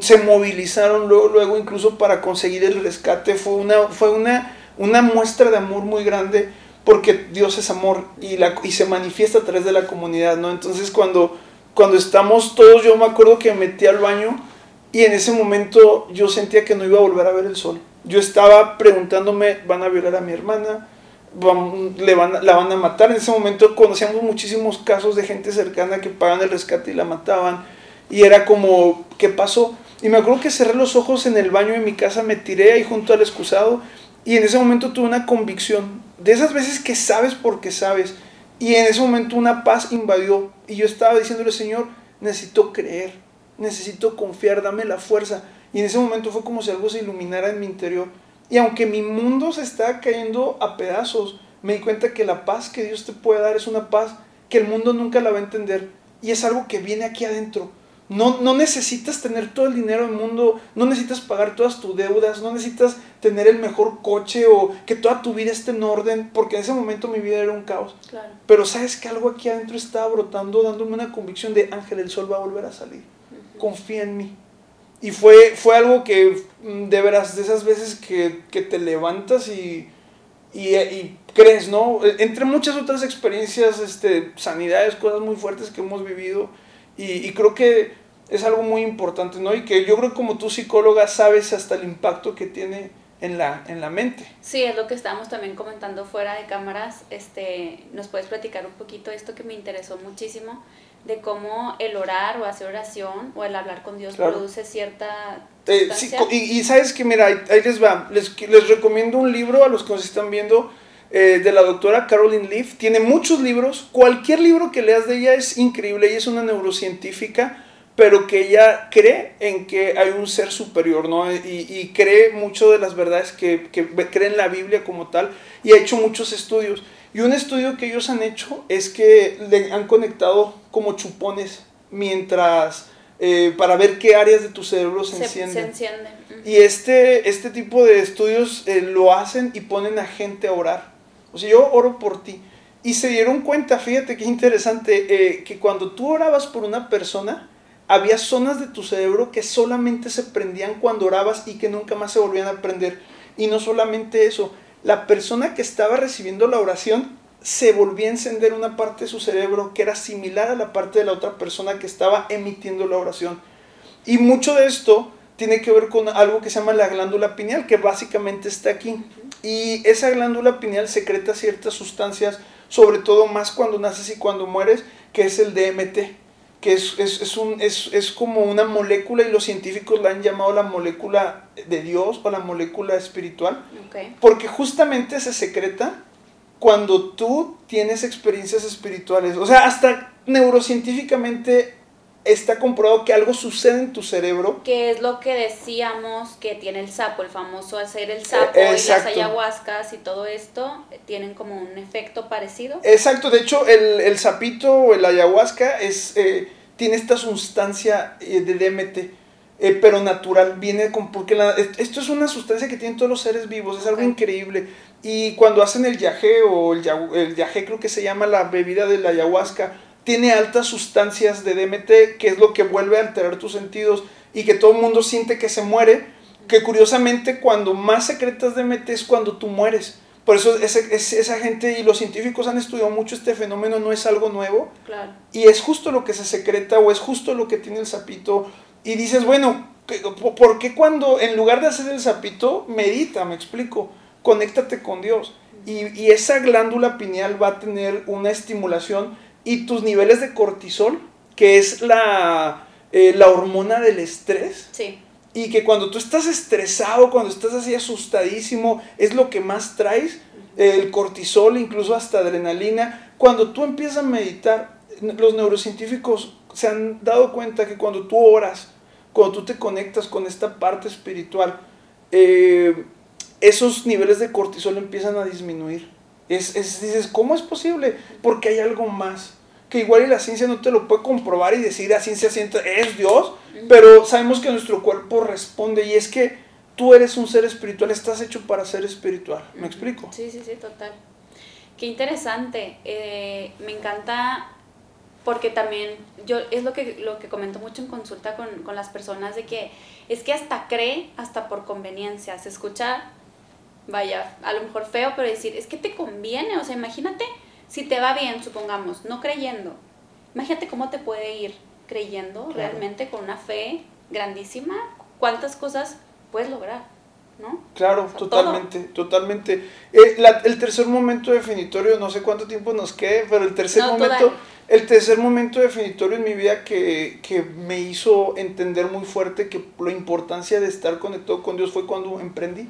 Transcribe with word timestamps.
se 0.00 0.16
movilizaron 0.18 1.08
luego, 1.08 1.28
luego 1.28 1.58
incluso 1.58 1.98
para 1.98 2.22
conseguir 2.22 2.64
el 2.64 2.82
rescate, 2.82 3.34
fue 3.34 3.54
una, 3.54 3.88
fue 3.88 4.10
una, 4.10 4.56
una 4.78 5.02
muestra 5.02 5.50
de 5.50 5.58
amor 5.58 5.82
muy 5.82 6.04
grande 6.04 6.50
porque 6.86 7.26
Dios 7.32 7.58
es 7.58 7.68
amor 7.68 8.04
y, 8.20 8.38
se 8.70 8.86
manifiesta 8.86 9.38
a 9.38 9.42
través 9.42 9.64
de 9.64 9.72
la 9.72 9.88
comunidad, 9.88 10.36
¿no? 10.36 10.50
Entonces 10.50 10.92
cuando, 10.92 11.36
cuando 11.74 11.96
estamos 11.96 12.54
todos, 12.54 12.84
yo 12.84 12.96
me 12.96 13.04
acuerdo 13.04 13.40
que 13.40 13.52
me 13.52 13.66
metí 13.66 13.86
al 13.86 13.98
baño 13.98 14.40
y 14.92 15.02
en 15.02 15.12
ese 15.12 15.32
momento 15.32 16.06
yo 16.12 16.28
sentía 16.28 16.64
que 16.64 16.76
no 16.76 16.84
iba 16.84 16.98
a 16.98 17.02
volver 17.02 17.26
a 17.26 17.32
ver 17.32 17.44
el 17.44 17.56
sol. 17.56 17.80
Yo 18.04 18.20
estaba 18.20 18.78
preguntándome, 18.78 19.58
¿van 19.66 19.82
a 19.82 19.88
violar 19.88 20.14
a 20.14 20.20
mi 20.20 20.32
hermana? 20.32 20.86
la 21.38 22.56
van 22.56 22.72
a 22.72 22.76
matar. 22.76 23.10
En 23.10 23.16
ese 23.16 23.32
momento 23.32 23.74
conocíamos 23.74 24.22
muchísimos 24.22 24.78
casos 24.78 25.16
de 25.16 25.24
gente 25.24 25.50
cercana 25.50 26.00
que 26.00 26.08
pagan 26.08 26.40
el 26.40 26.50
rescate 26.50 26.92
y 26.92 26.94
la 26.94 27.04
mataban. 27.04 27.66
Y 28.08 28.22
era 28.22 28.44
como, 28.44 29.04
¿qué 29.18 29.28
pasó? 29.28 29.76
Y 30.02 30.08
me 30.08 30.18
acuerdo 30.18 30.40
que 30.40 30.50
cerré 30.50 30.74
los 30.74 30.94
ojos 30.94 31.26
en 31.26 31.36
el 31.36 31.50
baño 31.50 31.72
de 31.72 31.80
mi 31.80 31.94
casa, 31.94 32.22
me 32.22 32.36
tiré 32.36 32.72
ahí 32.72 32.84
junto 32.84 33.12
al 33.12 33.20
excusado 33.20 33.82
y 34.24 34.36
en 34.36 34.44
ese 34.44 34.58
momento 34.58 34.92
tuve 34.92 35.06
una 35.06 35.26
convicción, 35.26 36.05
de 36.18 36.32
esas 36.32 36.52
veces 36.52 36.80
que 36.80 36.94
sabes 36.94 37.34
porque 37.34 37.70
sabes. 37.70 38.14
Y 38.58 38.74
en 38.74 38.86
ese 38.86 39.00
momento 39.00 39.36
una 39.36 39.64
paz 39.64 39.92
invadió. 39.92 40.50
Y 40.66 40.76
yo 40.76 40.86
estaba 40.86 41.18
diciéndole, 41.18 41.52
Señor, 41.52 41.88
necesito 42.20 42.72
creer, 42.72 43.12
necesito 43.58 44.16
confiar, 44.16 44.62
dame 44.62 44.84
la 44.84 44.98
fuerza. 44.98 45.42
Y 45.72 45.80
en 45.80 45.86
ese 45.86 45.98
momento 45.98 46.30
fue 46.30 46.42
como 46.42 46.62
si 46.62 46.70
algo 46.70 46.88
se 46.88 47.00
iluminara 47.00 47.50
en 47.50 47.60
mi 47.60 47.66
interior. 47.66 48.08
Y 48.48 48.58
aunque 48.58 48.86
mi 48.86 49.02
mundo 49.02 49.52
se 49.52 49.62
estaba 49.62 50.00
cayendo 50.00 50.56
a 50.60 50.76
pedazos, 50.76 51.38
me 51.62 51.74
di 51.74 51.80
cuenta 51.80 52.14
que 52.14 52.24
la 52.24 52.44
paz 52.44 52.70
que 52.70 52.84
Dios 52.84 53.04
te 53.04 53.12
puede 53.12 53.40
dar 53.40 53.56
es 53.56 53.66
una 53.66 53.90
paz 53.90 54.14
que 54.48 54.58
el 54.58 54.68
mundo 54.68 54.92
nunca 54.92 55.20
la 55.20 55.30
va 55.30 55.38
a 55.38 55.42
entender. 55.42 55.90
Y 56.22 56.30
es 56.30 56.44
algo 56.44 56.66
que 56.68 56.78
viene 56.78 57.04
aquí 57.04 57.24
adentro. 57.24 57.70
No, 58.08 58.40
no 58.40 58.54
necesitas 58.54 59.20
tener 59.20 59.52
todo 59.52 59.66
el 59.66 59.74
dinero 59.74 60.02
del 60.02 60.12
mundo, 60.12 60.60
no 60.76 60.86
necesitas 60.86 61.20
pagar 61.20 61.56
todas 61.56 61.80
tus 61.80 61.96
deudas, 61.96 62.40
no 62.40 62.52
necesitas 62.52 62.98
tener 63.20 63.48
el 63.48 63.58
mejor 63.58 64.00
coche 64.00 64.46
o 64.46 64.72
que 64.86 64.94
toda 64.94 65.22
tu 65.22 65.34
vida 65.34 65.50
esté 65.50 65.72
en 65.72 65.82
orden, 65.82 66.30
porque 66.32 66.54
en 66.56 66.62
ese 66.62 66.72
momento 66.72 67.08
mi 67.08 67.18
vida 67.18 67.38
era 67.38 67.52
un 67.52 67.62
caos. 67.62 67.96
Pero 68.46 68.64
sabes 68.64 68.96
que 68.96 69.08
algo 69.08 69.30
aquí 69.30 69.48
adentro 69.48 69.76
estaba 69.76 70.06
brotando, 70.06 70.62
dándome 70.62 70.94
una 70.94 71.10
convicción 71.10 71.52
de 71.52 71.68
Ángel, 71.72 71.98
el 71.98 72.10
sol 72.10 72.30
va 72.30 72.36
a 72.36 72.40
volver 72.40 72.64
a 72.64 72.72
salir. 72.72 73.02
Confía 73.58 74.04
en 74.04 74.16
mí. 74.16 74.36
Y 75.02 75.10
fue, 75.10 75.54
fue 75.56 75.76
algo 75.76 76.04
que, 76.04 76.42
mm, 76.62 76.88
de 76.88 77.02
veras, 77.02 77.34
de 77.34 77.42
esas 77.42 77.64
veces 77.64 77.96
que, 77.96 78.44
te 78.50 78.78
levantas 78.78 79.48
y, 79.48 79.88
y, 80.54 81.16
crees, 81.34 81.68
¿no? 81.68 82.00
Entre 82.18 82.44
muchas 82.44 82.76
otras 82.76 83.02
experiencias, 83.02 83.80
este, 83.80 84.32
sanidades, 84.36 84.94
cosas 84.94 85.20
muy 85.20 85.36
fuertes 85.36 85.70
que 85.70 85.80
hemos 85.80 86.04
vivido 86.04 86.48
y, 86.96 87.32
creo 87.32 87.54
que 87.54 87.92
es 88.28 88.44
algo 88.44 88.62
muy 88.62 88.82
importante, 88.82 89.38
¿no? 89.38 89.54
Y 89.54 89.64
que 89.64 89.84
yo 89.84 89.96
creo 89.96 90.10
que 90.10 90.16
como 90.16 90.38
tú 90.38 90.50
psicóloga 90.50 91.06
sabes 91.06 91.52
hasta 91.52 91.74
el 91.74 91.84
impacto 91.84 92.34
que 92.34 92.46
tiene 92.46 92.90
en 93.20 93.38
la, 93.38 93.64
en 93.68 93.80
la 93.80 93.90
mente. 93.90 94.26
Sí, 94.40 94.62
es 94.62 94.76
lo 94.76 94.86
que 94.86 94.94
estábamos 94.94 95.28
también 95.28 95.54
comentando 95.56 96.04
fuera 96.04 96.34
de 96.34 96.46
cámaras. 96.46 97.02
Este, 97.10 97.84
¿Nos 97.92 98.08
puedes 98.08 98.26
platicar 98.26 98.66
un 98.66 98.72
poquito 98.72 99.10
esto 99.10 99.34
que 99.34 99.42
me 99.42 99.54
interesó 99.54 99.98
muchísimo? 99.98 100.64
De 101.04 101.18
cómo 101.18 101.76
el 101.78 101.96
orar 101.96 102.40
o 102.40 102.44
hacer 102.44 102.66
oración 102.66 103.32
o 103.36 103.44
el 103.44 103.54
hablar 103.54 103.82
con 103.82 103.98
Dios 103.98 104.16
produce 104.16 104.64
cierta... 104.64 105.46
Eh, 105.66 105.88
sí, 105.94 106.12
y, 106.30 106.36
y, 106.58 106.64
sabes 106.64 106.92
que, 106.92 107.04
mira, 107.04 107.26
ahí, 107.26 107.62
les 107.62 107.82
va. 107.82 108.08
Les, 108.10 108.40
les 108.40 108.68
recomiendo 108.68 109.18
un 109.18 109.32
libro 109.32 109.64
a 109.64 109.68
los 109.68 109.82
que 109.84 109.92
nos 109.92 110.04
están 110.04 110.30
viendo 110.30 110.72
eh, 111.10 111.40
de 111.42 111.52
la 111.52 111.62
doctora 111.62 112.06
Caroline 112.06 112.48
Leaf. 112.48 112.74
Tiene 112.74 113.00
muchos 113.00 113.40
libros. 113.40 113.88
Cualquier 113.92 114.40
libro 114.40 114.72
que 114.72 114.82
leas 114.82 115.06
de 115.06 115.18
ella 115.18 115.34
es 115.34 115.56
increíble. 115.58 116.08
Ella 116.08 116.18
es 116.18 116.26
una 116.26 116.42
neurocientífica, 116.42 117.64
pero 117.94 118.26
que 118.26 118.48
ella 118.48 118.88
cree 118.90 119.34
en 119.40 119.66
que 119.66 119.98
hay 119.98 120.10
un 120.10 120.26
ser 120.26 120.50
superior, 120.50 121.08
¿no? 121.08 121.32
Y, 121.32 121.92
cree 121.94 122.30
mucho 122.30 122.70
de 122.70 122.78
las 122.78 122.94
verdades 122.94 123.32
que, 123.32 123.68
que 123.72 123.86
cree 123.86 124.28
en 124.28 124.36
la 124.36 124.48
Biblia 124.48 124.84
como 124.84 125.08
tal. 125.08 125.30
Y 125.62 125.72
ha 125.72 125.78
hecho 125.78 125.96
muchos 125.96 126.32
estudios. 126.32 126.82
Y 127.14 127.20
un 127.20 127.32
estudio 127.32 127.76
que 127.76 127.86
ellos 127.86 128.10
han 128.10 128.22
hecho 128.22 128.64
es 128.68 128.90
que 128.90 129.38
le 129.48 129.72
han 129.72 129.86
conectado 129.86 130.54
como 130.70 130.96
chupones 130.96 131.62
mientras 131.90 132.88
eh, 133.18 133.54
para 133.56 133.76
ver 133.76 133.98
qué 133.98 134.14
áreas 134.14 134.42
de 134.42 134.50
tu 134.50 134.62
cerebro 134.62 135.02
se, 135.02 135.16
Se, 135.16 135.24
encienden. 135.24 135.54
se 135.54 135.60
enciende. 135.60 136.10
Ujú. 136.30 136.40
Y 136.48 136.56
este, 136.56 137.28
este 137.28 137.50
tipo 137.50 137.84
de 137.84 138.00
estudios 138.00 138.64
eh, 138.66 138.82
lo 138.82 139.14
hacen 139.14 139.50
y 139.54 139.60
ponen 139.62 139.98
a 139.98 140.04
gente 140.04 140.48
a 140.48 140.52
orar. 140.52 140.95
O 141.36 141.38
sea, 141.38 141.50
yo 141.50 141.70
oro 141.70 141.98
por 141.98 142.22
ti. 142.22 142.40
Y 142.82 142.94
se 142.94 143.08
dieron 143.08 143.42
cuenta, 143.42 143.78
fíjate 143.78 144.16
qué 144.16 144.24
interesante, 144.24 145.06
eh, 145.10 145.44
que 145.44 145.58
cuando 145.58 145.92
tú 145.92 146.08
orabas 146.08 146.46
por 146.46 146.64
una 146.64 146.88
persona, 146.88 147.50
había 147.88 148.16
zonas 148.16 148.58
de 148.58 148.68
tu 148.68 148.82
cerebro 148.82 149.30
que 149.30 149.42
solamente 149.42 150.08
se 150.08 150.22
prendían 150.22 150.80
cuando 150.80 151.04
orabas 151.04 151.46
y 151.46 151.58
que 151.58 151.68
nunca 151.68 151.94
más 151.94 152.12
se 152.12 152.20
volvían 152.20 152.48
a 152.48 152.62
prender. 152.62 153.02
Y 153.36 153.48
no 153.48 153.60
solamente 153.60 154.24
eso, 154.24 154.50
la 154.82 155.06
persona 155.06 155.54
que 155.54 155.60
estaba 155.60 155.96
recibiendo 155.98 156.46
la 156.46 156.58
oración 156.58 157.18
se 157.42 157.72
volvía 157.72 158.06
a 158.06 158.12
encender 158.12 158.54
una 158.54 158.76
parte 158.76 159.04
de 159.04 159.10
su 159.10 159.20
cerebro 159.20 159.74
que 159.74 159.82
era 159.82 159.94
similar 159.94 160.48
a 160.48 160.56
la 160.56 160.72
parte 160.72 161.00
de 161.00 161.04
la 161.04 161.12
otra 161.12 161.36
persona 161.36 161.78
que 161.78 161.86
estaba 161.86 162.24
emitiendo 162.30 162.86
la 162.86 162.96
oración. 162.96 163.42
Y 164.06 164.16
mucho 164.16 164.54
de 164.54 164.64
esto 164.64 165.12
tiene 165.36 165.60
que 165.60 165.70
ver 165.70 165.88
con 165.88 166.08
algo 166.08 166.40
que 166.40 166.48
se 166.48 166.60
llama 166.60 166.72
la 166.72 166.88
glándula 166.88 167.36
pineal, 167.36 167.66
que 167.66 167.76
básicamente 167.76 168.48
está 168.48 168.70
aquí. 168.70 169.04
Y 169.42 169.86
esa 169.88 170.10
glándula 170.10 170.60
pineal 170.60 170.88
secreta 170.88 171.34
ciertas 171.34 171.74
sustancias, 171.74 172.38
sobre 172.68 172.98
todo 172.98 173.26
más 173.26 173.52
cuando 173.52 173.78
naces 173.78 174.10
y 174.10 174.18
cuando 174.18 174.46
mueres, 174.46 174.84
que 175.12 175.22
es 175.22 175.38
el 175.38 175.54
DMT, 175.54 175.98
que 176.60 176.72
es, 176.72 176.98
es, 176.98 177.22
es 177.22 177.36
un, 177.36 177.60
es, 177.60 177.90
es 177.92 178.10
como 178.10 178.40
una 178.40 178.64
molécula 178.64 179.22
y 179.22 179.30
los 179.30 179.44
científicos 179.44 180.00
la 180.00 180.10
han 180.10 180.22
llamado 180.22 180.52
la 180.52 180.64
molécula 180.64 181.48
de 181.68 181.82
Dios 181.82 182.20
o 182.24 182.30
la 182.30 182.40
molécula 182.40 182.96
espiritual, 182.96 183.64
porque 184.20 184.48
justamente 184.48 185.20
se 185.20 185.32
secreta 185.32 186.02
cuando 186.58 187.10
tú 187.10 187.56
tienes 187.66 188.02
experiencias 188.02 188.64
espirituales. 188.64 189.36
O 189.36 189.46
sea, 189.46 189.66
hasta 189.66 190.12
neurocientíficamente 190.26 191.75
está 192.26 192.58
comprobado 192.58 193.04
que 193.04 193.12
algo 193.12 193.32
sucede 193.34 193.78
en 193.80 193.92
tu 193.92 194.02
cerebro. 194.02 194.62
Que 194.64 194.90
es 194.90 195.00
lo 195.00 195.20
que 195.20 195.34
decíamos 195.34 196.30
que 196.40 196.54
tiene 196.54 196.80
el 196.80 196.90
sapo, 196.90 197.22
el 197.22 197.28
famoso 197.30 197.78
hacer 197.78 198.10
el 198.10 198.24
sapo 198.24 198.52
Eh, 198.58 198.76
y 198.82 198.88
las 198.88 199.06
ayahuascas 199.06 199.92
y 199.92 199.98
todo 199.98 200.26
esto 200.26 200.84
eh, 200.90 201.00
tienen 201.06 201.34
como 201.34 201.56
un 201.56 201.78
efecto 201.78 202.28
parecido. 202.28 202.80
Exacto, 202.82 203.30
de 203.30 203.38
hecho 203.38 203.66
el, 203.66 204.00
el 204.00 204.18
sapito 204.18 204.72
o 204.72 204.94
el 204.94 205.04
ayahuasca 205.04 205.80
es, 205.80 206.16
eh, 206.16 206.48
tiene 206.76 206.96
esta 206.96 207.16
sustancia 207.16 208.16
eh, 208.20 208.40
de 208.40 208.54
DMT, 208.54 208.98
eh, 209.58 209.78
pero 209.80 210.02
natural, 210.02 210.54
viene 210.58 210.90
con, 210.90 211.10
porque 211.12 211.34
la- 211.34 211.52
es- 211.52 211.78
esto 211.78 212.00
es 212.00 212.08
una 212.08 212.28
sustancia 212.28 212.68
que 212.68 212.76
tienen 212.76 212.96
todos 212.98 213.08
los 213.08 213.20
seres 213.22 213.48
vivos, 213.48 213.80
es 213.80 213.86
algo 213.86 214.02
Ok. 214.02 214.08
increíble. 214.08 214.68
Y 215.02 215.32
cuando 215.36 215.62
hacen 215.62 215.84
el 215.86 215.96
yagé 215.98 216.42
o 216.42 216.72
el, 216.74 216.82
el 217.14 217.36
yagé 217.36 217.64
creo 217.64 217.78
que 217.80 217.88
se 217.88 218.02
llama 218.02 218.26
la 218.26 218.44
bebida 218.44 218.86
de 218.86 218.98
la 218.98 219.10
ayahuasca, 219.10 219.72
tiene 220.06 220.32
altas 220.32 220.66
sustancias 220.66 221.44
de 221.44 221.54
DMT, 221.54 222.16
que 222.18 222.28
es 222.28 222.38
lo 222.38 222.54
que 222.54 222.62
vuelve 222.62 222.96
a 222.96 223.00
alterar 223.00 223.36
tus 223.38 223.52
sentidos 223.52 224.04
y 224.32 224.44
que 224.44 224.54
todo 224.54 224.70
el 224.72 224.80
mundo 224.80 225.02
siente 225.02 225.36
que 225.36 225.48
se 225.48 225.62
muere, 225.62 226.06
que 226.48 226.62
curiosamente 226.62 227.40
cuando 227.40 227.74
más 227.74 228.06
secretas 228.06 228.54
DMT 228.54 228.88
es 228.90 229.02
cuando 229.04 229.36
tú 229.36 229.48
mueres. 229.48 229.98
Por 230.24 230.36
eso 230.36 230.56
ese- 230.58 230.94
esa 230.94 231.38
gente 231.38 231.78
y 231.78 231.82
los 231.82 231.98
científicos 231.98 232.46
han 232.46 232.56
estudiado 232.56 232.90
mucho 232.90 233.16
este 233.16 233.34
fenómeno, 233.34 233.78
no 233.80 233.90
es 233.92 234.06
algo 234.06 234.28
nuevo. 234.28 234.70
Claro. 234.86 235.12
Y 235.32 235.44
es 235.48 235.60
justo 235.60 235.90
lo 235.90 236.04
que 236.04 236.14
se 236.14 236.24
secreta 236.24 236.78
o 236.78 236.90
es 236.92 237.00
justo 237.00 237.34
lo 237.34 237.48
que 237.48 237.58
tiene 237.58 237.80
el 237.80 237.86
sapito. 237.86 238.48
Y 238.84 238.94
dices, 238.94 239.24
bueno, 239.24 239.68
¿qué- 239.88 239.98
po- 239.98 240.34
¿por 240.36 240.58
qué 240.60 240.74
cuando 240.74 241.18
en 241.20 241.36
lugar 241.36 241.60
de 241.60 241.66
hacer 241.66 241.92
el 241.92 241.98
sapito, 242.00 242.64
medita, 242.68 243.24
me 243.24 243.34
explico? 243.34 243.90
Conéctate 244.22 244.82
con 244.82 245.02
Dios. 245.02 245.34
Y, 245.64 245.86
y 246.00 246.10
esa 246.12 246.38
glándula 246.38 246.96
pineal 246.96 247.42
va 247.42 247.48
a 247.48 247.58
tener 247.60 248.04
una 248.06 248.30
estimulación 248.30 249.18
y 249.46 249.64
tus 249.64 249.82
niveles 249.82 250.20
de 250.20 250.34
cortisol, 250.34 251.00
que 251.36 251.56
es 251.56 251.80
la, 251.80 252.66
eh, 252.92 253.14
la 253.16 253.28
hormona 253.28 253.80
del 253.80 253.98
estrés, 254.00 254.68
Sí. 254.72 254.98
y 255.32 255.48
que 255.50 255.64
cuando 255.64 255.90
tú 255.90 255.96
estás 255.98 256.26
estresado, 256.26 257.10
cuando 257.10 257.30
estás 257.30 257.54
así 257.54 257.74
asustadísimo, 257.74 258.82
es 258.98 259.14
lo 259.14 259.30
que 259.30 259.40
más 259.40 259.76
traes, 259.76 260.20
el 260.56 260.90
cortisol, 260.90 261.58
incluso 261.58 261.94
hasta 261.94 262.18
adrenalina. 262.18 263.12
Cuando 263.18 263.50
tú 263.52 263.64
empiezas 263.64 263.98
a 263.98 264.02
meditar, 264.02 264.78
los 265.00 265.34
neurocientíficos 265.34 266.34
se 266.54 266.68
han 266.68 267.04
dado 267.04 267.32
cuenta 267.32 267.66
que 267.68 267.76
cuando 267.76 268.06
tú 268.08 268.16
oras, 268.18 268.68
cuando 269.12 269.38
tú 269.38 269.44
te 269.44 269.58
conectas 269.58 270.06
con 270.08 270.26
esta 270.26 270.58
parte 270.58 270.88
espiritual, 270.88 271.60
eh, 272.12 272.84
esos 273.42 273.86
niveles 273.86 274.18
de 274.18 274.32
cortisol 274.32 274.78
empiezan 274.78 275.16
a 275.16 275.24
disminuir. 275.24 275.90
Es, 276.30 276.56
es- 276.56 276.80
dices, 276.80 277.06
¿cómo 277.06 277.34
es 277.34 277.42
posible? 277.42 277.96
Porque 278.22 278.48
hay 278.48 278.58
algo 278.60 278.88
más. 278.88 279.34
Que 279.76 279.82
igual 279.82 280.04
y 280.04 280.06
la 280.06 280.18
ciencia 280.18 280.46
no 280.46 280.62
te 280.62 280.70
lo 280.70 280.88
puede 280.88 281.02
comprobar 281.02 281.52
y 281.52 281.58
decir 281.58 281.92
a 281.92 282.00
ciencia 282.00 282.30
cierta, 282.30 282.60
es 282.60 282.96
Dios, 282.96 283.34
pero 283.68 284.06
sabemos 284.06 284.40
que 284.40 284.50
nuestro 284.50 284.82
cuerpo 284.82 285.20
responde 285.20 285.84
y 285.84 285.92
es 285.92 286.08
que 286.08 286.38
tú 286.76 286.94
eres 286.94 287.18
un 287.18 287.28
ser 287.28 287.44
espiritual, 287.44 287.90
estás 287.90 288.22
hecho 288.22 288.40
para 288.46 288.64
ser 288.64 288.86
espiritual. 288.86 289.44
¿Me 289.54 289.66
explico? 289.66 290.10
Sí, 290.14 290.30
sí, 290.30 290.40
sí, 290.42 290.52
total. 290.52 290.92
Qué 291.76 291.84
interesante. 291.84 292.78
Eh, 292.86 293.52
me 293.58 293.72
encanta 293.72 294.48
porque 295.26 295.50
también 295.50 295.90
yo 296.24 296.38
es 296.50 296.64
lo 296.64 296.72
que 296.72 296.96
lo 296.98 297.18
que 297.18 297.28
comento 297.28 297.58
mucho 297.58 297.82
en 297.82 297.88
consulta 297.88 298.34
con, 298.34 298.48
con 298.62 298.76
las 298.76 298.88
personas 298.88 299.36
de 299.36 299.44
que 299.44 299.70
es 300.08 300.22
que 300.22 300.32
hasta 300.32 300.68
cree 300.68 301.10
hasta 301.18 301.48
por 301.50 301.66
conveniencia. 301.66 302.38
Se 302.38 302.48
escucha, 302.48 303.10
vaya, 303.88 304.38
a 304.42 304.54
lo 304.54 304.62
mejor 304.62 304.86
feo, 304.86 305.12
pero 305.16 305.28
decir, 305.28 305.54
es 305.54 305.66
que 305.66 305.76
te 305.76 305.94
conviene. 305.94 306.56
O 306.56 306.64
sea, 306.64 306.74
imagínate 306.76 307.26
si 307.68 307.84
te 307.84 308.00
va 308.00 308.14
bien, 308.14 308.42
supongamos, 308.42 309.04
no 309.04 309.20
creyendo. 309.20 309.74
Imagínate 310.34 310.68
cómo 310.68 310.90
te 310.90 310.98
puede 310.98 311.36
ir 311.38 311.54
creyendo 311.86 312.46
Claro. 312.48 312.56
realmente 312.56 313.08
con 313.08 313.24
una 313.24 313.36
fe 313.36 313.82
grandísima. 314.10 314.74
¿Cuántas 315.18 315.56
cosas 315.56 315.96
puedes 316.32 316.50
lograr? 316.50 316.84
¿No? 317.38 317.60
Claro, 317.74 318.04
O 318.04 318.08
sea, 318.08 318.18
totalmente, 318.18 318.80
totalmente. 318.80 319.68
La- 320.18 320.40
el 320.44 320.58
tercer 320.58 320.86
momento 320.86 321.32
definitorio, 321.32 321.98
no 321.98 322.10
sé 322.10 322.22
cuánto 322.22 322.46
tiempo 322.46 322.72
nos 322.72 322.92
quede, 322.94 323.26
pero 323.28 323.44
el 323.44 323.54
tercer 323.54 323.82
No, 323.84 323.92
momento, 323.92 324.32
el 324.68 324.86
tercer 324.86 325.18
momento 325.18 325.60
definitorio 325.60 326.16
en 326.16 326.24
mi 326.24 326.32
vida 326.32 326.64
que, 326.64 327.20
que 327.22 327.42
me 327.42 327.78
hizo 327.78 328.36
entender 328.38 328.86
muy 328.90 329.04
fuerte 329.04 329.48
que 329.50 329.62
la 329.78 329.92
importancia 329.92 330.60
de 330.60 330.66
estar 330.68 330.98
conectado 330.98 331.42
con 331.42 331.56
Dios 331.58 331.72
fue 331.72 331.86
cuando 331.86 332.20
emprendí. 332.20 332.68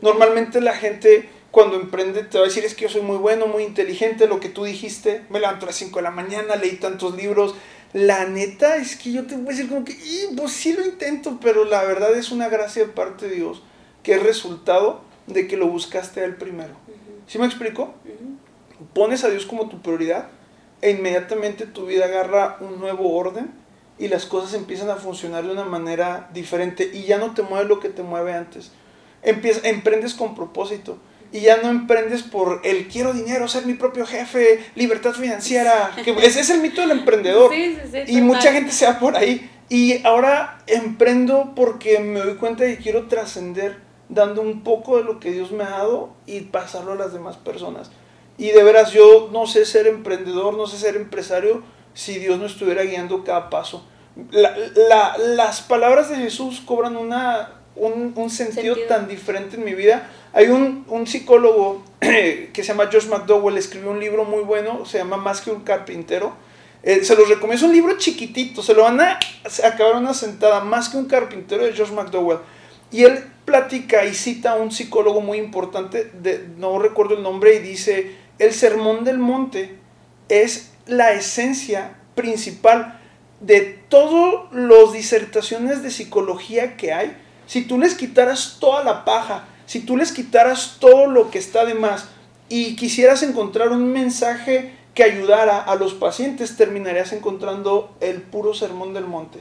Normalmente 0.00 0.60
la 0.62 0.74
gente 0.74 1.28
cuando 1.58 1.74
emprende 1.74 2.22
te 2.22 2.38
va 2.38 2.44
a 2.44 2.46
decir 2.46 2.64
es 2.64 2.76
que 2.76 2.84
yo 2.84 2.88
soy 2.88 3.00
muy 3.00 3.16
bueno, 3.16 3.48
muy 3.48 3.64
inteligente, 3.64 4.28
lo 4.28 4.38
que 4.38 4.48
tú 4.48 4.62
dijiste, 4.62 5.24
me 5.28 5.40
levanto 5.40 5.66
a 5.66 5.70
las 5.70 5.74
5 5.74 5.98
de 5.98 6.04
la 6.04 6.12
mañana, 6.12 6.54
leí 6.54 6.76
tantos 6.76 7.16
libros. 7.16 7.56
La 7.92 8.26
neta 8.26 8.76
es 8.76 8.94
que 8.94 9.10
yo 9.10 9.26
te 9.26 9.34
voy 9.34 9.46
a 9.46 9.48
decir 9.48 9.68
como 9.68 9.84
que, 9.84 9.94
"Y, 9.94 10.36
pues 10.36 10.52
sí 10.52 10.72
lo 10.72 10.84
intento, 10.84 11.40
pero 11.42 11.64
la 11.64 11.82
verdad 11.82 12.14
es 12.14 12.30
una 12.30 12.48
gracia 12.48 12.84
de 12.84 12.92
parte 12.92 13.28
de 13.28 13.34
Dios, 13.34 13.60
que 14.04 14.14
es 14.14 14.22
resultado 14.22 15.00
de 15.26 15.48
que 15.48 15.56
lo 15.56 15.66
buscaste 15.66 16.20
a 16.20 16.26
Él 16.26 16.36
primero. 16.36 16.74
Ujú, 16.86 17.22
¿Sí 17.26 17.40
me 17.40 17.46
explico? 17.46 17.92
ujú. 18.04 18.86
Pones 18.94 19.24
a 19.24 19.28
Dios 19.28 19.44
como 19.44 19.68
tu 19.68 19.82
prioridad 19.82 20.28
e 20.80 20.90
inmediatamente 20.90 21.66
tu 21.66 21.86
vida 21.86 22.04
agarra 22.04 22.58
un 22.60 22.78
nuevo 22.78 23.16
orden 23.16 23.50
y 23.98 24.06
las 24.06 24.26
cosas 24.26 24.54
empiezan 24.54 24.90
a 24.90 24.94
funcionar 24.94 25.44
de 25.44 25.50
una 25.50 25.64
manera 25.64 26.30
diferente 26.32 26.88
y 26.94 27.02
ya 27.02 27.18
no 27.18 27.34
te 27.34 27.42
mueve 27.42 27.68
lo 27.68 27.80
que 27.80 27.88
te 27.88 28.04
mueve 28.04 28.32
antes. 28.32 28.70
Empieza, 29.22 29.68
emprendes 29.68 30.14
con 30.14 30.36
propósito 30.36 30.98
y 31.32 31.40
ya 31.40 31.58
no 31.58 31.68
emprendes 31.68 32.22
por 32.22 32.60
el 32.64 32.88
quiero 32.88 33.12
dinero, 33.12 33.48
ser 33.48 33.66
mi 33.66 33.74
propio 33.74 34.06
jefe, 34.06 34.60
libertad 34.74 35.12
financiera, 35.12 35.92
que 36.04 36.10
ese 36.22 36.40
es 36.40 36.50
el 36.50 36.60
mito 36.60 36.80
del 36.80 36.92
emprendedor. 36.92 37.52
Sí, 37.52 37.76
sí, 37.82 37.88
sí, 37.92 37.98
Y 37.98 38.06
total. 38.06 38.22
mucha 38.22 38.52
gente 38.52 38.72
se 38.72 38.86
va 38.86 38.98
por 38.98 39.16
ahí. 39.16 39.50
Y 39.68 40.02
ahora 40.06 40.58
emprendo 40.66 41.52
porque 41.54 41.98
me 41.98 42.20
doy 42.20 42.36
cuenta 42.36 42.64
de 42.64 42.76
que 42.76 42.82
quiero 42.82 43.06
trascender 43.08 43.76
dando 44.08 44.40
un 44.40 44.62
poco 44.64 44.96
de 44.96 45.04
lo 45.04 45.20
que 45.20 45.30
Dios 45.32 45.52
me 45.52 45.64
ha 45.64 45.68
dado 45.70 46.14
y 46.24 46.40
pasarlo 46.40 46.92
a 46.92 46.96
las 46.96 47.12
demás 47.12 47.36
personas. 47.36 47.90
Y 48.38 48.48
de 48.52 48.62
veras, 48.62 48.92
yo 48.92 49.28
no 49.32 49.46
sé 49.46 49.66
ser 49.66 49.86
emprendedor, 49.86 50.54
no 50.54 50.66
sé 50.66 50.78
ser 50.78 50.96
empresario 50.96 51.62
si 51.92 52.18
Dios 52.18 52.38
no 52.38 52.46
estuviera 52.46 52.82
guiando 52.84 53.24
cada 53.24 53.50
paso. 53.50 53.84
La- 54.30 54.56
la- 54.74 55.18
las 55.18 55.60
palabras 55.60 56.08
de 56.08 56.16
Jesús 56.16 56.62
cobran 56.64 56.96
una, 56.96 57.50
un, 57.76 58.12
un 58.16 58.30
sentido, 58.30 58.74
Sentido. 58.76 58.86
tan 58.88 59.08
diferente 59.08 59.56
en 59.56 59.64
mi 59.64 59.74
vida. 59.74 60.08
Hay 60.32 60.48
un, 60.48 60.84
un 60.88 61.06
psicólogo 61.06 61.82
que 62.00 62.50
se 62.54 62.62
llama 62.62 62.88
Josh 62.92 63.06
McDowell, 63.06 63.56
escribió 63.56 63.90
un 63.90 64.00
libro 64.00 64.24
muy 64.24 64.42
bueno, 64.42 64.84
se 64.84 64.98
llama 64.98 65.16
Más 65.16 65.40
que 65.40 65.50
un 65.50 65.62
carpintero. 65.62 66.34
Eh, 66.82 67.04
se 67.04 67.16
los 67.16 67.28
recomiendo, 67.28 67.56
es 67.56 67.62
un 67.62 67.72
libro 67.72 67.98
chiquitito, 67.98 68.62
se 68.62 68.72
lo 68.72 68.82
van 68.82 69.00
a 69.00 69.18
acabar 69.64 69.96
una 69.96 70.14
sentada, 70.14 70.60
Más 70.60 70.88
que 70.88 70.96
un 70.96 71.06
carpintero 71.06 71.64
de 71.64 71.76
Josh 71.76 71.90
McDowell. 71.90 72.38
Y 72.90 73.04
él 73.04 73.24
platica 73.44 74.04
y 74.04 74.14
cita 74.14 74.52
a 74.52 74.56
un 74.56 74.70
psicólogo 74.70 75.20
muy 75.20 75.38
importante, 75.38 76.10
de, 76.20 76.48
no 76.56 76.78
recuerdo 76.78 77.16
el 77.16 77.22
nombre, 77.22 77.56
y 77.56 77.58
dice, 77.58 78.14
el 78.38 78.52
sermón 78.52 79.04
del 79.04 79.18
monte 79.18 79.76
es 80.28 80.72
la 80.86 81.12
esencia 81.12 81.96
principal 82.14 83.00
de 83.40 83.60
todas 83.88 84.52
las 84.52 84.92
disertaciones 84.92 85.82
de 85.82 85.90
psicología 85.90 86.76
que 86.76 86.92
hay. 86.92 87.16
Si 87.46 87.62
tú 87.62 87.78
les 87.78 87.94
quitaras 87.94 88.58
toda 88.60 88.84
la 88.84 89.04
paja, 89.04 89.48
si 89.68 89.80
tú 89.80 89.98
les 89.98 90.12
quitaras 90.12 90.78
todo 90.80 91.06
lo 91.06 91.30
que 91.30 91.38
está 91.38 91.66
de 91.66 91.74
más 91.74 92.08
y 92.48 92.74
quisieras 92.74 93.22
encontrar 93.22 93.68
un 93.68 93.92
mensaje 93.92 94.72
que 94.94 95.04
ayudara 95.04 95.60
a 95.60 95.74
los 95.74 95.92
pacientes, 95.92 96.56
terminarías 96.56 97.12
encontrando 97.12 97.94
el 98.00 98.22
puro 98.22 98.54
sermón 98.54 98.94
del 98.94 99.04
monte, 99.04 99.40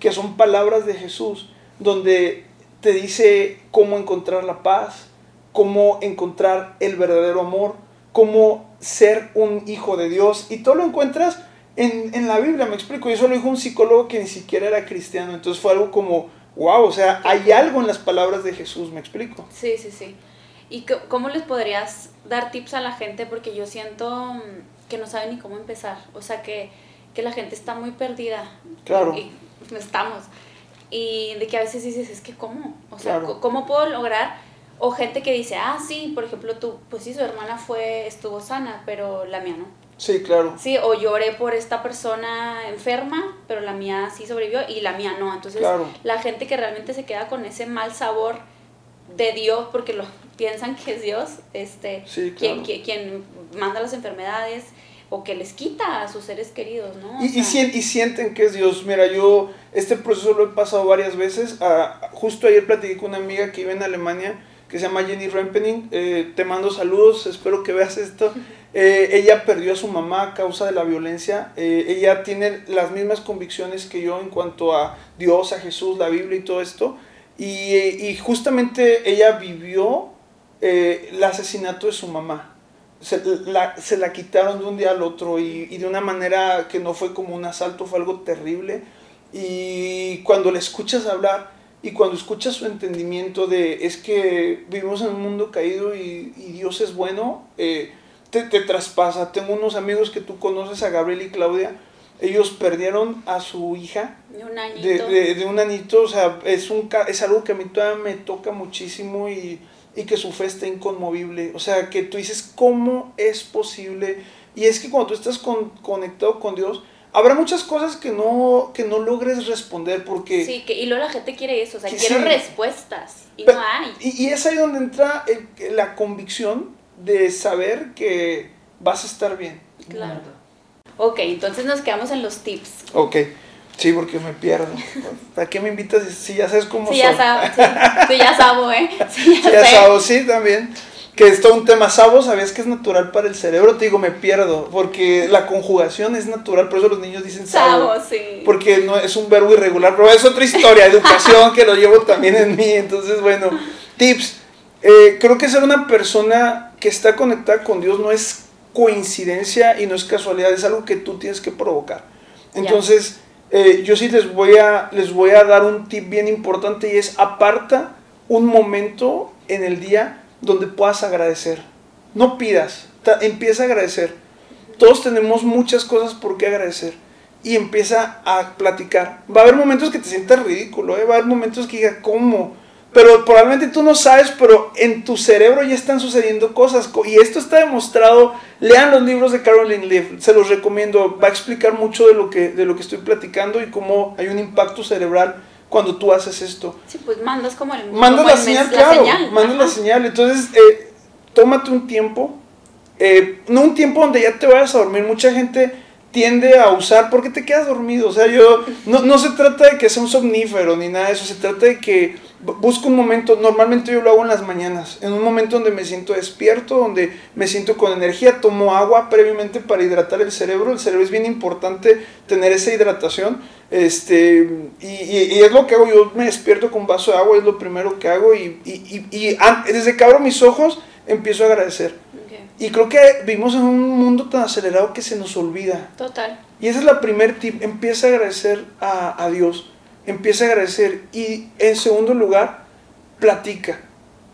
que 0.00 0.10
son 0.10 0.36
palabras 0.36 0.84
de 0.84 0.94
Jesús, 0.94 1.48
donde 1.78 2.44
te 2.80 2.92
dice 2.92 3.60
cómo 3.70 3.98
encontrar 3.98 4.42
la 4.42 4.64
paz, 4.64 5.06
cómo 5.52 6.00
encontrar 6.02 6.74
el 6.80 6.96
verdadero 6.96 7.40
amor, 7.40 7.76
cómo 8.10 8.68
ser 8.80 9.30
un 9.34 9.62
hijo 9.68 9.96
de 9.96 10.08
Dios, 10.08 10.48
y 10.50 10.64
todo 10.64 10.74
lo 10.74 10.84
encuentras 10.84 11.38
en, 11.76 12.12
en 12.14 12.26
la 12.26 12.40
Biblia, 12.40 12.66
me 12.66 12.74
explico, 12.74 13.08
y 13.08 13.12
eso 13.12 13.28
lo 13.28 13.34
dijo 13.36 13.48
un 13.48 13.56
psicólogo 13.56 14.08
que 14.08 14.18
ni 14.18 14.26
siquiera 14.26 14.66
era 14.66 14.86
cristiano, 14.86 15.32
entonces 15.32 15.62
fue 15.62 15.70
algo 15.70 15.92
como, 15.92 16.30
wow, 16.56 16.84
o 16.84 16.92
sea, 16.92 17.20
hay 17.24 17.50
algo 17.50 17.80
en 17.80 17.86
las 17.86 17.98
palabras 17.98 18.44
de 18.44 18.54
Jesús, 18.54 18.90
me 18.90 19.00
explico. 19.00 19.46
Sí, 19.50 19.76
sí, 19.78 19.90
sí. 19.90 20.16
¿Y 20.70 20.86
cómo 21.08 21.28
les 21.28 21.42
podrías 21.42 22.10
dar 22.24 22.50
tips 22.50 22.74
a 22.74 22.80
la 22.80 22.92
gente? 22.92 23.26
Porque 23.26 23.54
yo 23.54 23.66
siento 23.66 24.34
mm, 24.34 24.88
que 24.88 24.98
no 24.98 25.06
saben 25.06 25.30
ni 25.30 25.38
cómo 25.38 25.56
empezar. 25.56 25.98
O 26.14 26.22
sea, 26.22 26.42
que, 26.42 26.70
que 27.14 27.22
la 27.22 27.32
gente 27.32 27.54
está 27.54 27.74
muy 27.74 27.90
perdida. 27.90 28.50
Claro. 28.84 29.14
Y, 29.14 29.30
estamos. 29.76 30.24
Y 30.90 31.34
de 31.38 31.46
que 31.46 31.58
a 31.58 31.60
veces 31.60 31.84
dices, 31.84 32.10
es 32.10 32.20
que 32.20 32.34
¿cómo? 32.34 32.74
O 32.90 32.98
sea, 32.98 33.20
¿cómo 33.20 33.66
puedo 33.66 33.86
lograr? 33.88 34.36
O 34.78 34.90
gente 34.90 35.22
que 35.22 35.32
dice, 35.32 35.56
ah, 35.56 35.78
sí, 35.86 36.12
por 36.14 36.24
ejemplo, 36.24 36.56
tú, 36.56 36.78
pues 36.90 37.04
sí, 37.04 37.14
su 37.14 37.20
hermana 37.20 37.56
fue, 37.56 38.06
estuvo 38.06 38.40
sana, 38.40 38.82
pero 38.84 39.24
la 39.24 39.40
mía 39.40 39.56
no. 39.58 39.66
Sí, 40.02 40.20
claro. 40.24 40.56
Sí, 40.58 40.78
o 40.78 40.94
lloré 40.94 41.30
por 41.30 41.54
esta 41.54 41.80
persona 41.80 42.68
enferma, 42.68 43.36
pero 43.46 43.60
la 43.60 43.72
mía 43.72 44.10
sí 44.12 44.26
sobrevivió 44.26 44.58
y 44.68 44.80
la 44.80 44.94
mía 44.94 45.14
no. 45.20 45.32
Entonces, 45.32 45.62
la 46.02 46.18
gente 46.20 46.48
que 46.48 46.56
realmente 46.56 46.92
se 46.92 47.04
queda 47.04 47.28
con 47.28 47.44
ese 47.44 47.66
mal 47.66 47.94
sabor 47.94 48.34
de 49.16 49.30
Dios, 49.30 49.68
porque 49.70 49.92
lo 49.92 50.02
piensan 50.36 50.74
que 50.74 50.96
es 50.96 51.02
Dios, 51.02 51.30
este, 51.52 52.04
quien, 52.36 52.64
quien, 52.64 53.22
manda 53.56 53.80
las 53.80 53.92
enfermedades 53.92 54.64
o 55.08 55.22
que 55.22 55.36
les 55.36 55.52
quita 55.52 56.02
a 56.02 56.08
sus 56.08 56.24
seres 56.24 56.48
queridos, 56.48 56.96
¿no? 56.96 57.24
Y, 57.24 57.26
y, 57.26 57.82
sienten 57.82 58.34
que 58.34 58.46
es 58.46 58.54
Dios. 58.54 58.84
Mira, 58.84 59.06
yo 59.06 59.52
este 59.72 59.94
proceso 59.94 60.32
lo 60.32 60.46
he 60.46 60.48
pasado 60.48 60.84
varias 60.84 61.16
veces. 61.16 61.58
Ah, 61.60 62.10
justo 62.12 62.48
ayer 62.48 62.66
platiqué 62.66 62.96
con 62.96 63.10
una 63.10 63.18
amiga 63.18 63.52
que 63.52 63.60
vive 63.60 63.74
en 63.74 63.84
Alemania, 63.84 64.42
que 64.68 64.80
se 64.80 64.86
llama 64.86 65.04
Jenny 65.04 65.28
Rempening. 65.28 65.90
Eh, 65.92 66.32
te 66.34 66.44
mando 66.44 66.72
saludos, 66.72 67.26
espero 67.26 67.62
que 67.62 67.72
veas 67.72 67.98
esto. 67.98 68.34
Eh, 68.74 69.10
ella 69.12 69.44
perdió 69.44 69.74
a 69.74 69.76
su 69.76 69.86
mamá 69.88 70.22
a 70.22 70.34
causa 70.34 70.64
de 70.64 70.72
la 70.72 70.84
violencia. 70.84 71.52
Eh, 71.56 71.84
ella 71.88 72.22
tiene 72.22 72.62
las 72.68 72.90
mismas 72.90 73.20
convicciones 73.20 73.86
que 73.86 74.00
yo 74.00 74.18
en 74.20 74.30
cuanto 74.30 74.74
a 74.74 74.96
Dios, 75.18 75.52
a 75.52 75.60
Jesús, 75.60 75.98
la 75.98 76.08
Biblia 76.08 76.38
y 76.38 76.42
todo 76.42 76.62
esto. 76.62 76.96
Y, 77.38 78.16
justamente 78.22 79.10
ella 79.10 79.32
vivió 79.32 80.10
eh, 80.60 81.10
el 81.12 81.22
asesinato 81.24 81.86
de 81.86 81.92
su 81.92 82.08
mamá. 82.08 82.54
Se 83.00 83.20
la, 83.46 83.76
se 83.76 83.96
la, 83.96 84.12
quitaron 84.12 84.60
de 84.60 84.64
un 84.64 84.76
día 84.76 84.92
al 84.92 85.02
otro 85.02 85.38
y, 85.38 85.66
de 85.76 85.86
una 85.86 86.00
manera 86.00 86.68
que 86.68 86.78
no 86.78 86.94
fue 86.94 87.12
como 87.12 87.34
un 87.34 87.44
asalto, 87.44 87.84
fue 87.84 87.98
algo 87.98 88.20
terrible. 88.20 88.82
Y 89.32 90.18
cuando 90.18 90.50
le 90.50 90.60
escuchas 90.60 91.06
hablar 91.06 91.50
y 91.82 91.90
cuando 91.90 92.16
escuchas 92.16 92.54
su 92.54 92.66
entendimiento 92.66 93.48
de 93.48 93.86
es 93.86 93.96
que 93.96 94.64
vivimos 94.68 95.00
en 95.02 95.08
un 95.08 95.22
mundo 95.22 95.50
caído 95.50 95.96
y, 95.96 96.30
Dios 96.52 96.80
es 96.80 96.94
bueno, 96.94 97.48
te, 98.32 98.42
te, 98.42 98.60
traspasa. 98.62 99.30
Tengo 99.30 99.54
unos 99.54 99.76
amigos 99.76 100.10
que 100.10 100.20
tú 100.20 100.40
conoces, 100.40 100.82
a 100.82 100.90
Gabriel 100.90 101.22
y 101.22 101.30
Claudia, 101.30 101.76
ellos 102.20 102.50
perdieron 102.50 103.22
a 103.26 103.38
su 103.40 103.76
hija 103.76 104.16
de 104.36 104.44
un 104.44 104.58
añito, 104.58 105.06
de, 105.08 105.12
de, 105.12 105.34
de 105.34 105.44
un 105.44 105.58
añito 105.58 106.02
o 106.02 106.08
sea, 106.08 106.40
es, 106.44 106.70
un, 106.70 106.88
es 107.08 107.22
algo 107.22 107.44
que 107.44 107.52
a 107.52 107.54
mí 107.54 107.64
todavía 107.66 108.02
me 108.02 108.14
toca 108.14 108.52
muchísimo 108.52 109.28
y 109.28 109.60
y 109.94 110.04
que 110.04 110.16
su 110.16 110.32
fe 110.32 110.46
esté 110.46 110.68
inconmovible. 110.68 111.52
O 111.54 111.58
sea, 111.58 111.90
que 111.90 112.02
tú 112.02 112.16
dices, 112.16 112.52
¿cómo 112.54 113.12
es 113.16 113.42
posible? 113.42 114.22
Y 114.54 114.64
es 114.64 114.80
que 114.80 114.90
cuando 114.90 115.08
tú 115.08 115.14
estás 115.14 115.38
conectado 115.38 116.40
con 116.40 116.54
Dios, 116.54 116.82
habrá 117.12 117.34
muchas 117.34 117.62
cosas 117.62 117.96
que 117.96 118.10
no, 118.10 118.72
que 118.74 118.84
no 118.84 118.98
logres 118.98 119.46
responder 119.46 120.04
porque... 120.04 120.44
Sí, 120.44 120.64
que, 120.66 120.74
y 120.74 120.86
luego 120.86 121.04
la 121.04 121.10
gente 121.10 121.34
quiere 121.36 121.62
eso, 121.62 121.78
o 121.78 121.80
sea, 121.80 121.90
quiero 121.90 122.22
respuestas 122.24 123.24
y 123.36 123.44
no 123.44 123.58
hay. 123.58 123.92
Y, 124.00 124.24
y, 124.24 124.28
es 124.28 124.44
ahí 124.46 124.56
donde 124.56 124.78
entra 124.78 125.24
la 125.72 125.94
convicción 125.94 126.70
de 127.04 127.30
saber 127.30 127.92
que 127.94 128.50
vas 128.80 129.04
a 129.04 129.06
estar 129.06 129.36
bien. 129.36 129.60
Claro. 129.88 130.20
Ok, 130.96 131.18
entonces 131.20 131.64
nos 131.64 131.80
quedamos 131.80 132.10
en 132.10 132.22
los 132.22 132.38
tips. 132.38 132.84
Ok. 132.92 133.16
Sí, 133.76 133.92
porque 133.92 134.18
me 134.18 134.32
pierdo. 134.32 134.68
¿Para 135.34 135.48
qué 135.48 135.58
me 135.58 135.70
invitas 135.70 136.02
si 136.04 136.34
ya 136.34 136.48
sabes 136.48 136.66
cómo 136.66 136.92
sí, 136.92 136.98
Ya 136.98 137.16
sabo, 137.16 137.40
sí, 138.08 138.18
ya 138.18 138.36
sabo, 138.36 138.70
¿eh? 138.70 138.88
Sí, 139.10 139.40
ya, 139.42 139.50
sí, 139.50 139.52
ya 139.52 139.64
sabo, 139.64 139.98
sí, 139.98 140.26
también. 140.26 140.72
Que 141.16 141.28
es 141.28 141.40
todo 141.40 141.54
un 141.54 141.64
tema. 141.64 141.90
Sabo, 141.90 142.22
¿sabías 142.22 142.52
que 142.52 142.62
es 142.62 142.66
natural 142.66 143.10
para 143.10 143.28
el 143.28 143.34
cerebro? 143.34 143.76
Te 143.76 143.86
digo, 143.86 143.98
me 143.98 144.10
pierdo. 144.10 144.68
Porque 144.70 145.28
la 145.28 145.46
conjugación 145.46 146.16
es 146.16 146.26
natural. 146.26 146.68
Por 146.68 146.78
eso 146.78 146.88
los 146.88 147.00
niños 147.00 147.22
dicen 147.22 147.46
sabo. 147.46 147.94
Sabo, 147.94 148.04
sí. 148.08 148.42
Porque 148.44 148.78
no, 148.78 148.96
es 148.96 149.16
un 149.16 149.28
verbo 149.28 149.52
irregular. 149.52 149.94
Pero 149.94 150.10
es 150.10 150.24
otra 150.24 150.44
historia. 150.44 150.86
Educación 150.86 151.52
que 151.52 151.66
lo 151.66 151.74
llevo 151.74 152.00
también 152.02 152.36
en 152.36 152.56
mí. 152.56 152.70
Entonces, 152.70 153.20
bueno, 153.20 153.50
tips. 153.98 154.36
Eh, 154.80 155.18
creo 155.20 155.36
que 155.36 155.48
ser 155.48 155.62
una 155.62 155.86
persona 155.86 156.71
que 156.82 156.88
está 156.88 157.14
conectada 157.14 157.62
con 157.62 157.80
Dios 157.80 158.00
no 158.00 158.10
es 158.10 158.46
coincidencia 158.72 159.80
y 159.80 159.86
no 159.86 159.94
es 159.94 160.02
casualidad. 160.02 160.52
Es 160.52 160.64
algo 160.64 160.84
que 160.84 160.96
tú 160.96 161.16
tienes 161.18 161.40
que 161.40 161.52
provocar. 161.52 162.04
Entonces... 162.54 163.20
Eh, 163.54 163.82
yo 163.84 163.96
sí 163.96 164.08
les 164.08 164.32
voy, 164.32 164.56
a, 164.56 164.88
les 164.92 165.12
voy 165.12 165.28
a 165.32 165.44
dar 165.44 165.62
un 165.62 165.86
tip 165.86 166.08
bien 166.08 166.26
importante 166.26 166.90
y 166.90 166.96
es 166.96 167.18
aparta 167.18 167.96
un 168.26 168.46
momento 168.46 169.30
en 169.46 169.62
el 169.62 169.78
día 169.78 170.24
donde 170.40 170.66
puedas 170.66 171.02
agradecer. 171.02 171.62
No 172.14 172.38
pidas, 172.38 172.86
empieza 173.20 173.64
a 173.64 173.66
agradecer. 173.66 174.14
Todos 174.78 175.02
tenemos 175.02 175.42
muchas 175.42 175.84
cosas 175.84 176.14
por 176.14 176.38
qué 176.38 176.46
agradecer. 176.46 176.94
Y 177.44 177.56
empieza 177.56 178.22
a 178.24 178.56
platicar. 178.56 179.22
Va 179.30 179.42
a 179.42 179.44
haber 179.44 179.56
momentos 179.56 179.90
que 179.90 179.98
te 179.98 180.08
sientas 180.08 180.42
ridículo, 180.42 180.96
¿eh? 180.96 181.04
va 181.04 181.16
a 181.16 181.18
haber 181.18 181.28
momentos 181.28 181.66
que 181.66 181.76
digas, 181.76 181.96
¿cómo? 182.00 182.56
Pero 182.92 183.24
probablemente 183.24 183.68
tú 183.68 183.82
no 183.82 183.94
sabes, 183.94 184.32
pero 184.38 184.70
en 184.76 185.04
tu 185.04 185.16
cerebro 185.16 185.62
ya 185.62 185.74
están 185.74 185.98
sucediendo 185.98 186.52
cosas. 186.52 186.90
Y 187.06 187.14
esto 187.14 187.38
está 187.38 187.60
demostrado. 187.60 188.34
Lean 188.60 188.90
los 188.90 189.02
libros 189.02 189.32
de 189.32 189.40
Caroline 189.40 189.86
Leaf, 189.86 190.06
se 190.18 190.34
los 190.34 190.48
recomiendo. 190.48 191.18
Va 191.18 191.28
a 191.28 191.30
explicar 191.30 191.72
mucho 191.72 192.06
de 192.06 192.14
lo 192.14 192.28
que, 192.28 192.50
de 192.50 192.66
lo 192.66 192.76
que 192.76 192.82
estoy 192.82 192.98
platicando 192.98 193.62
y 193.62 193.70
cómo 193.70 194.14
hay 194.18 194.28
un 194.28 194.38
impacto 194.38 194.84
cerebral 194.84 195.36
cuando 195.70 195.96
tú 195.96 196.12
haces 196.12 196.42
esto. 196.42 196.78
Sí, 196.86 197.00
pues 197.02 197.22
mandas 197.22 197.54
como 197.54 197.74
el 197.74 197.90
Mandas 197.92 198.26
la, 198.26 198.36
señal, 198.36 198.68
claro. 198.68 199.04
Mandas 199.32 199.56
la 199.56 199.68
señal. 199.68 200.04
Entonces, 200.04 200.50
eh, 200.54 200.92
tómate 201.32 201.70
un 201.70 201.86
tiempo. 201.86 202.36
Eh, 202.98 203.40
no 203.48 203.62
un 203.62 203.74
tiempo 203.74 204.02
donde 204.02 204.20
ya 204.20 204.38
te 204.38 204.46
vayas 204.46 204.74
a 204.74 204.78
dormir. 204.78 205.02
Mucha 205.04 205.32
gente 205.32 205.74
tiende 206.10 206.58
a 206.58 206.68
usar 206.72 207.08
porque 207.08 207.30
te 207.30 207.46
quedas 207.46 207.66
dormido. 207.66 208.10
O 208.10 208.12
sea, 208.12 208.26
yo 208.26 208.66
no, 208.84 209.00
no 209.00 209.16
se 209.16 209.30
trata 209.30 209.70
de 209.70 209.78
que 209.78 209.88
sea 209.88 210.02
un 210.02 210.10
somnífero 210.10 210.76
ni 210.76 210.88
nada 210.88 211.06
de 211.06 211.12
eso. 211.14 211.24
Se 211.24 211.36
trata 211.36 211.64
de 211.64 211.80
que 211.80 212.16
busco 212.42 212.88
un 212.88 212.96
momento, 212.96 213.36
normalmente 213.36 213.92
yo 213.92 214.02
lo 214.02 214.10
hago 214.10 214.22
en 214.22 214.28
las 214.28 214.42
mañanas, 214.42 214.98
en 215.00 215.12
un 215.12 215.22
momento 215.22 215.56
donde 215.56 215.70
me 215.70 215.84
siento 215.84 216.12
despierto, 216.12 216.76
donde 216.76 217.16
me 217.34 217.46
siento 217.46 217.76
con 217.76 217.92
energía, 217.92 218.40
tomo 218.40 218.74
agua 218.74 219.08
previamente 219.08 219.60
para 219.60 219.82
hidratar 219.82 220.20
el 220.20 220.32
cerebro, 220.32 220.72
el 220.72 220.78
cerebro 220.78 221.04
es 221.04 221.10
bien 221.10 221.24
importante 221.24 222.04
tener 222.26 222.52
esa 222.52 222.74
hidratación, 222.74 223.40
este, 223.70 224.48
y, 224.80 224.86
y, 224.86 225.40
es 225.40 225.52
lo 225.52 225.66
que 225.66 225.76
hago, 225.76 225.86
yo 225.86 226.12
me 226.14 226.24
despierto 226.24 226.70
con 226.70 226.82
un 226.82 226.86
vaso 226.86 227.12
de 227.12 227.18
agua, 227.18 227.38
es 227.38 227.44
lo 227.44 227.58
primero 227.58 227.98
que 227.98 228.08
hago, 228.08 228.34
y, 228.34 228.60
y 228.64 229.36
desde 229.72 229.96
que 229.96 230.04
abro 230.04 230.18
mis 230.18 230.42
ojos 230.42 230.80
empiezo 231.06 231.44
a 231.44 231.46
agradecer. 231.46 231.94
Y 232.58 232.70
creo 232.70 232.88
que 232.88 232.98
vivimos 233.24 233.54
en 233.54 233.62
un 233.62 233.80
mundo 233.80 234.28
tan 234.28 234.42
acelerado 234.42 234.92
que 234.92 235.02
se 235.02 235.16
nos 235.16 235.36
olvida. 235.36 235.90
Total. 235.96 236.38
Y 236.60 236.68
esa 236.68 236.78
es 236.78 236.84
la 236.84 237.00
primer 237.00 237.40
tip, 237.40 237.60
empieza 237.60 238.06
a 238.06 238.10
agradecer 238.10 238.64
a, 238.80 239.24
a 239.24 239.30
Dios 239.30 239.71
empieza 240.06 240.44
a 240.44 240.48
agradecer 240.48 241.02
y 241.12 241.48
en 241.58 241.76
segundo 241.76 242.14
lugar, 242.14 242.64
platica. 243.18 243.80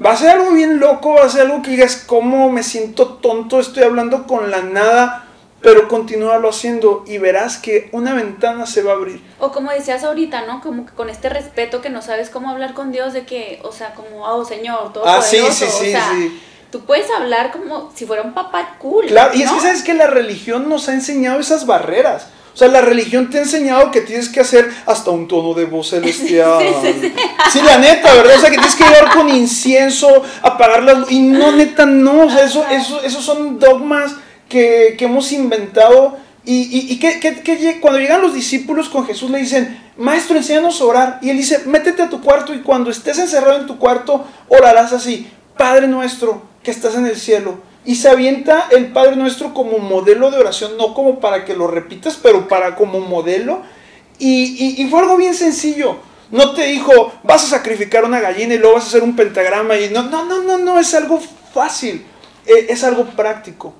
Va 0.04 0.12
a 0.12 0.16
ser 0.16 0.30
algo 0.30 0.52
bien 0.52 0.78
loco, 0.78 1.14
va 1.14 1.24
a 1.24 1.28
ser 1.28 1.42
algo 1.42 1.62
que 1.62 1.72
digas, 1.72 2.04
¿cómo 2.06 2.50
me 2.50 2.62
siento 2.62 3.14
tonto? 3.14 3.58
Estoy 3.58 3.82
hablando 3.82 4.28
con 4.28 4.50
la 4.50 4.62
nada, 4.62 5.26
pero 5.60 5.88
continúalo 5.88 6.48
haciendo 6.48 7.02
y 7.06 7.18
verás 7.18 7.58
que 7.58 7.88
una 7.90 8.14
ventana 8.14 8.64
se 8.66 8.82
va 8.82 8.92
a 8.92 8.94
abrir. 8.94 9.20
O 9.40 9.50
como 9.50 9.72
decías 9.72 10.04
ahorita, 10.04 10.46
¿no? 10.46 10.60
Como 10.60 10.86
que 10.86 10.92
con 10.92 11.10
este 11.10 11.28
respeto 11.28 11.80
que 11.80 11.90
no 11.90 12.00
sabes 12.00 12.30
cómo 12.30 12.48
hablar 12.48 12.74
con 12.74 12.92
Dios, 12.92 13.12
de 13.12 13.26
que, 13.26 13.60
o 13.64 13.72
sea, 13.72 13.94
como, 13.94 14.24
oh 14.24 14.44
Señor, 14.44 14.92
todo 14.92 15.04
ah, 15.04 15.20
sí, 15.20 15.38
sí, 15.50 15.66
sí, 15.66 15.92
sí. 15.92 16.42
Tú 16.70 16.84
puedes 16.84 17.10
hablar 17.10 17.50
como 17.50 17.90
si 17.94 18.06
fuera 18.06 18.22
un 18.22 18.34
papá 18.34 18.76
cool. 18.78 19.06
Claro, 19.06 19.34
y 19.34 19.42
es 19.42 19.50
que 19.50 19.60
sabes 19.60 19.82
que 19.82 19.94
la 19.94 20.06
religión 20.06 20.68
nos 20.68 20.88
ha 20.88 20.92
enseñado 20.92 21.40
esas 21.40 21.66
barreras. 21.66 22.28
O 22.58 22.60
sea, 22.60 22.66
la 22.66 22.80
religión 22.80 23.30
te 23.30 23.38
ha 23.38 23.42
enseñado 23.42 23.92
que 23.92 24.00
tienes 24.00 24.28
que 24.28 24.40
hacer 24.40 24.68
hasta 24.84 25.12
un 25.12 25.28
tono 25.28 25.54
de 25.54 25.64
voz 25.64 25.90
celestial. 25.90 26.58
sí, 27.52 27.60
la 27.64 27.78
neta, 27.78 28.12
¿verdad? 28.12 28.34
O 28.36 28.40
sea, 28.40 28.50
que 28.50 28.56
tienes 28.56 28.74
que 28.74 28.82
llevar 28.82 29.14
con 29.14 29.28
incienso, 29.28 30.24
apagar 30.42 30.82
las 30.82 31.08
Y 31.08 31.20
no, 31.20 31.52
neta, 31.52 31.86
no. 31.86 32.26
O 32.26 32.28
sea, 32.28 32.42
eso, 32.42 32.66
eso, 32.68 33.00
esos 33.04 33.24
son 33.24 33.60
dogmas 33.60 34.16
que, 34.48 34.96
que 34.98 35.04
hemos 35.04 35.30
inventado. 35.30 36.16
Y, 36.44 36.62
y, 36.62 36.92
y 36.94 36.98
que, 36.98 37.20
que, 37.20 37.42
que, 37.42 37.78
cuando 37.78 38.00
llegan 38.00 38.22
los 38.22 38.34
discípulos 38.34 38.88
con 38.88 39.06
Jesús 39.06 39.30
le 39.30 39.38
dicen, 39.38 39.80
maestro, 39.96 40.36
enséñanos 40.36 40.80
a 40.80 40.84
orar. 40.84 41.18
Y 41.22 41.30
él 41.30 41.36
dice, 41.36 41.60
métete 41.66 42.02
a 42.02 42.10
tu 42.10 42.20
cuarto 42.20 42.52
y 42.52 42.62
cuando 42.62 42.90
estés 42.90 43.20
encerrado 43.20 43.60
en 43.60 43.68
tu 43.68 43.78
cuarto, 43.78 44.26
orarás 44.48 44.92
así. 44.92 45.30
Padre 45.56 45.86
nuestro 45.86 46.42
que 46.64 46.72
estás 46.72 46.96
en 46.96 47.06
el 47.06 47.14
cielo 47.14 47.67
y 47.84 47.94
se 47.94 48.08
avienta 48.08 48.68
el 48.70 48.92
Padre 48.92 49.16
Nuestro 49.16 49.54
como 49.54 49.78
modelo 49.78 50.30
de 50.30 50.38
oración, 50.38 50.76
no 50.76 50.94
como 50.94 51.20
para 51.20 51.44
que 51.44 51.54
lo 51.54 51.66
repitas, 51.66 52.18
pero 52.22 52.48
para 52.48 52.76
como 52.76 53.00
modelo. 53.00 53.62
Y, 54.18 54.82
y, 54.82 54.88
fue 54.88 55.00
algo 55.00 55.16
bien 55.16 55.34
sencillo. 55.34 55.96
No 56.30 56.52
te 56.52 56.64
dijo, 56.64 57.12
vas 57.22 57.44
a 57.44 57.58
sacrificar 57.58 58.04
una 58.04 58.20
gallina 58.20 58.54
y 58.54 58.58
luego 58.58 58.74
vas 58.74 58.84
a 58.84 58.88
hacer 58.88 59.02
un 59.02 59.14
pentagrama. 59.14 59.76
Y 59.76 59.90
no, 59.90 60.02
no, 60.02 60.24
no, 60.24 60.42
no, 60.42 60.58
no, 60.58 60.78
es 60.78 60.92
algo 60.94 61.20
fácil, 61.54 62.04
e, 62.44 62.66
es, 62.68 62.82
algo 62.84 63.04
práctico. 63.04 63.72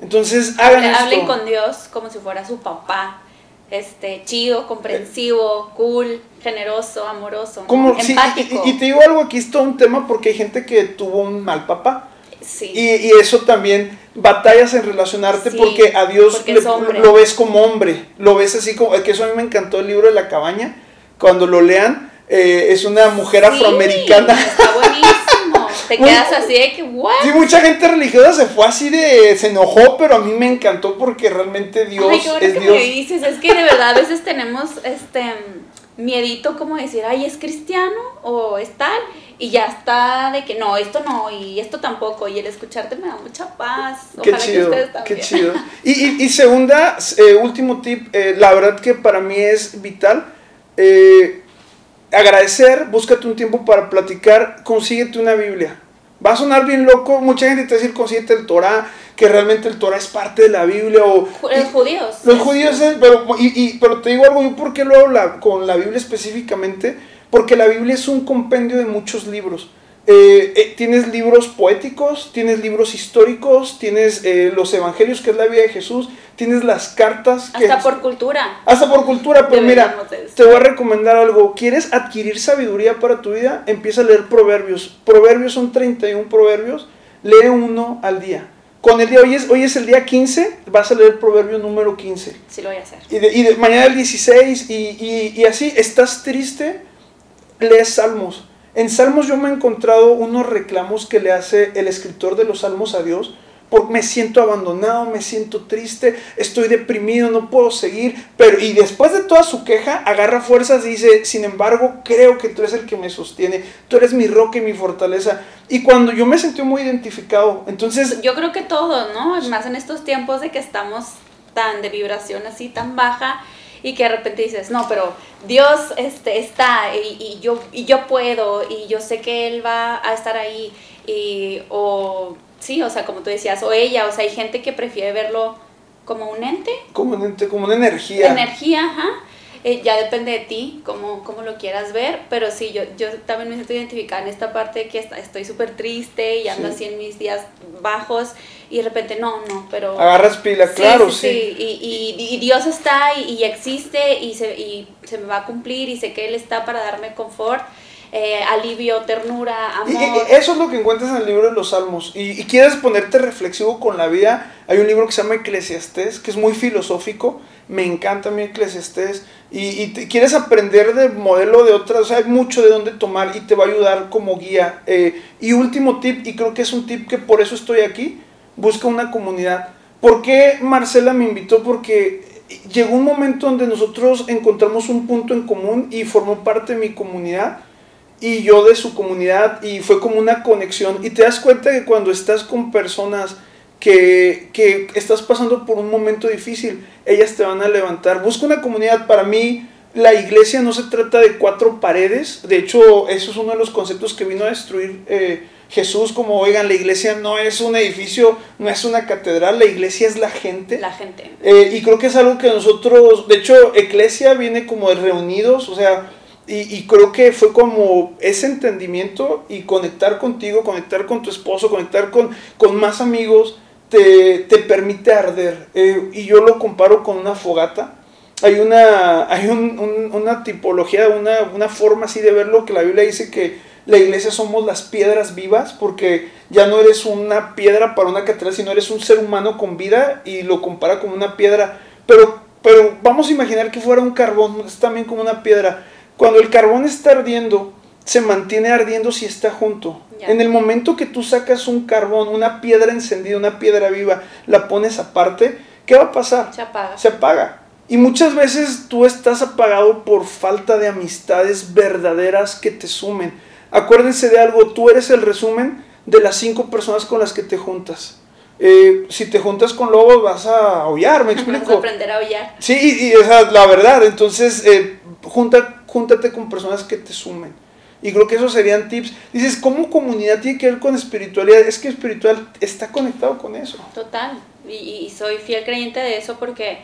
Entonces, 0.00 0.58
hagan 0.58 0.84
Hablen 0.94 1.26
con 1.26 1.46
Dios 1.46 1.88
como 1.90 2.10
si 2.10 2.18
fuera 2.18 2.46
su 2.46 2.58
papá 2.58 3.22
este, 3.70 4.22
chido, 4.24 4.66
comprensivo, 4.66 5.70
cool, 5.76 6.20
generoso, 6.42 7.06
amoroso, 7.06 7.64
empático. 7.68 8.62
y, 8.64 8.74
te 8.74 8.84
digo 8.86 9.00
algo, 9.02 9.22
aquí 9.22 9.38
es 9.38 9.50
todo 9.50 9.62
un 9.62 9.76
tema 9.76 10.06
porque 10.06 10.30
hay 10.30 10.34
gente 10.36 10.64
que 10.64 10.84
tuvo 10.84 11.22
un 11.22 11.44
mal 11.44 11.66
papá. 11.66 12.10
Sí. 12.46 12.70
Y, 12.74 13.10
eso 13.20 13.40
también 13.40 13.98
batallas 14.14 14.72
en 14.74 14.84
relacionarte 14.84 15.50
porque 15.50 15.94
a 15.96 16.06
Dios 16.06 16.44
lo 16.46 17.12
ves 17.12 17.34
como 17.34 17.60
hombre, 17.62 18.04
lo 18.18 18.34
ves 18.36 18.54
así 18.54 18.76
como, 18.76 18.92
que 19.02 19.10
eso 19.10 19.24
a 19.24 19.26
mí 19.26 19.32
me 19.36 19.42
encantó 19.42 19.80
el 19.80 19.88
libro 19.88 20.08
de 20.08 20.14
la 20.14 20.28
cabaña, 20.28 20.82
cuando 21.18 21.46
lo 21.46 21.60
lean, 21.60 22.12
eh, 22.28 22.68
es 22.70 22.84
una 22.84 23.08
mujer 23.08 23.44
afroamericana. 23.44 24.32
Está 24.32 24.72
buenísimo. 24.72 25.68
Te 25.88 25.98
quedas 25.98 26.32
así 26.32 26.54
de 26.54 26.72
que, 26.72 26.82
¿what? 26.82 27.14
Sí, 27.22 27.30
mucha 27.32 27.60
gente 27.60 27.86
religiosa 27.86 28.32
se 28.32 28.46
fue 28.46 28.66
así 28.66 28.90
de. 28.90 29.36
Se 29.36 29.48
enojó, 29.48 29.96
pero 29.96 30.16
a 30.16 30.18
mí 30.18 30.32
me 30.32 30.46
encantó 30.46 30.98
porque 30.98 31.30
realmente 31.30 31.86
Dios. 31.86 32.06
Ay, 32.10 32.20
qué 32.40 32.46
es 32.46 32.52
que 32.54 32.60
Me 32.60 32.84
dices, 32.84 33.22
es 33.22 33.38
que 33.38 33.54
de 33.54 33.62
verdad 33.62 33.90
a 33.90 33.94
veces 33.94 34.24
tenemos 34.24 34.70
este 34.82 35.22
miedito 35.96 36.58
como 36.58 36.76
decir, 36.76 37.04
ay, 37.08 37.24
es 37.24 37.36
cristiano 37.36 38.00
o 38.22 38.58
es 38.58 38.76
tal, 38.76 39.00
y 39.38 39.50
ya 39.50 39.66
está 39.66 40.30
de 40.32 40.44
que 40.44 40.58
no, 40.58 40.76
esto 40.76 41.00
no, 41.04 41.30
y 41.30 41.60
esto 41.60 41.78
tampoco, 41.78 42.26
y 42.26 42.38
el 42.38 42.46
escucharte 42.46 42.96
me 42.96 43.08
da 43.08 43.16
mucha 43.16 43.54
paz. 43.56 44.08
Qué 44.22 44.34
chido, 44.36 44.70
qué 45.04 45.20
chido. 45.20 45.52
Y, 45.84 46.24
y, 46.24 46.28
segunda, 46.30 46.96
eh, 47.18 47.34
último 47.34 47.80
tip, 47.80 48.08
eh, 48.14 48.34
la 48.38 48.54
verdad 48.54 48.80
que 48.80 48.94
para 48.94 49.20
mí 49.20 49.36
es 49.36 49.80
vital. 49.82 50.26
Eh, 50.76 51.42
agradecer, 52.10 52.86
búscate 52.86 53.26
un 53.26 53.36
tiempo 53.36 53.64
para 53.64 53.90
platicar, 53.90 54.62
consíguete 54.64 55.18
una 55.18 55.34
Biblia. 55.34 55.80
Va 56.24 56.32
a 56.32 56.36
sonar 56.36 56.64
bien 56.64 56.86
loco, 56.86 57.20
mucha 57.20 57.46
gente 57.46 57.64
te 57.64 57.74
va 57.74 57.76
a 57.76 57.80
decir 57.80 57.94
consíguete 57.94 58.32
el 58.32 58.46
Torah, 58.46 58.90
que 59.14 59.28
realmente 59.28 59.68
el 59.68 59.78
Torah 59.78 59.98
es 59.98 60.06
parte 60.06 60.42
de 60.42 60.48
la 60.48 60.64
Biblia. 60.64 61.04
O, 61.04 61.28
los 61.42 61.64
judíos. 61.72 62.16
Los 62.24 62.38
judíos, 62.38 62.80
pero, 62.98 63.26
y, 63.38 63.78
pero 63.78 64.00
te 64.00 64.10
digo 64.10 64.24
algo, 64.24 64.42
¿yo 64.42 64.56
por 64.56 64.72
qué 64.72 64.84
lo 64.84 64.98
hablo 64.98 65.40
con 65.40 65.66
la 65.66 65.76
Biblia 65.76 65.98
específicamente? 65.98 66.96
Porque 67.36 67.54
la 67.54 67.66
Biblia 67.66 67.92
es 67.92 68.08
un 68.08 68.24
compendio 68.24 68.78
de 68.78 68.86
muchos 68.86 69.26
libros. 69.26 69.68
Eh, 70.06 70.54
eh, 70.56 70.74
tienes 70.74 71.08
libros 71.08 71.48
poéticos, 71.48 72.30
tienes 72.32 72.60
libros 72.60 72.94
históricos, 72.94 73.78
tienes 73.78 74.24
eh, 74.24 74.50
los 74.56 74.72
evangelios, 74.72 75.20
que 75.20 75.32
es 75.32 75.36
la 75.36 75.44
vida 75.44 75.60
de 75.60 75.68
Jesús, 75.68 76.08
tienes 76.34 76.64
las 76.64 76.88
cartas. 76.88 77.50
Hasta 77.52 77.80
por 77.80 78.00
cultura. 78.00 78.62
Hasta 78.64 78.88
por 78.88 79.04
cultura, 79.04 79.48
pero 79.50 79.60
mira, 79.60 80.08
te 80.34 80.44
voy 80.44 80.54
a 80.54 80.60
recomendar 80.60 81.16
algo. 81.16 81.54
¿Quieres 81.54 81.92
adquirir 81.92 82.38
sabiduría 82.40 83.00
para 83.00 83.20
tu 83.20 83.34
vida? 83.34 83.64
Empieza 83.66 84.00
a 84.00 84.04
leer 84.04 84.30
proverbios. 84.30 84.96
Proverbios 85.04 85.52
son 85.52 85.72
31 85.72 86.30
proverbios, 86.30 86.88
lee 87.22 87.48
uno 87.48 88.00
al 88.02 88.22
día. 88.22 88.48
Con 88.80 88.98
el 89.02 89.10
día, 89.10 89.20
hoy 89.20 89.34
es, 89.34 89.50
hoy 89.50 89.62
es 89.62 89.76
el 89.76 89.84
día 89.84 90.06
15, 90.06 90.60
vas 90.68 90.90
a 90.90 90.94
leer 90.94 91.20
proverbio 91.20 91.58
número 91.58 91.98
15. 91.98 92.34
Sí, 92.48 92.62
lo 92.62 92.70
voy 92.70 92.78
a 92.78 92.82
hacer. 92.82 93.00
Y, 93.10 93.18
de, 93.18 93.56
mañana 93.56 93.84
el 93.84 93.94
16, 93.94 94.70
y, 94.70 94.74
y, 94.74 95.34
y 95.36 95.44
así, 95.44 95.74
estás 95.76 96.22
triste, 96.22 96.85
lees 97.60 97.94
salmos 97.94 98.44
en 98.76 98.90
Salmos 98.90 99.26
yo 99.26 99.38
me 99.38 99.48
he 99.48 99.52
encontrado 99.52 100.12
unos 100.12 100.44
reclamos 100.44 101.06
que 101.06 101.18
le 101.18 101.32
hace 101.32 101.72
el 101.76 101.88
escritor 101.88 102.36
de 102.36 102.44
los 102.44 102.60
Salmos 102.60 102.94
a 102.94 103.02
Dios. 103.02 103.34
Porque 103.70 103.92
me 103.92 104.02
siento 104.02 104.40
abandonado, 104.42 105.06
me 105.06 105.20
siento 105.22 105.64
triste, 105.64 106.16
estoy 106.36 106.68
deprimido, 106.68 107.30
no 107.30 107.50
puedo 107.50 107.72
seguir. 107.72 108.14
Pero, 108.36 108.60
y 108.60 108.74
después 108.74 109.12
de 109.12 109.22
toda 109.22 109.42
su 109.42 109.64
queja, 109.64 109.96
agarra 110.04 110.40
fuerzas 110.40 110.84
y 110.84 110.90
dice: 110.90 111.24
Sin 111.24 111.44
embargo, 111.44 111.94
creo 112.04 112.38
que 112.38 112.50
tú 112.50 112.62
eres 112.62 112.74
el 112.74 112.86
que 112.86 112.96
me 112.96 113.10
sostiene, 113.10 113.64
tú 113.88 113.96
eres 113.96 114.12
mi 114.12 114.28
roca 114.28 114.58
y 114.58 114.60
mi 114.60 114.74
fortaleza. 114.74 115.40
Y 115.68 115.82
cuando 115.82 116.12
yo 116.12 116.26
me 116.26 116.38
sentí 116.38 116.62
muy 116.62 116.82
identificado, 116.82 117.64
entonces. 117.66 118.20
Yo 118.20 118.34
creo 118.34 118.52
que 118.52 118.62
todo, 118.62 119.12
¿no? 119.14 119.40
Más 119.48 119.66
en 119.66 119.74
estos 119.74 120.04
tiempos 120.04 120.42
de 120.42 120.50
que 120.50 120.60
estamos 120.60 121.06
tan 121.54 121.82
de 121.82 121.88
vibración 121.88 122.46
así, 122.46 122.68
tan 122.68 122.94
baja 122.94 123.40
y 123.86 123.94
que 123.94 124.02
de 124.02 124.08
repente 124.08 124.42
dices, 124.42 124.68
no, 124.72 124.88
pero 124.88 125.12
Dios 125.46 125.94
este, 125.96 126.40
está 126.40 126.90
y, 126.96 127.38
yo, 127.40 127.62
y 127.70 127.84
yo 127.84 128.08
puedo 128.08 128.68
y 128.68 128.88
yo 128.88 129.00
sé 129.00 129.20
que 129.20 129.46
Él 129.46 129.64
va 129.64 130.00
a 130.04 130.12
estar 130.12 130.36
ahí 130.36 130.72
y, 131.06 131.62
o 131.68 132.36
sí, 132.58 132.82
o 132.82 132.90
sea, 132.90 133.06
como 133.06 133.20
tú 133.20 133.30
decías, 133.30 133.62
o 133.62 133.70
ella, 133.70 134.06
o 134.08 134.12
sea, 134.12 134.24
hay 134.24 134.30
gente 134.30 134.60
que 134.60 134.72
prefiere 134.72 135.12
verlo 135.12 135.54
como 136.04 136.28
un 136.28 136.42
ente. 136.42 136.72
Como 136.92 137.14
un 137.14 137.22
ente, 137.22 137.46
como 137.46 137.66
una 137.66 137.76
energía. 137.76 138.32
Energía, 138.32 138.86
ajá. 138.86 139.06
Eh, 139.68 139.82
ya 139.82 140.00
depende 140.00 140.30
de 140.30 140.38
ti, 140.38 140.80
cómo, 140.84 141.24
cómo, 141.24 141.42
lo 141.42 141.56
quieras 141.56 141.92
ver, 141.92 142.20
pero 142.30 142.52
sí, 142.52 142.70
yo, 142.72 142.84
yo 142.96 143.08
también 143.26 143.48
me 143.48 143.56
siento 143.56 143.72
identificada 143.72 144.22
en 144.22 144.28
esta 144.28 144.52
parte 144.52 144.84
de 144.84 144.88
que 144.88 145.00
estoy 145.00 145.44
súper 145.44 145.74
triste 145.74 146.38
y 146.38 146.46
ando 146.46 146.68
así 146.68 146.84
en 146.84 146.98
mis 146.98 147.18
días 147.18 147.44
bajos 147.80 148.28
y 148.70 148.76
de 148.76 148.84
repente 148.84 149.16
no, 149.18 149.44
no, 149.48 149.66
pero... 149.68 149.98
Agarras 149.98 150.36
pila, 150.36 150.72
claro, 150.72 151.10
sí. 151.10 151.28
sí. 151.28 151.56
Y, 151.58 152.14
y, 152.16 152.38
Dios 152.38 152.64
está 152.64 153.18
y, 153.18 153.42
existe 153.42 154.20
y 154.20 154.34
se, 154.34 154.54
y 154.54 154.86
se 155.02 155.18
me 155.18 155.26
va 155.26 155.38
a 155.38 155.46
cumplir 155.46 155.88
y 155.88 155.96
sé 155.96 156.12
que 156.12 156.28
Él 156.28 156.36
está 156.36 156.64
para 156.64 156.84
darme 156.84 157.14
confort. 157.14 157.64
Eh, 158.12 158.38
alivio, 158.48 159.02
ternura, 159.02 159.78
amor. 159.78 159.90
Y, 159.90 160.34
eso 160.34 160.52
es 160.52 160.58
lo 160.58 160.68
que 160.70 160.78
encuentras 160.78 161.10
en 161.10 161.16
el 161.16 161.26
libro 161.26 161.48
de 161.48 161.52
los 161.52 161.70
Salmos. 161.70 162.12
Y, 162.14 162.44
quieres 162.44 162.76
ponerte 162.76 163.18
reflexivo 163.18 163.80
con 163.80 163.96
la 163.96 164.06
vida, 164.06 164.54
hay 164.68 164.78
un 164.78 164.86
libro 164.86 165.06
que 165.06 165.12
se 165.12 165.22
llama 165.22 165.34
Eclesiastés, 165.34 166.20
que 166.20 166.30
es 166.30 166.36
muy 166.36 166.54
filosófico. 166.54 167.40
Me 167.68 167.84
encanta 167.84 168.30
mi 168.30 168.42
Eclesiastés. 168.42 169.26
Y, 169.50 169.92
quieres 170.08 170.34
aprender 170.34 170.94
del 170.94 171.14
modelo 171.14 171.64
de 171.64 171.72
otras, 171.72 172.02
o 172.02 172.04
sea, 172.04 172.18
hay 172.18 172.24
mucho 172.24 172.62
de 172.62 172.68
dónde 172.68 172.92
tomar 172.92 173.36
y 173.36 173.40
te 173.40 173.54
va 173.54 173.64
a 173.64 173.68
ayudar 173.68 174.08
como 174.08 174.38
guía. 174.38 174.82
Eh, 174.86 175.20
y 175.40 175.52
último 175.52 176.00
tip, 176.00 176.26
y 176.26 176.36
creo 176.36 176.54
que 176.54 176.62
es 176.62 176.72
un 176.72 176.86
tip 176.86 177.08
que 177.08 177.18
por 177.18 177.40
eso 177.40 177.54
estoy 177.54 177.80
aquí, 177.80 178.20
busca 178.56 178.86
una 178.86 179.10
comunidad. 179.10 179.70
¿Por 180.00 180.22
qué 180.22 180.58
Marcela 180.62 181.12
me 181.12 181.24
invitó? 181.24 181.62
Porque 181.62 182.22
llegó 182.72 182.94
un 182.94 183.04
momento 183.04 183.46
donde 183.46 183.66
nosotros 183.66 184.24
encontramos 184.28 184.88
un 184.88 185.06
punto 185.06 185.34
en 185.34 185.42
común 185.42 185.88
y 185.90 186.04
formó 186.04 186.44
parte 186.44 186.74
de 186.74 186.78
mi 186.78 186.94
comunidad 186.94 187.65
y 188.20 188.42
yo 188.42 188.64
de 188.64 188.74
su 188.74 188.94
comunidad 188.94 189.62
y 189.62 189.80
fue 189.80 190.00
como 190.00 190.16
una 190.16 190.42
conexión 190.42 190.98
y 191.02 191.10
te 191.10 191.22
das 191.22 191.40
cuenta 191.40 191.70
que 191.70 191.84
cuando 191.84 192.10
estás 192.10 192.44
con 192.44 192.70
personas 192.70 193.36
que, 193.78 194.48
que 194.52 194.88
estás 194.94 195.22
pasando 195.22 195.66
por 195.66 195.78
un 195.78 195.90
momento 195.90 196.28
difícil, 196.28 196.86
ellas 197.04 197.34
te 197.34 197.44
van 197.44 197.62
a 197.62 197.68
levantar. 197.68 198.22
Busca 198.22 198.46
una 198.46 198.62
comunidad, 198.62 199.06
para 199.06 199.22
mí 199.22 199.68
la 199.94 200.14
iglesia 200.14 200.62
no 200.62 200.72
se 200.72 200.84
trata 200.84 201.18
de 201.20 201.38
cuatro 201.38 201.80
paredes, 201.80 202.42
de 202.46 202.58
hecho 202.58 203.08
eso 203.08 203.30
es 203.30 203.36
uno 203.36 203.52
de 203.52 203.58
los 203.58 203.70
conceptos 203.70 204.14
que 204.14 204.24
vino 204.24 204.44
a 204.44 204.48
destruir 204.48 205.02
eh, 205.06 205.46
Jesús, 205.68 206.12
como 206.12 206.38
oigan, 206.38 206.68
la 206.68 206.74
iglesia 206.74 207.16
no 207.16 207.38
es 207.38 207.60
un 207.60 207.74
edificio, 207.74 208.38
no 208.58 208.68
es 208.68 208.84
una 208.84 209.06
catedral, 209.06 209.58
la 209.58 209.64
iglesia 209.64 210.06
es 210.06 210.16
la 210.16 210.30
gente. 210.30 210.78
La 210.78 210.92
gente. 210.92 211.32
Eh, 211.42 211.72
y 211.74 211.82
creo 211.82 211.98
que 211.98 212.06
es 212.06 212.14
algo 212.14 212.38
que 212.38 212.48
nosotros, 212.48 213.26
de 213.26 213.36
hecho, 213.36 213.72
iglesia 213.74 214.34
viene 214.34 214.66
como 214.66 214.90
de 214.90 214.96
reunidos, 214.96 215.68
o 215.68 215.74
sea, 215.74 216.10
y, 216.48 216.86
creo 216.86 217.10
que 217.10 217.32
fue 217.32 217.52
como 217.52 218.14
ese 218.20 218.46
entendimiento 218.46 219.44
y 219.48 219.62
conectar 219.62 220.18
contigo, 220.18 220.62
conectar 220.62 221.04
con 221.06 221.20
tu 221.20 221.30
esposo, 221.30 221.68
conectar 221.68 222.10
con, 222.12 222.30
con 222.56 222.76
más 222.76 223.00
amigos, 223.00 223.58
te, 223.88 224.40
te 224.40 224.58
permite 224.58 225.12
arder. 225.12 225.66
Eh, 225.74 226.10
y 226.12 226.24
yo 226.24 226.40
lo 226.42 226.60
comparo 226.60 227.02
con 227.02 227.16
una 227.16 227.34
fogata. 227.34 227.94
Hay 228.42 228.60
una, 228.60 229.28
hay 229.32 229.48
un, 229.48 230.10
una 230.12 230.44
tipología, 230.44 231.08
una, 231.08 231.50
una 231.52 231.68
forma 231.68 232.06
así 232.06 232.20
de 232.20 232.30
verlo 232.30 232.64
que 232.64 232.72
la 232.72 232.82
Biblia 232.82 233.02
dice 233.02 233.28
que 233.28 233.58
la 233.86 233.98
iglesia 233.98 234.30
somos 234.30 234.64
las 234.64 234.82
piedras 234.82 235.34
vivas 235.34 235.72
porque 235.72 236.28
ya 236.50 236.68
no 236.68 236.78
eres 236.78 237.06
una 237.06 237.56
piedra 237.56 237.96
para 237.96 238.08
una 238.08 238.24
catedral, 238.24 238.54
sino 238.54 238.70
eres 238.70 238.90
un 238.90 239.00
ser 239.00 239.18
humano 239.18 239.58
con 239.58 239.76
vida 239.76 240.22
y 240.24 240.42
lo 240.42 240.62
compara 240.62 241.00
con 241.00 241.10
una 241.10 241.36
piedra. 241.36 241.80
Pero, 242.06 242.40
pero 242.62 242.98
vamos 243.02 243.28
a 243.28 243.32
imaginar 243.32 243.72
que 243.72 243.80
fuera 243.80 244.00
un 244.00 244.12
carbón, 244.12 244.62
es 244.64 244.76
también 244.76 245.06
como 245.06 245.22
una 245.22 245.42
piedra 245.42 245.84
cuando 246.16 246.40
el 246.40 246.50
carbón 246.50 246.84
está 246.84 247.10
ardiendo, 247.12 247.72
se 248.04 248.20
mantiene 248.20 248.70
ardiendo 248.70 249.12
si 249.12 249.26
está 249.26 249.50
junto. 249.50 250.00
En 250.20 250.40
el 250.40 250.48
momento 250.48 250.96
que 250.96 251.06
tú 251.06 251.22
sacas 251.22 251.68
un 251.68 251.86
carbón, 251.86 252.28
una 252.28 252.60
piedra 252.60 252.92
encendida, 252.92 253.36
una 253.36 253.58
piedra 253.58 253.90
viva, 253.90 254.22
la 254.46 254.66
pones 254.68 254.98
aparte, 254.98 255.58
¿qué 255.84 255.94
va 255.94 256.04
a 256.04 256.12
pasar? 256.12 256.54
Se 256.54 256.62
apaga. 256.62 256.96
Se 256.96 257.08
apaga. 257.08 257.62
Y 257.88 257.98
muchas 257.98 258.34
veces 258.34 258.86
tú 258.88 259.04
estás 259.04 259.42
apagado 259.42 260.04
por 260.04 260.24
falta 260.26 260.78
de 260.78 260.88
amistades 260.88 261.74
verdaderas 261.74 262.56
que 262.56 262.70
te 262.70 262.88
sumen. 262.88 263.32
Acuérdense 263.70 264.28
de 264.28 264.40
algo, 264.40 264.68
tú 264.68 264.88
eres 264.88 265.10
el 265.10 265.22
resumen 265.22 265.84
de 266.06 266.20
las 266.20 266.36
cinco 266.36 266.70
personas 266.70 267.04
con 267.04 267.20
las 267.20 267.32
que 267.32 267.42
te 267.42 267.56
juntas. 267.56 268.18
Eh, 268.58 269.06
si 269.10 269.26
te 269.26 269.38
juntas 269.38 269.74
con 269.74 269.92
lobos 269.92 270.22
vas 270.22 270.46
a 270.46 270.82
aullar, 270.82 271.24
me 271.24 271.32
explico. 271.32 271.60
Vas 271.66 271.70
a 271.70 271.78
aprender 271.78 272.10
a 272.10 272.16
aullar. 272.16 272.56
Sí, 272.58 272.74
y, 272.74 273.12
la 273.52 273.66
verdad, 273.66 274.02
entonces 274.04 274.64
eh, 274.64 274.98
junta, 275.22 275.75
júntate 275.96 276.30
con 276.30 276.50
personas 276.50 276.84
que 276.84 276.98
te 276.98 277.14
sumen. 277.14 277.54
Y 278.02 278.12
creo 278.12 278.26
que 278.26 278.34
esos 278.34 278.52
serían 278.52 278.90
tips. 278.90 279.14
Dices, 279.32 279.56
¿cómo 279.56 279.88
comunidad 279.88 280.42
tiene 280.42 280.58
que 280.58 280.70
ver 280.70 280.78
con 280.78 280.94
espiritualidad? 280.94 281.60
Es 281.60 281.78
que 281.78 281.88
espiritual 281.88 282.50
está 282.60 282.92
conectado 282.92 283.38
con 283.38 283.56
eso. 283.56 283.78
Total. 283.94 284.38
Y, 284.68 285.10
soy 285.16 285.38
fiel 285.38 285.64
creyente 285.64 286.00
de 286.00 286.18
eso 286.18 286.36
porque 286.38 286.80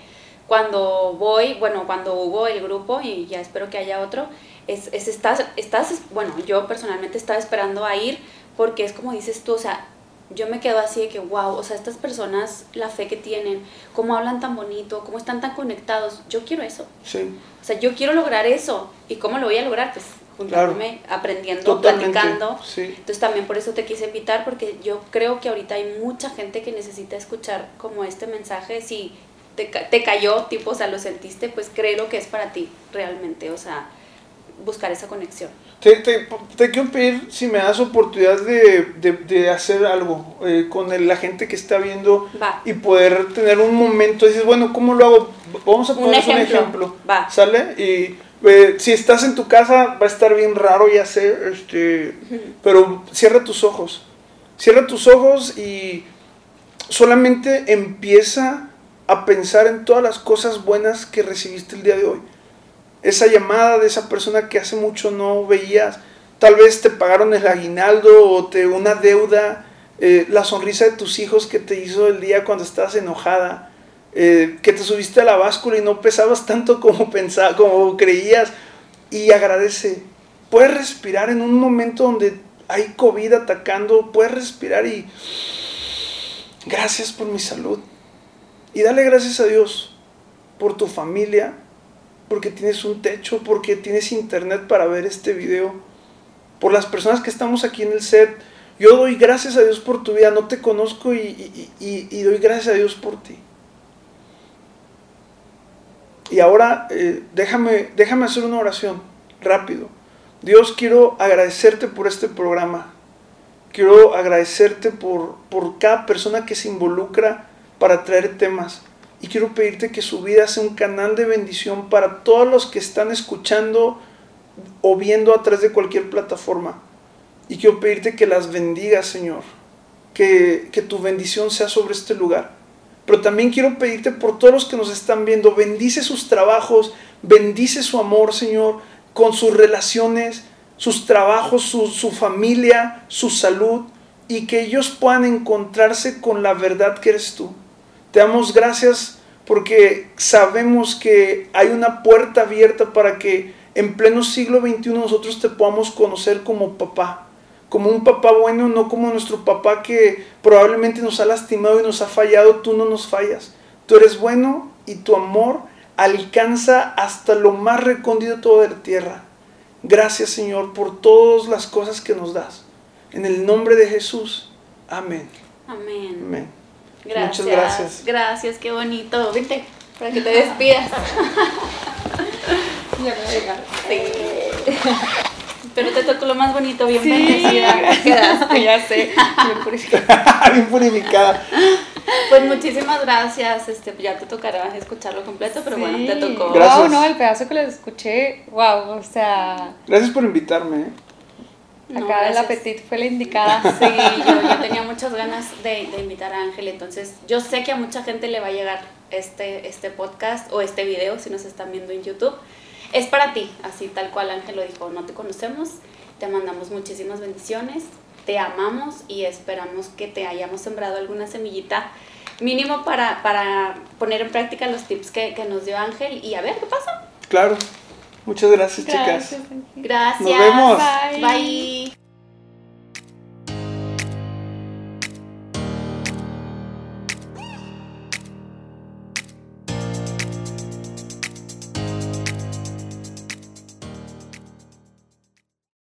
cuando 0.46 1.12
voy, 1.18 1.54
bueno, 1.60 1.84
cuando 1.84 2.14
hubo 2.14 2.46
el 2.46 2.62
grupo, 2.62 3.02
y 3.02 3.26
ya 3.26 3.42
espero 3.42 3.68
que 3.68 3.76
haya 3.76 4.00
otro, 4.00 4.28
es, 4.66 4.88
es 4.92 5.08
estás, 5.08 5.44
estás, 5.56 5.92
bueno, 6.12 6.32
yo 6.46 6.66
personalmente 6.66 7.18
estaba 7.18 7.38
esperando 7.38 7.84
a 7.84 7.94
ir 7.96 8.18
porque 8.56 8.84
es 8.84 8.94
como 8.94 9.12
dices 9.12 9.44
tú, 9.44 9.52
o 9.54 9.58
sea, 9.58 9.86
yo 10.34 10.48
me 10.48 10.60
quedo 10.60 10.78
así 10.78 11.00
de 11.00 11.08
que, 11.08 11.18
wow, 11.18 11.54
o 11.54 11.62
sea, 11.62 11.76
estas 11.76 11.96
personas, 11.96 12.66
la 12.74 12.88
fe 12.88 13.08
que 13.08 13.16
tienen, 13.16 13.62
cómo 13.94 14.16
hablan 14.16 14.40
tan 14.40 14.56
bonito, 14.56 15.00
cómo 15.04 15.18
están 15.18 15.40
tan 15.40 15.54
conectados, 15.54 16.20
yo 16.28 16.44
quiero 16.44 16.62
eso. 16.62 16.86
Sí. 17.04 17.34
O 17.60 17.64
sea, 17.64 17.78
yo 17.78 17.94
quiero 17.94 18.12
lograr 18.12 18.46
eso. 18.46 18.90
¿Y 19.08 19.16
cómo 19.16 19.38
lo 19.38 19.46
voy 19.46 19.58
a 19.58 19.62
lograr? 19.62 19.92
Pues 19.92 20.06
juntándome, 20.36 21.00
aprendiendo, 21.08 21.80
platicando. 21.80 22.58
Entonces 22.76 23.18
también 23.18 23.46
por 23.46 23.58
eso 23.58 23.72
te 23.72 23.84
quise 23.84 24.06
invitar, 24.06 24.44
porque 24.44 24.78
yo 24.82 25.00
creo 25.10 25.40
que 25.40 25.48
ahorita 25.48 25.74
hay 25.74 25.98
mucha 26.02 26.30
gente 26.30 26.62
que 26.62 26.72
necesita 26.72 27.16
escuchar 27.16 27.68
como 27.78 28.04
este 28.04 28.26
mensaje. 28.26 28.80
Si 28.80 29.12
te, 29.56 29.66
te 29.66 30.02
cayó, 30.02 30.44
tipo, 30.44 30.70
o 30.70 30.74
sea, 30.74 30.88
lo 30.88 30.98
sentiste, 30.98 31.48
pues 31.48 31.70
creo 31.72 32.08
que 32.08 32.16
es 32.16 32.26
para 32.26 32.52
ti 32.52 32.68
realmente, 32.92 33.50
o 33.50 33.58
sea, 33.58 33.88
buscar 34.64 34.92
esa 34.92 35.08
conexión. 35.08 35.50
Te, 35.80 35.96
te, 35.96 36.28
te, 36.56 36.70
quiero 36.70 36.90
pedir 36.90 37.26
si 37.30 37.48
me 37.48 37.58
das 37.58 37.80
oportunidad 37.80 38.40
de, 38.40 38.92
de, 39.00 39.12
de 39.12 39.50
hacer 39.50 39.84
algo 39.84 40.38
eh, 40.46 40.66
con 40.68 40.88
la 41.06 41.16
gente 41.16 41.48
que 41.48 41.56
está 41.56 41.78
viendo 41.78 42.30
y 42.64 42.74
poder 42.74 43.32
tener 43.32 43.58
un 43.58 43.74
momento. 43.74 44.26
Dices, 44.26 44.44
bueno, 44.44 44.72
¿cómo 44.72 44.94
lo 44.94 45.04
hago? 45.04 45.30
Vamos 45.66 45.90
a 45.90 45.94
poner 45.94 46.08
un 46.08 46.14
ejemplo. 46.14 46.36
Un 46.36 46.42
ejemplo 46.42 46.96
Va. 47.08 47.28
¿Sale? 47.28 47.74
Y 47.82 48.16
eh, 48.46 48.76
si 48.78 48.92
estás 48.92 49.24
en 49.24 49.34
tu 49.34 49.48
casa, 49.48 49.96
va 50.00 50.06
a 50.06 50.08
estar 50.08 50.34
bien 50.34 50.54
raro 50.54 50.86
ya 50.92 51.04
sé, 51.04 51.36
este, 51.52 52.14
pero 52.62 53.04
cierra 53.12 53.42
tus 53.42 53.64
ojos. 53.64 54.04
Cierra 54.58 54.86
tus 54.86 55.08
ojos 55.08 55.58
y 55.58 56.04
solamente 56.88 57.72
empieza 57.72 58.68
a 59.08 59.24
pensar 59.24 59.66
en 59.66 59.84
todas 59.84 60.02
las 60.02 60.20
cosas 60.20 60.64
buenas 60.64 61.06
que 61.06 61.22
recibiste 61.22 61.74
el 61.74 61.82
día 61.82 61.96
de 61.96 62.04
hoy 62.04 62.20
esa 63.02 63.26
llamada 63.26 63.78
de 63.78 63.86
esa 63.86 64.08
persona 64.08 64.48
que 64.48 64.58
hace 64.58 64.76
mucho 64.76 65.10
no 65.10 65.46
veías, 65.46 65.98
tal 66.38 66.54
vez 66.56 66.80
te 66.80 66.90
pagaron 66.90 67.34
el 67.34 67.46
aguinaldo 67.46 68.30
o 68.30 68.46
te 68.46 68.66
una 68.66 68.94
deuda, 68.94 69.66
eh, 69.98 70.26
la 70.28 70.44
sonrisa 70.44 70.84
de 70.84 70.92
tus 70.92 71.18
hijos 71.18 71.46
que 71.46 71.58
te 71.58 71.80
hizo 71.80 72.08
el 72.08 72.20
día 72.20 72.44
cuando 72.44 72.64
estabas 72.64 72.94
enojada, 72.96 73.70
eh, 74.14 74.58
que 74.62 74.72
te 74.72 74.82
subiste 74.82 75.20
a 75.20 75.24
la 75.24 75.36
báscula 75.36 75.78
y 75.78 75.80
no 75.80 76.00
pesabas 76.00 76.46
tanto 76.46 76.80
como 76.80 77.10
pensaba, 77.10 77.56
como 77.56 77.96
creías 77.96 78.52
y 79.10 79.30
agradece. 79.30 80.02
Puedes 80.50 80.74
respirar 80.74 81.30
en 81.30 81.40
un 81.40 81.54
momento 81.54 82.04
donde 82.04 82.40
hay 82.68 82.94
COVID 82.96 83.32
atacando, 83.32 84.12
puedes 84.12 84.32
respirar 84.32 84.86
y 84.86 85.06
gracias 86.66 87.12
por 87.12 87.26
mi 87.26 87.38
salud. 87.38 87.78
Y 88.74 88.82
dale 88.82 89.04
gracias 89.04 89.40
a 89.40 89.44
Dios 89.44 89.94
por 90.58 90.76
tu 90.76 90.86
familia, 90.86 91.54
porque 92.32 92.50
tienes 92.50 92.82
un 92.86 93.02
techo, 93.02 93.42
porque 93.44 93.76
tienes 93.76 94.10
internet 94.10 94.62
para 94.66 94.86
ver 94.86 95.04
este 95.04 95.34
video, 95.34 95.74
por 96.60 96.72
las 96.72 96.86
personas 96.86 97.20
que 97.20 97.28
estamos 97.28 97.62
aquí 97.62 97.82
en 97.82 97.92
el 97.92 98.00
set. 98.00 98.34
Yo 98.78 98.96
doy 98.96 99.16
gracias 99.16 99.58
a 99.58 99.62
Dios 99.62 99.80
por 99.80 100.02
tu 100.02 100.14
vida, 100.14 100.30
no 100.30 100.48
te 100.48 100.58
conozco 100.62 101.12
y, 101.12 102.22
doy 102.24 102.38
gracias 102.38 102.68
a 102.68 102.72
Dios 102.72 102.94
por 102.94 103.22
ti. 103.22 103.36
Y 106.30 106.40
ahora 106.40 106.88
eh, 106.88 107.22
déjame, 107.34 107.90
déjame 107.96 108.24
hacer 108.24 108.44
una 108.44 108.60
oración 108.60 109.02
rápido. 109.42 109.90
Dios, 110.40 110.72
quiero 110.74 111.18
agradecerte 111.20 111.86
por 111.86 112.06
este 112.06 112.30
programa. 112.30 112.94
Quiero 113.72 114.14
agradecerte 114.14 114.90
por, 114.90 115.36
por 115.50 115.78
cada 115.78 116.06
persona 116.06 116.46
que 116.46 116.54
se 116.54 116.68
involucra 116.68 117.50
para 117.78 118.04
traer 118.04 118.38
temas. 118.38 118.80
Y 119.22 119.28
quiero 119.28 119.54
pedirte 119.54 119.90
que 119.90 120.02
su 120.02 120.20
vida 120.20 120.46
sea 120.48 120.64
un 120.64 120.74
canal 120.74 121.16
de 121.16 121.24
bendición 121.24 121.88
para 121.88 122.24
todos 122.24 122.46
los 122.46 122.66
que 122.66 122.80
están 122.80 123.10
escuchando 123.10 123.98
o 124.82 124.96
viendo 124.96 125.34
a 125.34 125.42
través 125.42 125.62
de 125.62 125.72
cualquier 125.72 126.10
plataforma. 126.10 126.82
Y 127.48 127.56
quiero 127.56 127.80
pedirte 127.80 128.16
que 128.16 128.26
las 128.26 128.52
bendigas, 128.52 129.06
Señor. 129.06 129.42
Que, 130.12 130.68
que 130.72 130.82
tu 130.82 130.98
bendición 130.98 131.50
sea 131.50 131.68
sobre 131.68 131.94
este 131.94 132.14
lugar. 132.14 132.50
Pero 133.06 133.20
también 133.20 133.50
quiero 133.50 133.78
pedirte 133.78 134.12
por 134.12 134.38
todos 134.38 134.52
los 134.52 134.64
que 134.66 134.76
nos 134.76 134.90
están 134.90 135.24
viendo, 135.24 135.54
bendice 135.54 136.02
sus 136.02 136.28
trabajos, 136.28 136.92
bendice 137.22 137.82
su 137.82 137.98
amor, 137.98 138.34
Señor, 138.34 138.80
con 139.14 139.32
sus 139.32 139.56
relaciones, 139.56 140.44
sus 140.76 141.06
trabajos, 141.06 141.62
su, 141.62 141.88
su, 141.88 142.10
familia, 142.10 143.04
su 143.08 143.30
salud, 143.30 143.82
y 144.28 144.46
que 144.46 144.62
ellos 144.62 144.90
puedan 144.90 145.24
encontrarse 145.24 146.20
con 146.20 146.42
la 146.42 146.54
verdad 146.54 146.98
que 146.98 147.10
eres 147.10 147.34
tú. 147.34 147.52
Te 148.12 148.20
damos 148.20 148.52
gracias 148.52 149.18
porque 149.46 150.10
sabemos 150.16 150.94
que 150.94 151.48
hay 151.52 151.68
una 151.68 152.02
puerta 152.02 152.42
abierta 152.42 152.92
para 152.92 153.18
que 153.18 153.54
en 153.74 153.96
pleno 153.96 154.22
siglo 154.22 154.60
XXI 154.60 154.90
nosotros 154.90 155.40
te 155.40 155.48
podamos 155.48 155.90
conocer 155.90 156.42
como 156.42 156.76
papá, 156.76 157.26
como 157.68 157.90
un 157.90 158.04
papá 158.04 158.32
bueno, 158.32 158.68
no 158.68 158.88
como 158.88 159.10
nuestro 159.10 159.44
papá 159.44 159.82
que 159.82 160.24
probablemente 160.42 161.00
nos 161.00 161.20
ha 161.20 161.24
lastimado 161.24 161.80
y 161.80 161.82
nos 161.82 162.02
ha 162.02 162.06
fallado, 162.06 162.56
tú 162.56 162.76
no 162.76 162.84
nos 162.84 163.06
fallas. 163.06 163.54
Tú 163.86 163.96
eres 163.96 164.20
bueno 164.20 164.70
y 164.86 164.96
tu 164.96 165.16
amor 165.16 165.60
alcanza 165.96 166.92
hasta 166.94 167.34
lo 167.34 167.52
más 167.52 167.82
recóndito 167.82 168.60
de 168.60 168.68
la 168.68 168.82
tierra. 168.82 169.24
Gracias 169.82 170.30
Señor 170.30 170.74
por 170.74 171.00
todas 171.00 171.48
las 171.48 171.66
cosas 171.66 172.00
que 172.00 172.14
nos 172.14 172.34
das. 172.34 172.64
En 173.10 173.24
el 173.24 173.46
nombre 173.46 173.74
de 173.74 173.88
Jesús. 173.88 174.50
Amén. 174.88 175.28
Amén. 175.66 176.18
Amén. 176.26 176.61
Gracias. 177.04 177.46
Muchas 177.46 177.46
gracias. 177.46 178.02
Gracias, 178.04 178.58
qué 178.58 178.72
bonito. 178.72 179.32
Vente, 179.32 179.64
para 179.98 180.10
que 180.10 180.20
te 180.20 180.30
despidas. 180.30 180.90
ya 183.04 183.14
me. 183.14 183.22
Sí. 183.88 184.02
Pero 185.74 185.90
te 185.90 186.02
tocó 186.02 186.26
lo 186.26 186.34
más 186.34 186.52
bonito, 186.52 186.86
bien 186.86 187.02
sí, 187.02 187.10
bendecida. 187.10 187.92
ya 188.58 188.86
sé. 188.86 189.14
Bien 189.44 189.58
purificada. 189.64 190.50
bien 190.52 190.66
purificada. 190.66 191.42
Pues 192.28 192.44
muchísimas 192.44 193.00
gracias. 193.00 193.68
Este, 193.68 193.94
ya 193.98 194.18
te 194.18 194.26
tocará 194.26 194.76
escucharlo 194.76 195.24
completo, 195.24 195.62
pero 195.64 195.78
bueno, 195.78 195.98
te 195.98 196.16
tocó. 196.16 196.52
Gracias. 196.52 196.78
Wow, 196.78 196.88
no, 196.88 197.04
el 197.04 197.16
pedazo 197.16 197.48
que 197.48 197.54
les 197.54 197.74
escuché, 197.74 198.44
wow, 198.50 198.98
o 198.98 199.02
sea. 199.02 199.72
Gracias 199.86 200.10
por 200.10 200.24
invitarme. 200.24 200.82
¿eh? 200.82 200.90
Acá 201.94 202.28
el 202.28 202.36
apetito 202.36 202.82
fue 202.88 202.98
la 202.98 203.06
indicada. 203.06 203.62
Sí, 203.78 203.86
yo, 204.26 204.60
tenía 204.60 204.82
muchas 204.82 205.12
ganas 205.14 205.62
de, 205.62 205.82
invitar 205.98 206.32
a 206.32 206.42
Ángel, 206.42 206.68
entonces 206.68 207.14
yo 207.26 207.40
sé 207.40 207.64
que 207.64 207.72
a 207.72 207.76
mucha 207.76 208.02
gente 208.02 208.28
le 208.28 208.40
va 208.40 208.48
a 208.48 208.52
llegar 208.52 208.82
este, 209.10 209.68
este 209.68 209.90
podcast 209.90 210.52
o 210.52 210.60
este 210.60 210.84
video 210.84 211.18
si 211.18 211.30
nos 211.30 211.44
están 211.44 211.72
viendo 211.72 211.92
en 211.92 212.02
YouTube. 212.02 212.34
Es 212.92 213.06
para 213.06 213.32
ti, 213.32 213.50
así 213.62 213.88
tal 213.88 214.10
cual 214.10 214.30
Ángel 214.30 214.56
lo 214.56 214.62
dijo, 214.62 214.90
no 214.90 215.04
te 215.04 215.14
conocemos, 215.14 215.70
te 216.18 216.28
mandamos 216.28 216.70
muchísimas 216.70 217.20
bendiciones, 217.20 217.84
te 218.26 218.38
amamos 218.38 219.02
y 219.08 219.24
esperamos 219.24 219.88
que 219.88 220.08
te 220.08 220.26
hayamos 220.26 220.60
sembrado 220.60 220.98
alguna 220.98 221.26
semillita 221.26 221.90
mínimo 222.40 222.84
para, 222.84 223.22
para 223.22 223.76
poner 223.98 224.20
en 224.20 224.30
práctica 224.30 224.66
los 224.66 224.82
tips 224.82 225.10
que, 225.10 225.34
que 225.34 225.44
nos 225.44 225.64
dio 225.64 225.78
Ángel 225.78 226.24
y 226.24 226.34
a 226.34 226.42
ver 226.42 226.56
qué 226.58 226.66
pasa. 226.66 227.08
Claro. 227.28 227.56
Muchas 228.26 228.50
gracias, 228.50 228.86
gracias 228.86 229.30
chicas. 229.30 229.42
Gracias. 229.76 230.20
Nos 230.20 230.38
vemos. 230.38 230.78
Bye. 230.78 231.20
Bye. 231.20 232.01